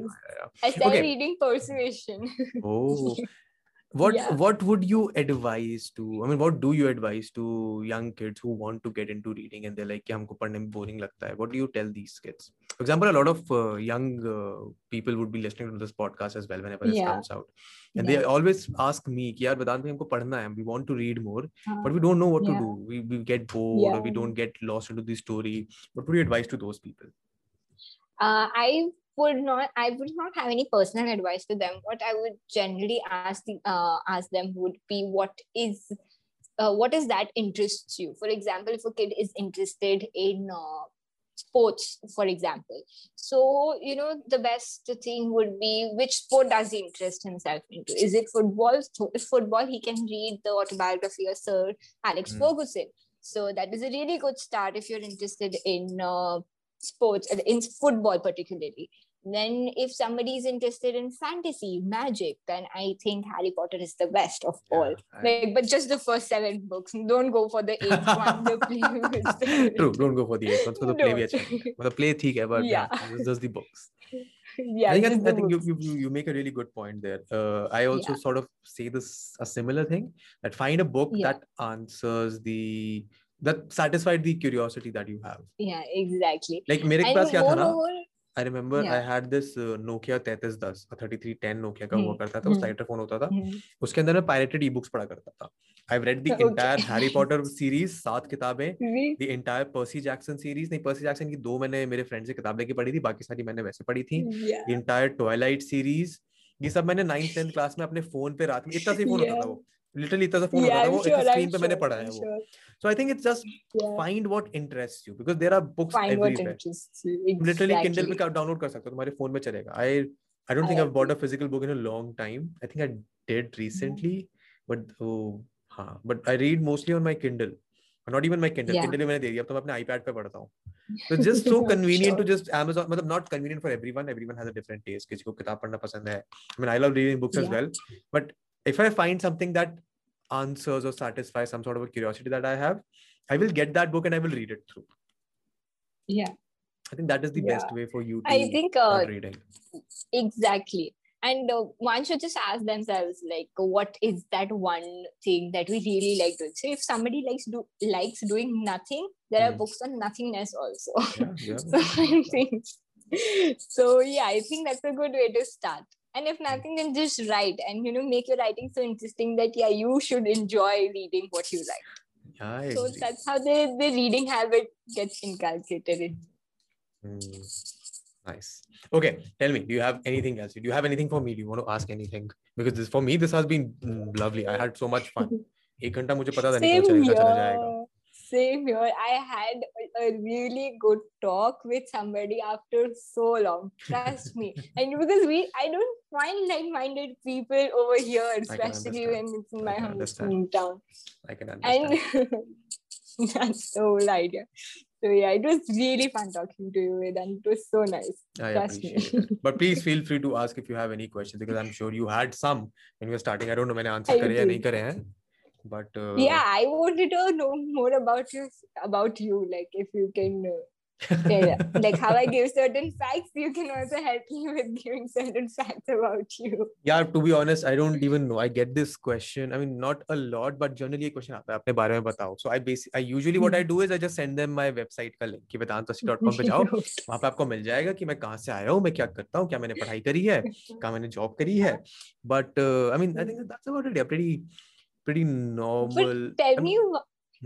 I 0.62 0.70
started 0.70 0.86
okay. 0.86 1.02
reading 1.02 1.36
Persuasion. 1.38 2.30
oh, 2.64 3.14
what 3.92 4.14
yeah. 4.14 4.30
what 4.34 4.62
would 4.62 4.84
you 4.84 5.10
advise 5.14 5.90
to 5.90 6.22
i 6.24 6.28
mean 6.28 6.38
what 6.38 6.60
do 6.60 6.72
you 6.72 6.88
advise 6.88 7.30
to 7.30 7.82
young 7.86 8.12
kids 8.12 8.40
who 8.40 8.50
want 8.50 8.82
to 8.82 8.90
get 8.90 9.08
into 9.08 9.32
reading 9.34 9.66
and 9.66 9.76
they're 9.76 9.86
like 9.86 10.08
yeah 10.08 10.16
humko 10.16 10.36
padhne 10.40 10.66
boring 10.76 10.98
lagta 11.04 11.28
hai 11.28 11.36
what 11.40 11.52
do 11.52 11.58
you 11.58 11.68
tell 11.76 11.92
these 11.98 12.18
kids? 12.24 12.50
For 12.76 12.82
example 12.82 13.10
a 13.10 13.14
lot 13.18 13.28
of 13.28 13.52
uh, 13.58 13.76
young 13.76 14.08
uh, 14.36 14.68
people 14.90 15.16
would 15.16 15.30
be 15.36 15.40
listening 15.46 15.70
to 15.72 15.78
this 15.84 15.92
podcast 15.92 16.36
as 16.40 16.48
well 16.48 16.64
whenever 16.66 16.86
yeah. 16.88 17.02
it 17.02 17.06
comes 17.06 17.30
out. 17.30 17.46
And 17.94 18.08
yeah. 18.08 18.18
they 18.18 18.24
always 18.24 18.68
ask 18.86 19.08
me 19.18 19.32
ki 19.38 19.46
yaar 19.46 19.54
vedan 19.62 19.86
humko 19.90 20.08
padhna 20.14 20.42
hai 20.42 20.52
we 20.58 20.66
want 20.72 20.86
to 20.90 20.98
read 21.02 21.22
more 21.30 21.44
uh, 21.44 21.78
but 21.86 21.96
we 21.98 22.04
don't 22.06 22.24
know 22.24 22.32
what 22.34 22.44
to 22.50 22.58
do. 22.64 22.68
We, 22.90 23.00
we 23.12 23.22
get 23.32 23.46
bored 23.54 23.94
or 23.94 24.02
we 24.08 24.14
don't 24.20 24.34
get 24.42 24.62
lost 24.72 24.94
into 24.94 25.06
the 25.12 25.18
story. 25.22 25.56
What 25.94 26.08
would 26.08 26.20
you 26.20 26.26
advise 26.28 26.52
to 26.54 26.62
those 26.66 26.82
people? 26.88 27.14
Uh, 28.20 28.48
I've 28.66 28.92
would 29.16 29.36
not 29.36 29.70
I 29.76 29.90
would 29.90 30.10
not 30.14 30.32
have 30.36 30.48
any 30.50 30.68
personal 30.70 31.12
advice 31.12 31.44
to 31.46 31.56
them. 31.56 31.80
What 31.82 32.00
I 32.02 32.14
would 32.14 32.34
generally 32.50 33.00
ask 33.10 33.44
the 33.44 33.58
uh, 33.64 33.98
ask 34.08 34.30
them 34.30 34.52
would 34.54 34.76
be 34.88 35.04
what 35.04 35.38
is 35.54 35.90
uh, 36.58 36.72
what 36.74 36.94
is 36.94 37.08
that 37.08 37.30
interests 37.34 37.98
you. 37.98 38.14
For 38.18 38.28
example, 38.28 38.74
if 38.74 38.84
a 38.84 38.92
kid 38.92 39.12
is 39.18 39.32
interested 39.36 40.06
in 40.14 40.48
uh, 40.50 40.84
sports, 41.34 41.98
for 42.14 42.26
example, 42.26 42.82
so 43.14 43.78
you 43.80 43.96
know 43.96 44.22
the 44.28 44.38
best 44.38 44.90
thing 45.02 45.32
would 45.32 45.58
be 45.60 45.90
which 45.94 46.16
sport 46.16 46.50
does 46.50 46.70
he 46.70 46.78
interest 46.78 47.22
himself 47.22 47.62
into? 47.70 47.92
Is 47.92 48.14
it 48.14 48.26
football? 48.32 48.80
So 48.92 49.10
if 49.14 49.22
football, 49.24 49.66
he 49.66 49.80
can 49.80 50.04
read 50.04 50.40
the 50.44 50.50
autobiography 50.50 51.26
of 51.26 51.36
Sir 51.36 51.72
Alex 52.04 52.32
Mm. 52.32 52.38
Ferguson. 52.38 52.86
So 53.20 53.52
that 53.52 53.74
is 53.74 53.82
a 53.82 53.88
really 53.88 54.18
good 54.18 54.38
start 54.38 54.76
if 54.76 54.88
you're 54.88 55.00
interested 55.00 55.56
in 55.64 55.98
uh, 56.00 56.38
sports 56.78 57.28
in 57.46 57.60
football 57.60 58.20
particularly 58.20 58.88
then 59.34 59.70
if 59.76 59.92
somebody 59.92 60.36
is 60.36 60.44
interested 60.44 60.94
in 60.94 61.10
fantasy 61.10 61.80
magic 61.84 62.36
then 62.46 62.64
i 62.74 62.94
think 63.02 63.24
harry 63.26 63.52
potter 63.56 63.76
is 63.86 63.94
the 63.96 64.06
best 64.06 64.44
of 64.44 64.56
yeah, 64.70 64.78
all. 64.78 64.94
I... 65.12 65.22
like, 65.22 65.54
but 65.54 65.66
just 65.66 65.88
the 65.88 65.98
first 65.98 66.28
seven 66.28 66.62
books. 66.64 66.92
Don't 66.92 67.30
go 67.30 67.48
for 67.48 67.62
the 67.62 67.72
eighth 67.84 68.06
one 68.06 68.44
the 68.44 68.58
play 68.58 68.80
was 68.80 69.74
true 69.76 69.92
don't 69.92 70.14
go 70.14 70.26
for 70.26 70.38
the 70.38 70.52
eighth 70.52 70.66
one. 70.66 70.74
For 70.74 70.86
the 70.86 70.94
play 70.94 71.14
we 71.14 71.26
for 71.74 71.84
the 71.84 71.90
play 71.90 72.14
theek 72.14 72.36
ever 72.38 72.62
yeah, 72.62 72.88
yeah 72.92 73.24
just 73.24 73.40
the 73.40 73.48
books. 73.48 73.90
Yeah 74.58 74.92
i 74.92 75.00
think, 75.00 75.26
I, 75.26 75.30
I 75.30 75.34
think 75.34 75.50
you, 75.50 75.60
you, 75.62 75.76
you 76.02 76.08
make 76.08 76.28
a 76.28 76.32
really 76.32 76.50
good 76.50 76.72
point 76.72 77.02
there. 77.02 77.20
Uh, 77.30 77.66
i 77.70 77.86
also 77.86 78.12
yeah. 78.12 78.18
sort 78.18 78.38
of 78.38 78.46
say 78.62 78.88
this 78.88 79.34
a 79.38 79.44
similar 79.44 79.84
thing 79.84 80.12
that 80.42 80.54
find 80.54 80.80
a 80.80 80.84
book 80.84 81.10
yeah. 81.12 81.32
that 81.32 81.42
answers 81.60 82.40
the 82.40 83.04
that 83.42 83.70
satisfied 83.70 84.22
the 84.22 84.34
curiosity 84.34 84.90
that 84.90 85.08
you 85.08 85.20
have. 85.22 85.40
Yeah 85.58 85.82
exactly. 85.92 86.62
Like 86.68 86.84
mere 86.84 87.02
paas 87.02 87.30
kya 87.30 87.42
tha 87.48 87.56
na? 87.56 87.66
I 88.38 88.44
remember 88.44 88.82
yeah. 88.82 88.94
I 88.94 89.10
had 89.10 89.24
this 89.24 89.44
तैतीस 90.24 90.54
दस 90.56 90.86
thirty 91.02 91.34
का 91.34 91.96
हुआ 91.96 92.04
हम्म, 92.04 92.14
करता 92.14 92.40
था 92.40 92.50
उसका 92.50 92.66
हम्म, 92.66 92.84
phone 92.84 92.98
होता 92.98 93.18
था। 93.18 93.28
हम्म। 93.32 93.50
उसके 93.80 94.00
अंदर 94.00 94.14
मैं 94.14 94.26
पायरेटेड 94.26 94.62
ई 94.62 94.70
बुक्स 94.70 94.88
पढ़ा 94.88 95.04
करता 95.04 95.30
था। 95.30 95.50
I 95.92 95.98
read 95.98 96.22
the 96.22 96.26
entire 96.26 96.78
Harry 96.78 97.08
Potter 97.16 97.38
series, 97.38 97.88
सात 97.88 98.26
किताबें 98.26 98.74
the 99.22 99.30
entire 99.38 99.64
Percy 99.76 99.96
Jackson 99.96 100.36
series, 100.46 100.70
नहीं 100.70 100.80
Percy 100.80 101.02
Jackson 101.02 101.30
की 101.30 101.36
दो 101.36 101.58
मैंने 101.58 101.86
मेरे 101.86 102.02
फ्रेंड 102.02 102.26
से 102.26 102.32
किताब 102.32 102.58
लेके 102.58 102.72
पढ़ी 102.72 102.92
थी 102.92 102.98
बाकी 102.98 103.24
सारी 103.24 103.42
मैंने 103.42 103.62
वैसे 103.62 103.84
पढ़ी 103.84 104.02
थी। 104.02 104.24
mm, 104.24 104.70
The 104.70 104.82
entire 104.82 105.20
Twilight 105.20 105.60
series 105.60 106.18
ये 106.62 106.70
सब 106.70 106.84
मैंने 106.84 107.02
नाइन्थ 107.02 107.34
टेंथ 107.34 107.52
क्लास 107.52 107.76
में 107.78 107.86
अपने 107.86 108.00
फ़ोन 108.00 108.34
पे 108.34 108.46
रात 108.46 108.68
में 108.68 108.76
इतना 108.76 108.94
सही 108.94 109.04
फ़ोन 109.04 109.20
होता 109.20 109.34
था 109.34 109.46
वो। 109.46 109.64
लिटरली 109.96 110.24
इतना 110.24 110.40
सा 110.40 110.46
फ़ोन 110.46 110.62
होता 110.62 110.82
था 110.84 110.88
वो 110.88 111.02
एक 111.04 111.14
स्क्रीन 111.26 111.50
पे 111.50 111.58
मैंने 111.58 111.76
पढ़ा 111.76 111.96
है 111.96 112.04
वो। 112.06 112.38
So 112.82 112.88
I 112.88 112.94
think 112.94 113.10
it's 113.10 113.24
just 113.24 113.78
find 113.98 114.26
what 114.26 114.50
interest 114.56 115.08
you 115.08 115.14
because 115.14 115.36
there 115.38 115.54
are 115.54 115.60
books 115.78 115.96
everywhere 115.96 116.56
literally 117.46 117.82
Kindle 117.82 118.06
पे 118.06 118.14
का 118.14 118.28
डाउनलोड 118.38 118.60
कर 118.60 118.68
सकते 118.68 118.84
हो 118.84 118.90
तुम्हारे 118.90 119.10
फ़ोन 119.18 119.30
में 119.32 119.40
चलेगा। 119.40 119.72
I 119.76 119.98
I 119.98 120.54
don't 120.54 120.68
think 120.70 120.80
I 120.80 120.86
bought 120.98 121.10
a 121.10 121.14
physical 121.20 121.48
book 121.54 121.64
in 121.64 121.70
a 121.70 121.74
long 121.88 122.14
time 122.18 122.48
I 122.64 122.68
think 122.74 122.82
I 122.82 122.96
did 123.32 123.58
recently 123.58 124.16
but 124.70 124.92
हाँ 125.72 126.00
but 126.06 126.28
I 126.28 126.36
read 126.36 126.62
mostly 126.64 126.94
on 126.94 127.02
my 127.02 127.14
Kindle 127.26 127.56
not 128.06 128.24
even 128.24 128.40
my 128.40 128.50
Kindle 128.50 128.80
Kindle 128.80 128.98
मैंने 128.98 129.18
दे 129.18 129.30
दिया 129.30 129.42
अब 129.42 129.48
तो 129.48 129.54
मैं 129.54 129.60
अपने 129.60 129.72
iPad 129.72 130.04
पे 130.04 130.12
पढ़ता 130.12 130.38
हूँ। 130.38 130.50
तो 131.08 131.16
just 131.16 131.48
so 131.48 131.60
convenient 131.68 132.16
to 132.18 132.24
just 132.24 132.50
Amazon 132.54 132.90
मतलब 132.90 133.08
not 133.12 133.28
convenient 133.28 133.62
for 133.62 133.72
everyone 133.72 134.08
everyone 134.08 134.38
has 134.38 134.48
a 134.48 134.52
different 134.54 134.82
taste 134.84 135.08
किसी 135.10 135.22
को 135.22 135.32
किताब 135.32 135.58
पढ़ना 135.62 135.76
पसंद 135.84 136.08
है। 136.08 136.16
I 136.16 136.60
mean 136.60 136.70
I 136.70 136.78
love 136.78 136.92
reading 136.94 137.20
books 137.20 137.38
as 137.38 137.48
well 137.50 137.70
but 138.14 138.32
if 138.66 138.78
I 138.82 138.84
find 138.94 139.20
something 139.22 139.50
that 139.56 139.74
answers 140.30 140.84
or 140.84 140.92
satisfy 140.92 141.44
some 141.44 141.62
sort 141.64 141.76
of 141.76 141.82
a 141.82 141.86
curiosity 141.88 142.30
that 142.30 142.44
i 142.44 142.56
have 142.56 142.80
i 143.30 143.36
will 143.36 143.50
get 143.50 143.72
that 143.74 143.92
book 143.92 144.06
and 144.06 144.14
i 144.14 144.18
will 144.18 144.30
read 144.30 144.50
it 144.50 144.62
through. 144.72 144.84
Yeah. 146.08 146.30
I 146.92 146.96
think 146.96 147.08
that 147.08 147.24
is 147.24 147.32
the 147.32 147.40
best 147.40 147.72
way 147.72 147.86
for 147.86 148.02
you 148.02 148.22
to 148.22 148.30
i 148.32 148.48
think 148.48 148.76
uh, 148.76 149.04
reading. 149.08 149.36
Exactly. 150.12 150.94
And 151.22 151.50
uh, 151.50 151.64
one 151.78 152.04
should 152.04 152.20
just 152.20 152.38
ask 152.48 152.64
themselves 152.64 153.22
like 153.28 153.48
what 153.56 153.96
is 154.00 154.24
that 154.30 154.52
one 154.52 155.04
thing 155.24 155.50
that 155.52 155.68
we 155.68 155.78
really 155.84 156.16
like 156.22 156.36
doing? 156.38 156.52
So 156.54 156.70
if 156.70 156.82
somebody 156.82 157.24
likes 157.28 157.46
do 157.46 157.66
likes 157.82 158.20
doing 158.20 158.62
nothing 158.64 159.08
there 159.30 159.48
are 159.48 159.52
Hmm. 159.52 159.58
books 159.58 159.80
on 159.82 159.98
nothingness 159.98 160.54
also. 160.54 160.92
Yeah 161.18 161.32
yeah. 161.38 161.56
So 161.72 161.78
i 161.78 162.22
think 162.30 162.64
so 163.58 164.00
yeah 164.00 164.24
i 164.26 164.40
think 164.40 164.66
that's 164.66 164.82
a 164.84 164.92
good 164.92 165.12
way 165.12 165.30
to 165.32 165.44
start 165.44 165.84
and 166.15 166.27
if 166.27 166.39
nothing 166.39 166.75
then 166.75 166.93
just 166.93 167.21
write 167.29 167.59
and 167.67 167.85
you 167.85 167.91
know 167.91 168.03
make 168.03 168.27
your 168.27 168.37
writing 168.37 168.69
so 168.73 168.81
interesting 168.81 169.35
that 169.35 169.55
yeah 169.55 169.69
you 169.69 169.99
should 169.99 170.27
enjoy 170.27 170.89
reading 170.95 171.27
what 171.31 171.51
you 171.51 171.59
like 171.59 171.87
yeah 172.39 172.57
I 172.59 172.73
so 172.73 172.85
agree. 172.85 172.99
that's 172.99 173.25
how 173.25 173.37
the, 173.37 173.75
the 173.79 173.89
reading 173.95 174.27
habit 174.27 174.67
gets 174.95 175.23
inculcated 175.23 175.99
in 176.09 176.17
Hmm. 177.03 177.41
Nice. 178.27 178.61
Okay, 178.93 179.23
tell 179.39 179.51
me, 179.51 179.59
do 179.59 179.73
you 179.73 179.81
have 179.81 180.01
anything 180.05 180.39
else? 180.39 180.53
Do 180.53 180.61
you 180.63 180.71
have 180.71 180.85
anything 180.85 181.09
for 181.09 181.19
me? 181.19 181.33
Do 181.33 181.41
you 181.41 181.49
want 181.49 181.65
to 181.65 181.71
ask 181.71 181.89
anything? 181.89 182.29
Because 182.55 182.73
this 182.73 182.87
for 182.87 183.01
me, 183.01 183.17
this 183.17 183.31
has 183.31 183.47
been 183.47 183.73
mm, 183.83 184.19
lovely. 184.19 184.47
I 184.47 184.57
had 184.61 184.77
so 184.77 184.87
much 184.87 185.09
fun. 185.15 185.31
एक 185.83 185.95
घंटा 185.95 186.15
मुझे 186.15 186.31
पता 186.31 186.51
था 186.51 186.59
नहीं 186.59 186.71
Same 186.71 186.81
कब 186.81 186.87
चलेगा 186.87 187.13
चला 187.13 187.31
here. 187.31 187.35
जाएगा. 187.35 187.74
Same 188.25 188.65
here. 188.67 188.89
I 189.07 189.09
had 189.31 189.57
a- 189.81 190.03
a 190.03 190.11
really 190.25 190.77
good 190.79 190.99
talk 191.21 191.63
with 191.65 191.83
somebody 191.93 192.39
after 192.41 192.81
so 192.99 193.25
long. 193.47 193.71
Trust 193.87 194.35
me. 194.35 194.53
And 194.77 194.97
because 194.99 195.25
we, 195.27 195.39
I 195.63 195.67
don't 195.67 195.97
find 196.17 196.47
like-minded 196.47 197.15
people 197.25 197.67
over 197.81 197.97
here, 197.97 198.29
especially 198.39 199.05
understand. 199.05 199.11
when 199.15 199.25
it's 199.39 199.53
in 199.53 199.59
I 199.59 199.63
my 199.63 199.73
can 199.73 199.83
home- 199.83 199.91
understand. 199.93 200.31
hometown. 200.31 200.79
I 201.29 201.35
can 201.35 201.49
understand. 201.49 202.29
And 203.19 203.33
that's 203.35 203.71
the 203.71 203.81
whole 203.81 204.09
idea. 204.09 204.45
So 205.03 205.09
yeah, 205.09 205.31
it 205.31 205.41
was 205.43 205.61
really 205.69 206.07
fun 206.09 206.31
talking 206.31 206.71
to 206.73 206.79
you, 206.79 206.99
Vedant. 207.03 207.39
It 207.43 207.49
was 207.49 207.67
so 207.69 207.83
nice. 207.83 208.11
I 208.39 208.53
trust 208.53 208.83
me. 208.83 208.91
appreciate 208.91 209.23
it. 209.23 209.41
But 209.43 209.57
please 209.57 209.81
feel 209.83 210.05
free 210.05 210.19
to 210.19 210.37
ask 210.37 210.57
if 210.57 210.69
you 210.69 210.75
have 210.75 210.91
any 210.91 211.07
questions 211.07 211.39
because 211.39 211.57
I'm 211.57 211.71
sure 211.71 211.91
you 211.91 212.07
had 212.07 212.35
some 212.35 212.71
when 212.99 213.07
you 213.09 213.11
were 213.11 213.23
starting. 213.27 213.49
I 213.51 213.55
don't 213.55 213.67
know 213.67 213.73
मैंने 213.73 213.89
answer 213.95 214.13
I 214.13 214.19
करे 214.21 214.37
या 214.37 214.43
do. 214.45 214.51
नहीं 214.51 214.61
करे 214.67 214.81
हैं. 214.89 214.95
But 215.68 215.88
uh, 215.96 216.14
yeah, 216.16 216.42
I 216.44 216.64
wanted 216.66 217.10
to 217.10 217.32
know 217.32 217.52
more 217.56 217.92
about 217.92 218.32
you, 218.32 218.48
about 218.82 219.20
you. 219.20 219.46
Like 219.50 219.68
if 219.72 219.88
you 219.92 220.10
can 220.14 220.42
uh, 220.46 220.64
yeah, 221.28 221.58
like 221.74 221.98
how 221.98 222.14
I 222.14 222.26
give 222.26 222.50
certain 222.50 222.90
facts, 222.92 223.30
you 223.34 223.52
can 223.52 223.70
also 223.70 223.96
help 224.02 224.22
me 224.30 224.48
with 224.48 224.82
giving 224.82 225.08
certain 225.08 225.48
facts 225.48 225.88
about 225.88 226.38
you. 226.38 226.70
Yeah, 226.84 227.02
to 227.02 227.20
be 227.20 227.32
honest, 227.32 227.64
I 227.64 227.76
don't 227.76 228.02
even 228.02 228.26
know. 228.28 228.38
I 228.38 228.48
get 228.48 228.74
this 228.74 228.96
question. 228.96 229.52
I 229.52 229.58
mean, 229.58 229.78
not 229.78 230.02
a 230.08 230.16
lot, 230.16 230.58
but 230.58 230.74
generally 230.74 231.06
a 231.06 231.10
question 231.10 231.34
आता 231.34 231.52
है 231.52 231.58
अपने 231.58 231.74
बारे 231.74 231.92
में 231.92 232.02
बताओ. 232.02 232.36
So 232.38 232.50
I 232.50 232.58
basically, 232.58 232.94
I 232.94 233.04
usually 233.04 233.38
what 233.38 233.54
I 233.54 233.62
do 233.62 233.80
is 233.82 233.90
I 233.90 233.98
just 233.98 234.14
send 234.14 234.38
them 234.38 234.54
my 234.54 234.70
website 234.72 235.18
का 235.20 235.30
link 235.32 235.42
कि 235.50 235.58
वेदांतसी.com 235.58 236.36
पे 236.38 236.44
जाओ. 236.44 236.64
वहाँ 236.64 237.18
पे 237.18 237.26
आपको 237.26 237.46
मिल 237.46 237.62
जाएगा 237.62 237.92
कि 237.92 238.04
मैं 238.04 238.18
कहाँ 238.18 238.36
से 238.36 238.52
आया 238.52 238.70
हूँ, 238.70 238.80
मैं 238.82 238.94
क्या 238.94 239.06
करता 239.06 239.38
हूँ, 239.38 239.48
क्या 239.48 239.58
मैंने 239.58 239.74
पढ़ाई 239.74 240.00
करी 240.00 240.24
है, 240.24 240.42
कहाँ 240.70 240.92
मैंने 240.92 241.08
जॉब 241.08 241.36
करी 241.38 241.58
है. 241.58 241.78
But 242.24 242.58
uh, 242.58 242.90
I 242.92 242.96
mean, 242.96 243.18
I 243.18 243.24
think 243.24 243.46
that's 243.48 243.66
about 243.66 243.86
it. 243.86 244.42
Pretty, 245.06 245.24
normal. 245.24 245.94
But 245.94 246.36
tell 246.36 246.60
me, 246.60 246.78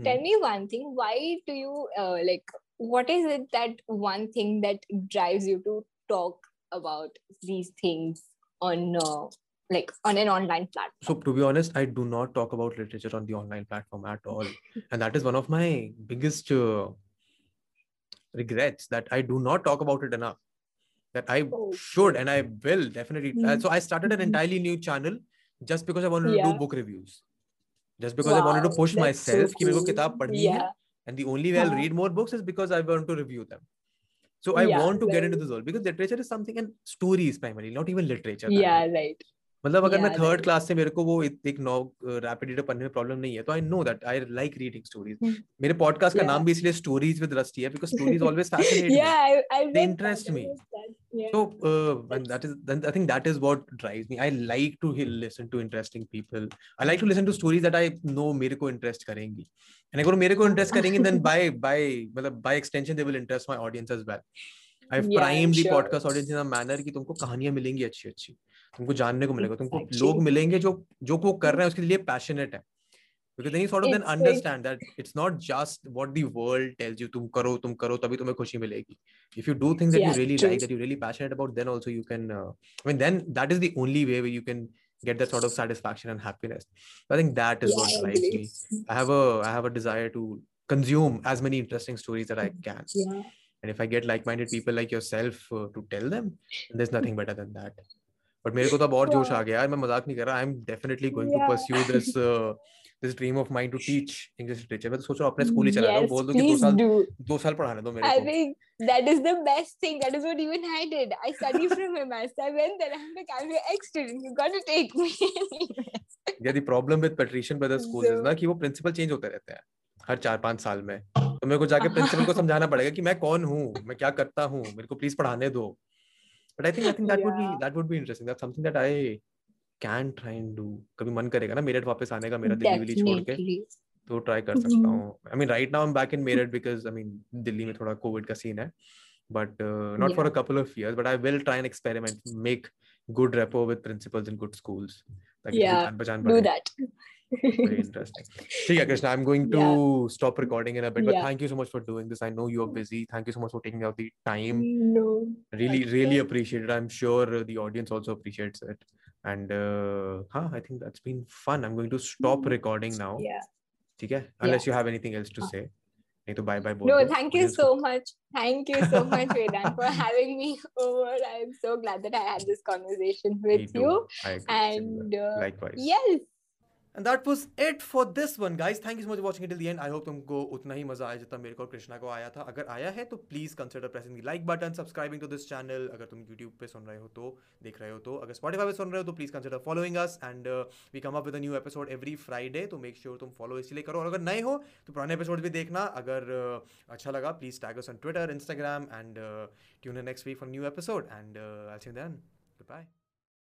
tell 0.03 0.19
me 0.19 0.35
one 0.41 0.67
thing. 0.67 0.91
Why 0.93 1.37
do 1.47 1.53
you 1.53 1.87
uh, 1.97 2.17
like? 2.25 2.43
what 2.81 3.09
is 3.11 3.25
it 3.31 3.43
that 3.53 3.81
one 3.85 4.31
thing 4.31 4.61
that 4.61 4.79
drives 5.07 5.45
you 5.47 5.61
to 5.65 5.85
talk 6.09 6.47
about 6.71 7.09
these 7.43 7.71
things 7.79 8.23
on 8.59 8.95
uh, 8.95 9.25
like 9.69 9.91
on 10.03 10.17
an 10.17 10.27
online 10.27 10.67
platform 10.73 11.03
so 11.09 11.13
to 11.27 11.33
be 11.33 11.43
honest 11.43 11.77
i 11.81 11.85
do 11.85 12.05
not 12.05 12.33
talk 12.33 12.53
about 12.53 12.77
literature 12.79 13.15
on 13.15 13.27
the 13.27 13.35
online 13.35 13.65
platform 13.65 14.05
at 14.05 14.19
all 14.25 14.47
and 14.91 15.01
that 15.01 15.15
is 15.15 15.23
one 15.23 15.35
of 15.35 15.47
my 15.47 15.91
biggest 16.07 16.51
uh, 16.51 16.87
regrets 18.33 18.87
that 18.87 19.07
i 19.11 19.21
do 19.21 19.39
not 19.39 19.63
talk 19.63 19.81
about 19.81 20.03
it 20.03 20.13
enough 20.19 20.37
that 21.13 21.29
i 21.29 21.41
oh. 21.53 21.71
should 21.73 22.15
and 22.15 22.31
i 22.31 22.41
will 22.63 22.85
definitely 22.89 23.33
mm-hmm. 23.33 23.49
uh, 23.49 23.59
so 23.59 23.69
i 23.69 23.77
started 23.77 24.11
an 24.11 24.17
mm-hmm. 24.17 24.29
entirely 24.29 24.59
new 24.59 24.75
channel 24.75 25.17
just 25.65 25.85
because 25.85 26.03
i 26.03 26.07
wanted 26.07 26.35
yeah. 26.35 26.45
to 26.47 26.53
do 26.53 26.57
book 26.57 26.73
reviews 26.73 27.21
just 28.01 28.15
because 28.15 28.33
wow, 28.33 28.41
i 28.41 28.45
wanted 28.45 28.63
to 28.69 28.75
push 28.75 28.95
myself 28.95 29.49
so 29.49 29.53
cool. 29.59 30.35
yeah. 30.43 30.69
and 31.07 31.17
the 31.17 31.25
only 31.25 31.51
way 31.53 31.59
i'll 31.59 31.75
read 31.75 31.93
more 31.93 32.09
books 32.09 32.33
is 32.33 32.41
because 32.41 32.71
i 32.71 32.81
want 32.81 33.07
to 33.07 33.15
review 33.15 33.45
them. 33.45 33.61
So 34.45 34.55
i 34.59 34.63
yeah, 34.63 34.79
want 34.83 34.99
to 35.01 35.05
right. 35.05 35.13
get 35.13 35.23
into 35.25 35.37
this 35.37 35.49
world 35.49 35.65
because 35.65 35.83
literature 35.87 36.19
is 36.21 36.27
something 36.27 36.57
and 36.57 36.71
stories 36.83 37.37
primarily 37.37 37.73
not 37.73 37.89
even 37.89 38.07
literature 38.07 38.49
yeah 38.49 38.85
right 38.87 39.23
मतलब 39.65 39.83
अगर 39.85 40.01
मैं 40.01 40.11
third 40.13 40.41
class 40.41 40.67
से 40.67 40.75
मेरे 40.75 40.89
को 40.89 41.03
वो 41.03 41.23
एक 41.23 41.59
no 41.59 41.95
rapid 42.03 42.49
reader 42.49 42.61
पढ़ने 42.61 42.79
में 42.79 42.91
प्रॉब्लम 42.91 43.19
नहीं 43.19 43.35
है 43.35 43.43
तो 43.43 43.51
I 43.51 43.61
know 43.61 43.83
that 43.83 44.05
I 44.05 44.19
like 44.29 44.57
reading 44.57 44.83
stories 44.83 45.17
मेरे 45.61 45.73
पॉडकास्ट 45.73 46.17
का 46.17 46.23
नाम 46.23 46.45
भी 46.45 46.51
इसलिए 46.51 46.71
स्टोरीज 46.73 47.21
विद 47.21 47.33
रस्टी 47.33 47.61
है 47.61 47.69
because 47.69 47.95
stories 47.95 48.21
always 48.21 48.49
fascinating 48.51 49.73
they 49.73 49.83
interest 49.83 50.31
me 50.31 50.45
so 51.13 51.45
that 52.13 52.45
is 52.45 52.85
I 52.85 52.91
think 52.91 53.07
that 53.07 53.27
is 53.27 53.39
what 53.39 53.65
drives 53.73 54.07
me 54.11 54.17
I 54.17 54.31
like 54.31 54.77
to 54.81 54.93
listen 54.93 55.47
to 55.47 55.59
interesting 55.59 56.05
people 56.05 56.49
I 56.81 56.87
like 56.87 56.99
to 56.99 57.05
listen 57.05 57.25
to 57.25 57.31
stories 57.31 57.61
that 57.61 57.75
I 57.75 57.89
know 58.05 58.33
मेरे 58.33 58.55
को 58.55 58.69
interest 58.69 59.03
करेंगी. 59.03 59.47
And 59.93 60.05
अगर 60.05 60.15
मेरे 60.15 60.35
को 60.35 60.47
interest 60.47 60.73
करेंगे 60.73 60.99
then 60.99 61.19
by 61.19 61.49
by 61.49 62.05
मतलब 62.15 62.41
by 62.41 62.57
extension 62.57 62.95
they 62.95 63.03
will 63.03 63.15
interest 63.15 63.49
my 63.49 63.59
audience 63.59 63.91
as 63.91 64.05
well 64.09 64.19
I 64.91 65.01
prime 65.01 65.51
the 65.51 65.63
podcast 65.63 66.05
audience 66.05 66.29
in 66.29 66.35
a 66.35 66.43
manner 66.43 66.81
कि 66.81 66.91
तुमको 66.91 67.13
कहानियाँ 67.13 67.53
मिलेंगी 67.53 67.83
अच्छी 67.83 68.09
अच्छी 68.09 68.35
तुमको 68.77 68.93
जानने 69.03 69.27
को 69.27 69.33
मिलेगा 69.33 69.55
तुमको 69.55 69.79
लोग 70.01 70.21
मिलेंगे 70.23 70.59
जो 70.59 70.71
जो 71.03 71.17
वो 71.25 71.33
कर 71.45 71.55
रहे 71.55 71.65
हैं 71.65 71.71
उसके 71.71 71.81
लिए 71.81 71.97
पैशनेट 72.11 72.53
है 72.55 72.61
because 73.37 73.53
then 73.53 73.61
you 73.61 73.67
sort 73.67 73.85
of 73.85 73.91
then 73.91 74.03
understand 74.03 74.65
that 74.65 74.79
it's 74.97 75.15
not 75.15 75.39
just 75.39 75.79
what 75.85 76.13
the 76.13 76.23
world 76.25 76.71
tells 76.77 76.99
you 76.99 77.07
tum 77.07 77.29
karo 77.37 77.57
tum 77.57 77.75
karo 77.83 77.97
tabhi 77.97 78.19
tumhe 78.21 78.33
khushi 78.41 78.59
milegi 78.63 78.97
if 79.43 79.47
you 79.47 79.55
do 79.63 79.73
things 79.81 79.93
that 79.93 80.01
yeah, 80.01 80.11
you 80.11 80.21
really 80.21 80.37
true. 80.37 80.49
like 80.49 80.59
that 80.59 80.69
you're 80.69 80.83
really 80.85 80.99
passionate 81.03 81.35
about 81.37 81.55
then 81.55 81.71
also 81.73 81.89
you 81.89 82.03
can 82.11 82.29
uh, 82.31 82.51
i 82.83 82.87
mean 82.89 83.01
then 83.03 83.23
that 83.39 83.51
is 83.55 83.59
the 83.65 83.73
only 83.77 84.05
way 84.11 84.21
where 84.25 84.35
you 84.37 84.45
can 84.49 84.67
get 85.09 85.17
that 85.17 85.33
sort 85.35 85.43
of 85.43 85.51
satisfaction 85.51 86.13
and 86.13 86.21
happiness 86.21 86.67
i 87.09 87.19
think 87.21 87.35
that 87.35 87.63
is 87.63 87.71
yeah, 87.71 87.77
what 87.77 88.01
drives 88.01 88.21
me 88.21 88.83
i 88.89 88.99
have 89.01 89.13
a 89.19 89.21
i 89.45 89.51
have 89.57 89.69
a 89.71 89.73
desire 89.79 90.09
to 90.17 90.25
consume 90.73 91.21
as 91.35 91.41
many 91.47 91.63
interesting 91.65 91.97
stories 92.03 92.27
that 92.33 92.43
i 92.45 92.49
can 92.67 92.83
yeah. 92.95 93.23
and 93.63 93.71
if 93.75 93.81
i 93.85 93.89
get 93.95 94.05
like-minded 94.11 94.53
people 94.57 94.73
like 94.81 94.91
yourself 94.97 95.41
uh, 95.53 95.65
to 95.77 95.87
tell 95.95 96.13
them 96.15 96.31
there's 96.73 96.95
nothing 96.99 97.15
better 97.23 97.33
than 97.41 97.51
that 97.53 97.73
but 98.45 98.55
मेरे 98.55 98.69
को 98.69 98.77
तो 98.77 98.83
अब 98.83 98.93
और 98.93 99.09
जोश 99.09 99.31
आ 99.31 99.41
गया 99.41 99.57
यार 99.57 99.67
मैं 99.67 99.77
मज़ाक 99.77 100.07
नहीं 100.07 100.17
कर 100.17 100.25
रहा 100.27 100.35
I 100.35 100.43
am 100.43 100.53
definitely 100.69 101.09
going 101.19 101.31
to 101.31 101.47
pursue 101.47 101.83
this 101.93 102.13
this 103.03 103.15
dream 103.17 103.37
of 103.37 103.53
mine 103.53 103.71
to 103.71 103.77
teach 103.77 104.11
English 104.39 104.57
literature 104.59 104.89
मैं 104.89 104.99
तो 104.99 105.05
सोच 105.05 105.19
रहा 105.19 105.27
हूँ 105.27 105.33
अपने 105.33 105.45
स्कूल 105.45 105.65
ही 105.67 105.71
चला 105.73 105.91
जाऊँ 105.91 106.07
बोल 106.07 106.25
दो 106.25 106.33
कि 106.33 106.41
दो 106.41 106.57
साल 106.57 106.75
दो 107.29 107.37
साल 107.37 107.53
पढ़ाने 107.61 107.81
दो 107.81 107.91
मेरे 107.91 108.07
को। 108.07 108.13
I 108.13 108.19
think 108.31 108.55
that 108.89 109.07
is 109.09 109.19
the 109.23 109.31
best 109.45 109.75
thing 109.83 109.97
that 110.03 110.15
is 110.17 110.23
what 110.27 110.39
even 110.43 110.63
i 110.75 110.85
did. 110.91 111.11
I 111.25 111.31
studied 111.39 111.73
from 111.73 111.97
him 111.97 112.13
i 112.13 112.21
went 112.53 112.79
there 112.83 112.95
i'm 112.95 113.11
like 113.17 113.33
i'm 113.39 113.51
your 113.55 113.61
ex 113.73 113.91
student 113.91 114.23
you 114.27 114.31
got 114.39 114.55
to 114.55 114.61
take 114.69 114.95
me. 115.01 115.09
Yeah 116.45 116.55
the 116.55 116.63
problem 116.69 117.03
with 117.05 117.15
patrician 117.19 117.59
brothers 117.59 117.85
schools 117.85 118.07
so, 118.07 118.13
is 118.15 118.23
ना 118.23 118.33
कि 118.33 118.47
वो 118.47 118.53
principal 118.63 118.91
change 118.91 119.11
होते 119.11 119.27
रहते 119.27 119.53
हैं 119.53 119.61
हर 120.07 120.17
चार 120.17 120.37
पाँच 120.37 120.61
साल 120.61 120.81
में। 120.81 120.97
तो 121.17 121.47
मेरे 121.47 121.57
को 121.57 121.65
जाके 121.65 121.89
प्रिंसिपल 121.97 122.25
को 122.25 122.33
समझाना 122.33 122.67
पड़ेगा 122.67 122.89
कि 122.89 123.01
मैं 123.01 123.17
कौन 123.19 123.43
हूँ 123.43 123.61
मैं 123.85 123.97
क्या 123.97 124.09
करता 124.21 124.43
हूँ 124.53 124.63
मेरे 124.65 124.87
को 124.87 124.95
प्लीज़ 124.95 125.15
पढ़ाने 125.17 125.49
दो। 125.49 125.65
but 126.60 126.66
i 126.68 126.72
think 126.76 126.86
i 126.88 126.92
think 126.92 127.08
that 127.08 127.20
yeah. 127.20 127.26
would 127.26 127.38
be 127.38 127.48
that 127.64 127.74
would 127.78 127.88
be 127.88 127.98
interesting 128.02 128.28
that's 128.30 128.46
something 128.46 128.68
that 128.68 128.76
i 128.82 128.92
can 129.80 130.12
try 130.20 130.36
and 130.42 130.54
do 130.60 130.68
कभी 130.98 131.10
मन 131.14 131.28
करेगा 131.28 131.54
ना 131.54 131.60
मेरठ 131.60 131.86
वापस 131.86 132.12
आने 132.12 132.30
का 132.30 132.38
मेरा 132.44 132.54
दिल्ली 132.62 132.78
विली 132.78 132.94
छोड़ 133.00 133.20
के 133.30 133.60
तो 134.08 134.18
ट्राई 134.28 134.42
कर 134.42 134.60
सकता 134.60 134.88
हूँ 134.88 135.10
I 135.28 135.38
mean 135.38 135.48
right 135.48 135.72
now 135.72 135.82
I 135.82 135.88
am 135.88 135.94
back 135.94 136.14
in 136.14 136.20
Meerut 136.30 136.50
because 136.50 136.86
I 136.86 136.92
mean 136.92 137.20
Delhi 137.48 137.64
में 137.64 137.74
थोड़ा 137.80 137.94
कोविड 138.06 138.26
का 138.26 138.34
सीन 138.44 138.58
है 138.58 138.70
but 139.30 139.48
uh, 139.60 139.96
not 139.96 140.10
yeah. 140.10 140.16
for 140.16 140.24
a 140.26 140.30
couple 140.30 140.58
of 140.58 140.76
years 140.76 140.94
but 140.94 141.06
i 141.06 141.16
will 141.16 141.40
try 141.40 141.56
and 141.56 141.66
experiment 141.66 142.34
make 142.48 142.68
good 143.12 143.32
repo 143.32 143.66
with 143.66 143.82
principals 143.82 144.28
in 144.28 144.36
good 144.36 144.54
schools 144.54 145.02
like 145.44 145.54
yeah 145.54 145.90
do 146.34 146.40
that 146.40 146.70
very 147.41 147.79
interesting. 147.85 148.25
Yeah 148.69 148.85
krishna 148.85 149.09
i'm 149.09 149.23
going 149.23 149.49
to 149.51 149.57
yeah. 149.57 150.13
stop 150.13 150.37
recording 150.37 150.75
in 150.75 150.85
a 150.85 150.91
bit 150.91 151.05
but 151.05 151.15
yeah. 151.15 151.23
thank 151.23 151.41
you 151.41 151.47
so 151.47 151.55
much 151.55 151.69
for 151.69 151.79
doing 151.79 152.07
this. 152.07 152.21
I 152.21 152.29
know 152.29 152.47
you're 152.47 152.67
busy. 152.67 153.07
Thank 153.11 153.27
you 153.27 153.33
so 153.33 153.39
much 153.39 153.51
for 153.51 153.61
taking 153.61 153.83
out 153.83 153.97
the 153.97 154.11
time. 154.25 154.61
No 154.93 155.27
really 155.51 155.85
really 155.85 156.19
appreciate 156.19 156.63
it. 156.63 156.71
I'm 156.71 156.89
sure 156.89 157.43
the 157.43 157.57
audience 157.57 157.91
also 157.91 158.11
appreciates 158.13 158.61
it. 158.61 158.83
And 159.23 159.51
uh 159.51 160.23
huh, 160.31 160.49
i 160.53 160.59
think 160.59 160.79
that's 160.79 160.99
been 160.99 161.25
fun. 161.27 161.63
I'm 161.63 161.75
going 161.75 161.89
to 161.91 161.99
stop 161.99 162.45
recording 162.45 162.97
now. 162.97 163.17
yeah. 163.19 163.41
Okay? 164.03 164.27
Unless 164.39 164.65
yeah. 164.65 164.71
you 164.71 164.77
have 164.77 164.87
anything 164.87 165.15
else 165.15 165.29
to 165.29 165.47
say. 165.47 165.69
To 166.35 166.43
bye 166.43 166.61
bye 166.61 166.75
no 166.79 167.05
thank 167.07 167.33
you 167.33 167.49
so 167.49 167.75
much. 167.75 168.03
Thank 168.33 168.69
you 168.69 168.85
so 168.85 169.03
much 169.03 169.27
Vedant 169.37 169.75
for 169.75 169.83
having 169.83 170.37
me 170.37 170.57
over. 170.77 171.15
I'm 171.29 171.51
so 171.61 171.75
glad 171.75 172.03
that 172.03 172.13
i 172.15 172.19
had 172.19 172.41
this 172.47 172.61
conversation 172.61 173.41
with 173.43 173.69
you. 173.75 174.07
And 174.47 175.13
uh, 175.13 175.35
likewise. 175.39 175.73
yes 175.75 176.21
and 176.95 177.05
that 177.05 177.27
was 177.27 177.45
it 177.59 177.81
for 177.81 178.05
this 178.13 178.37
one 178.39 178.55
guys 178.57 178.85
thank 178.85 178.99
you 178.99 179.05
so 179.05 179.11
much 179.11 179.19
watching 179.19 179.47
till 179.49 179.57
the 179.57 179.61
end 179.63 179.79
I 179.79 179.89
hope 179.89 180.05
तुमको 180.05 180.41
उतना 180.55 180.73
ही 180.73 180.83
मज़ा 180.83 181.07
आया 181.07 181.15
जितना 181.17 181.39
मेरे 181.39 181.55
को 181.55 181.65
कृष्णा 181.67 181.97
को 181.97 182.07
आया 182.09 182.29
था। 182.29 182.41
अगर 182.43 182.65
आया 182.69 182.89
है 182.91 183.05
तो 183.05 183.17
please 183.29 183.55
consider 183.55 183.87
pressing 183.87 184.19
like 184.25 184.45
button 184.47 184.73
subscribing 184.73 185.21
to 185.21 185.27
this 185.27 185.47
channel 185.49 185.87
अगर 185.93 186.05
तुम 186.05 186.19
यूट्यूब 186.21 186.53
पे 186.59 186.67
सुन 186.67 186.85
रहे 186.87 186.97
हो 186.97 187.07
तो 187.15 187.37
देख 187.63 187.81
रहे 187.81 187.91
हो 187.91 187.99
तो। 187.99 188.15
अगर 188.17 188.33
स्पॉटिफाई 188.33 188.65
पे 188.65 188.73
सुन 188.73 188.91
रहे 188.91 189.01
हो 189.01 189.05
तो 189.05 189.13
please 189.13 189.31
consider 189.31 189.57
following 189.65 189.95
us 189.97 190.19
and 190.23 190.47
we 190.93 190.99
come 190.99 191.17
up 191.17 191.25
with 191.25 191.35
new 191.35 191.55
episode 191.55 191.89
every 191.91 192.15
Friday 192.25 192.65
तो 192.67 192.77
मेक 192.79 192.97
श्योर 192.97 193.17
तुम 193.17 193.29
फॉलो 193.37 193.59
इसलिए 193.59 193.83
करो। 193.83 193.99
और 193.99 194.07
अगर 194.07 194.21
नए 194.21 194.41
हो 194.41 194.57
तो 194.87 194.93
पुराने 194.93 195.13
एपिसोड 195.13 195.41
भी 195.41 195.49
देखना। 195.51 195.85
अगर 196.01 196.31
uh, 196.37 196.91
अच्छा 196.93 197.11
लगा 197.11 197.31
please 197.33 197.61
tag 197.61 197.77
us 197.77 197.89
on 197.89 197.97
Twitter 197.97 198.31
Instagram 198.31 198.87
and 198.93 199.19
tune 199.83 200.03
next 200.05 200.27
week 200.27 200.37
for 200.37 200.49
new 200.49 200.65
episode 200.67 201.07
and 201.11 201.37
I 201.37 201.79
see 201.79 201.91
then 201.91 202.11
goodbye 202.69 202.87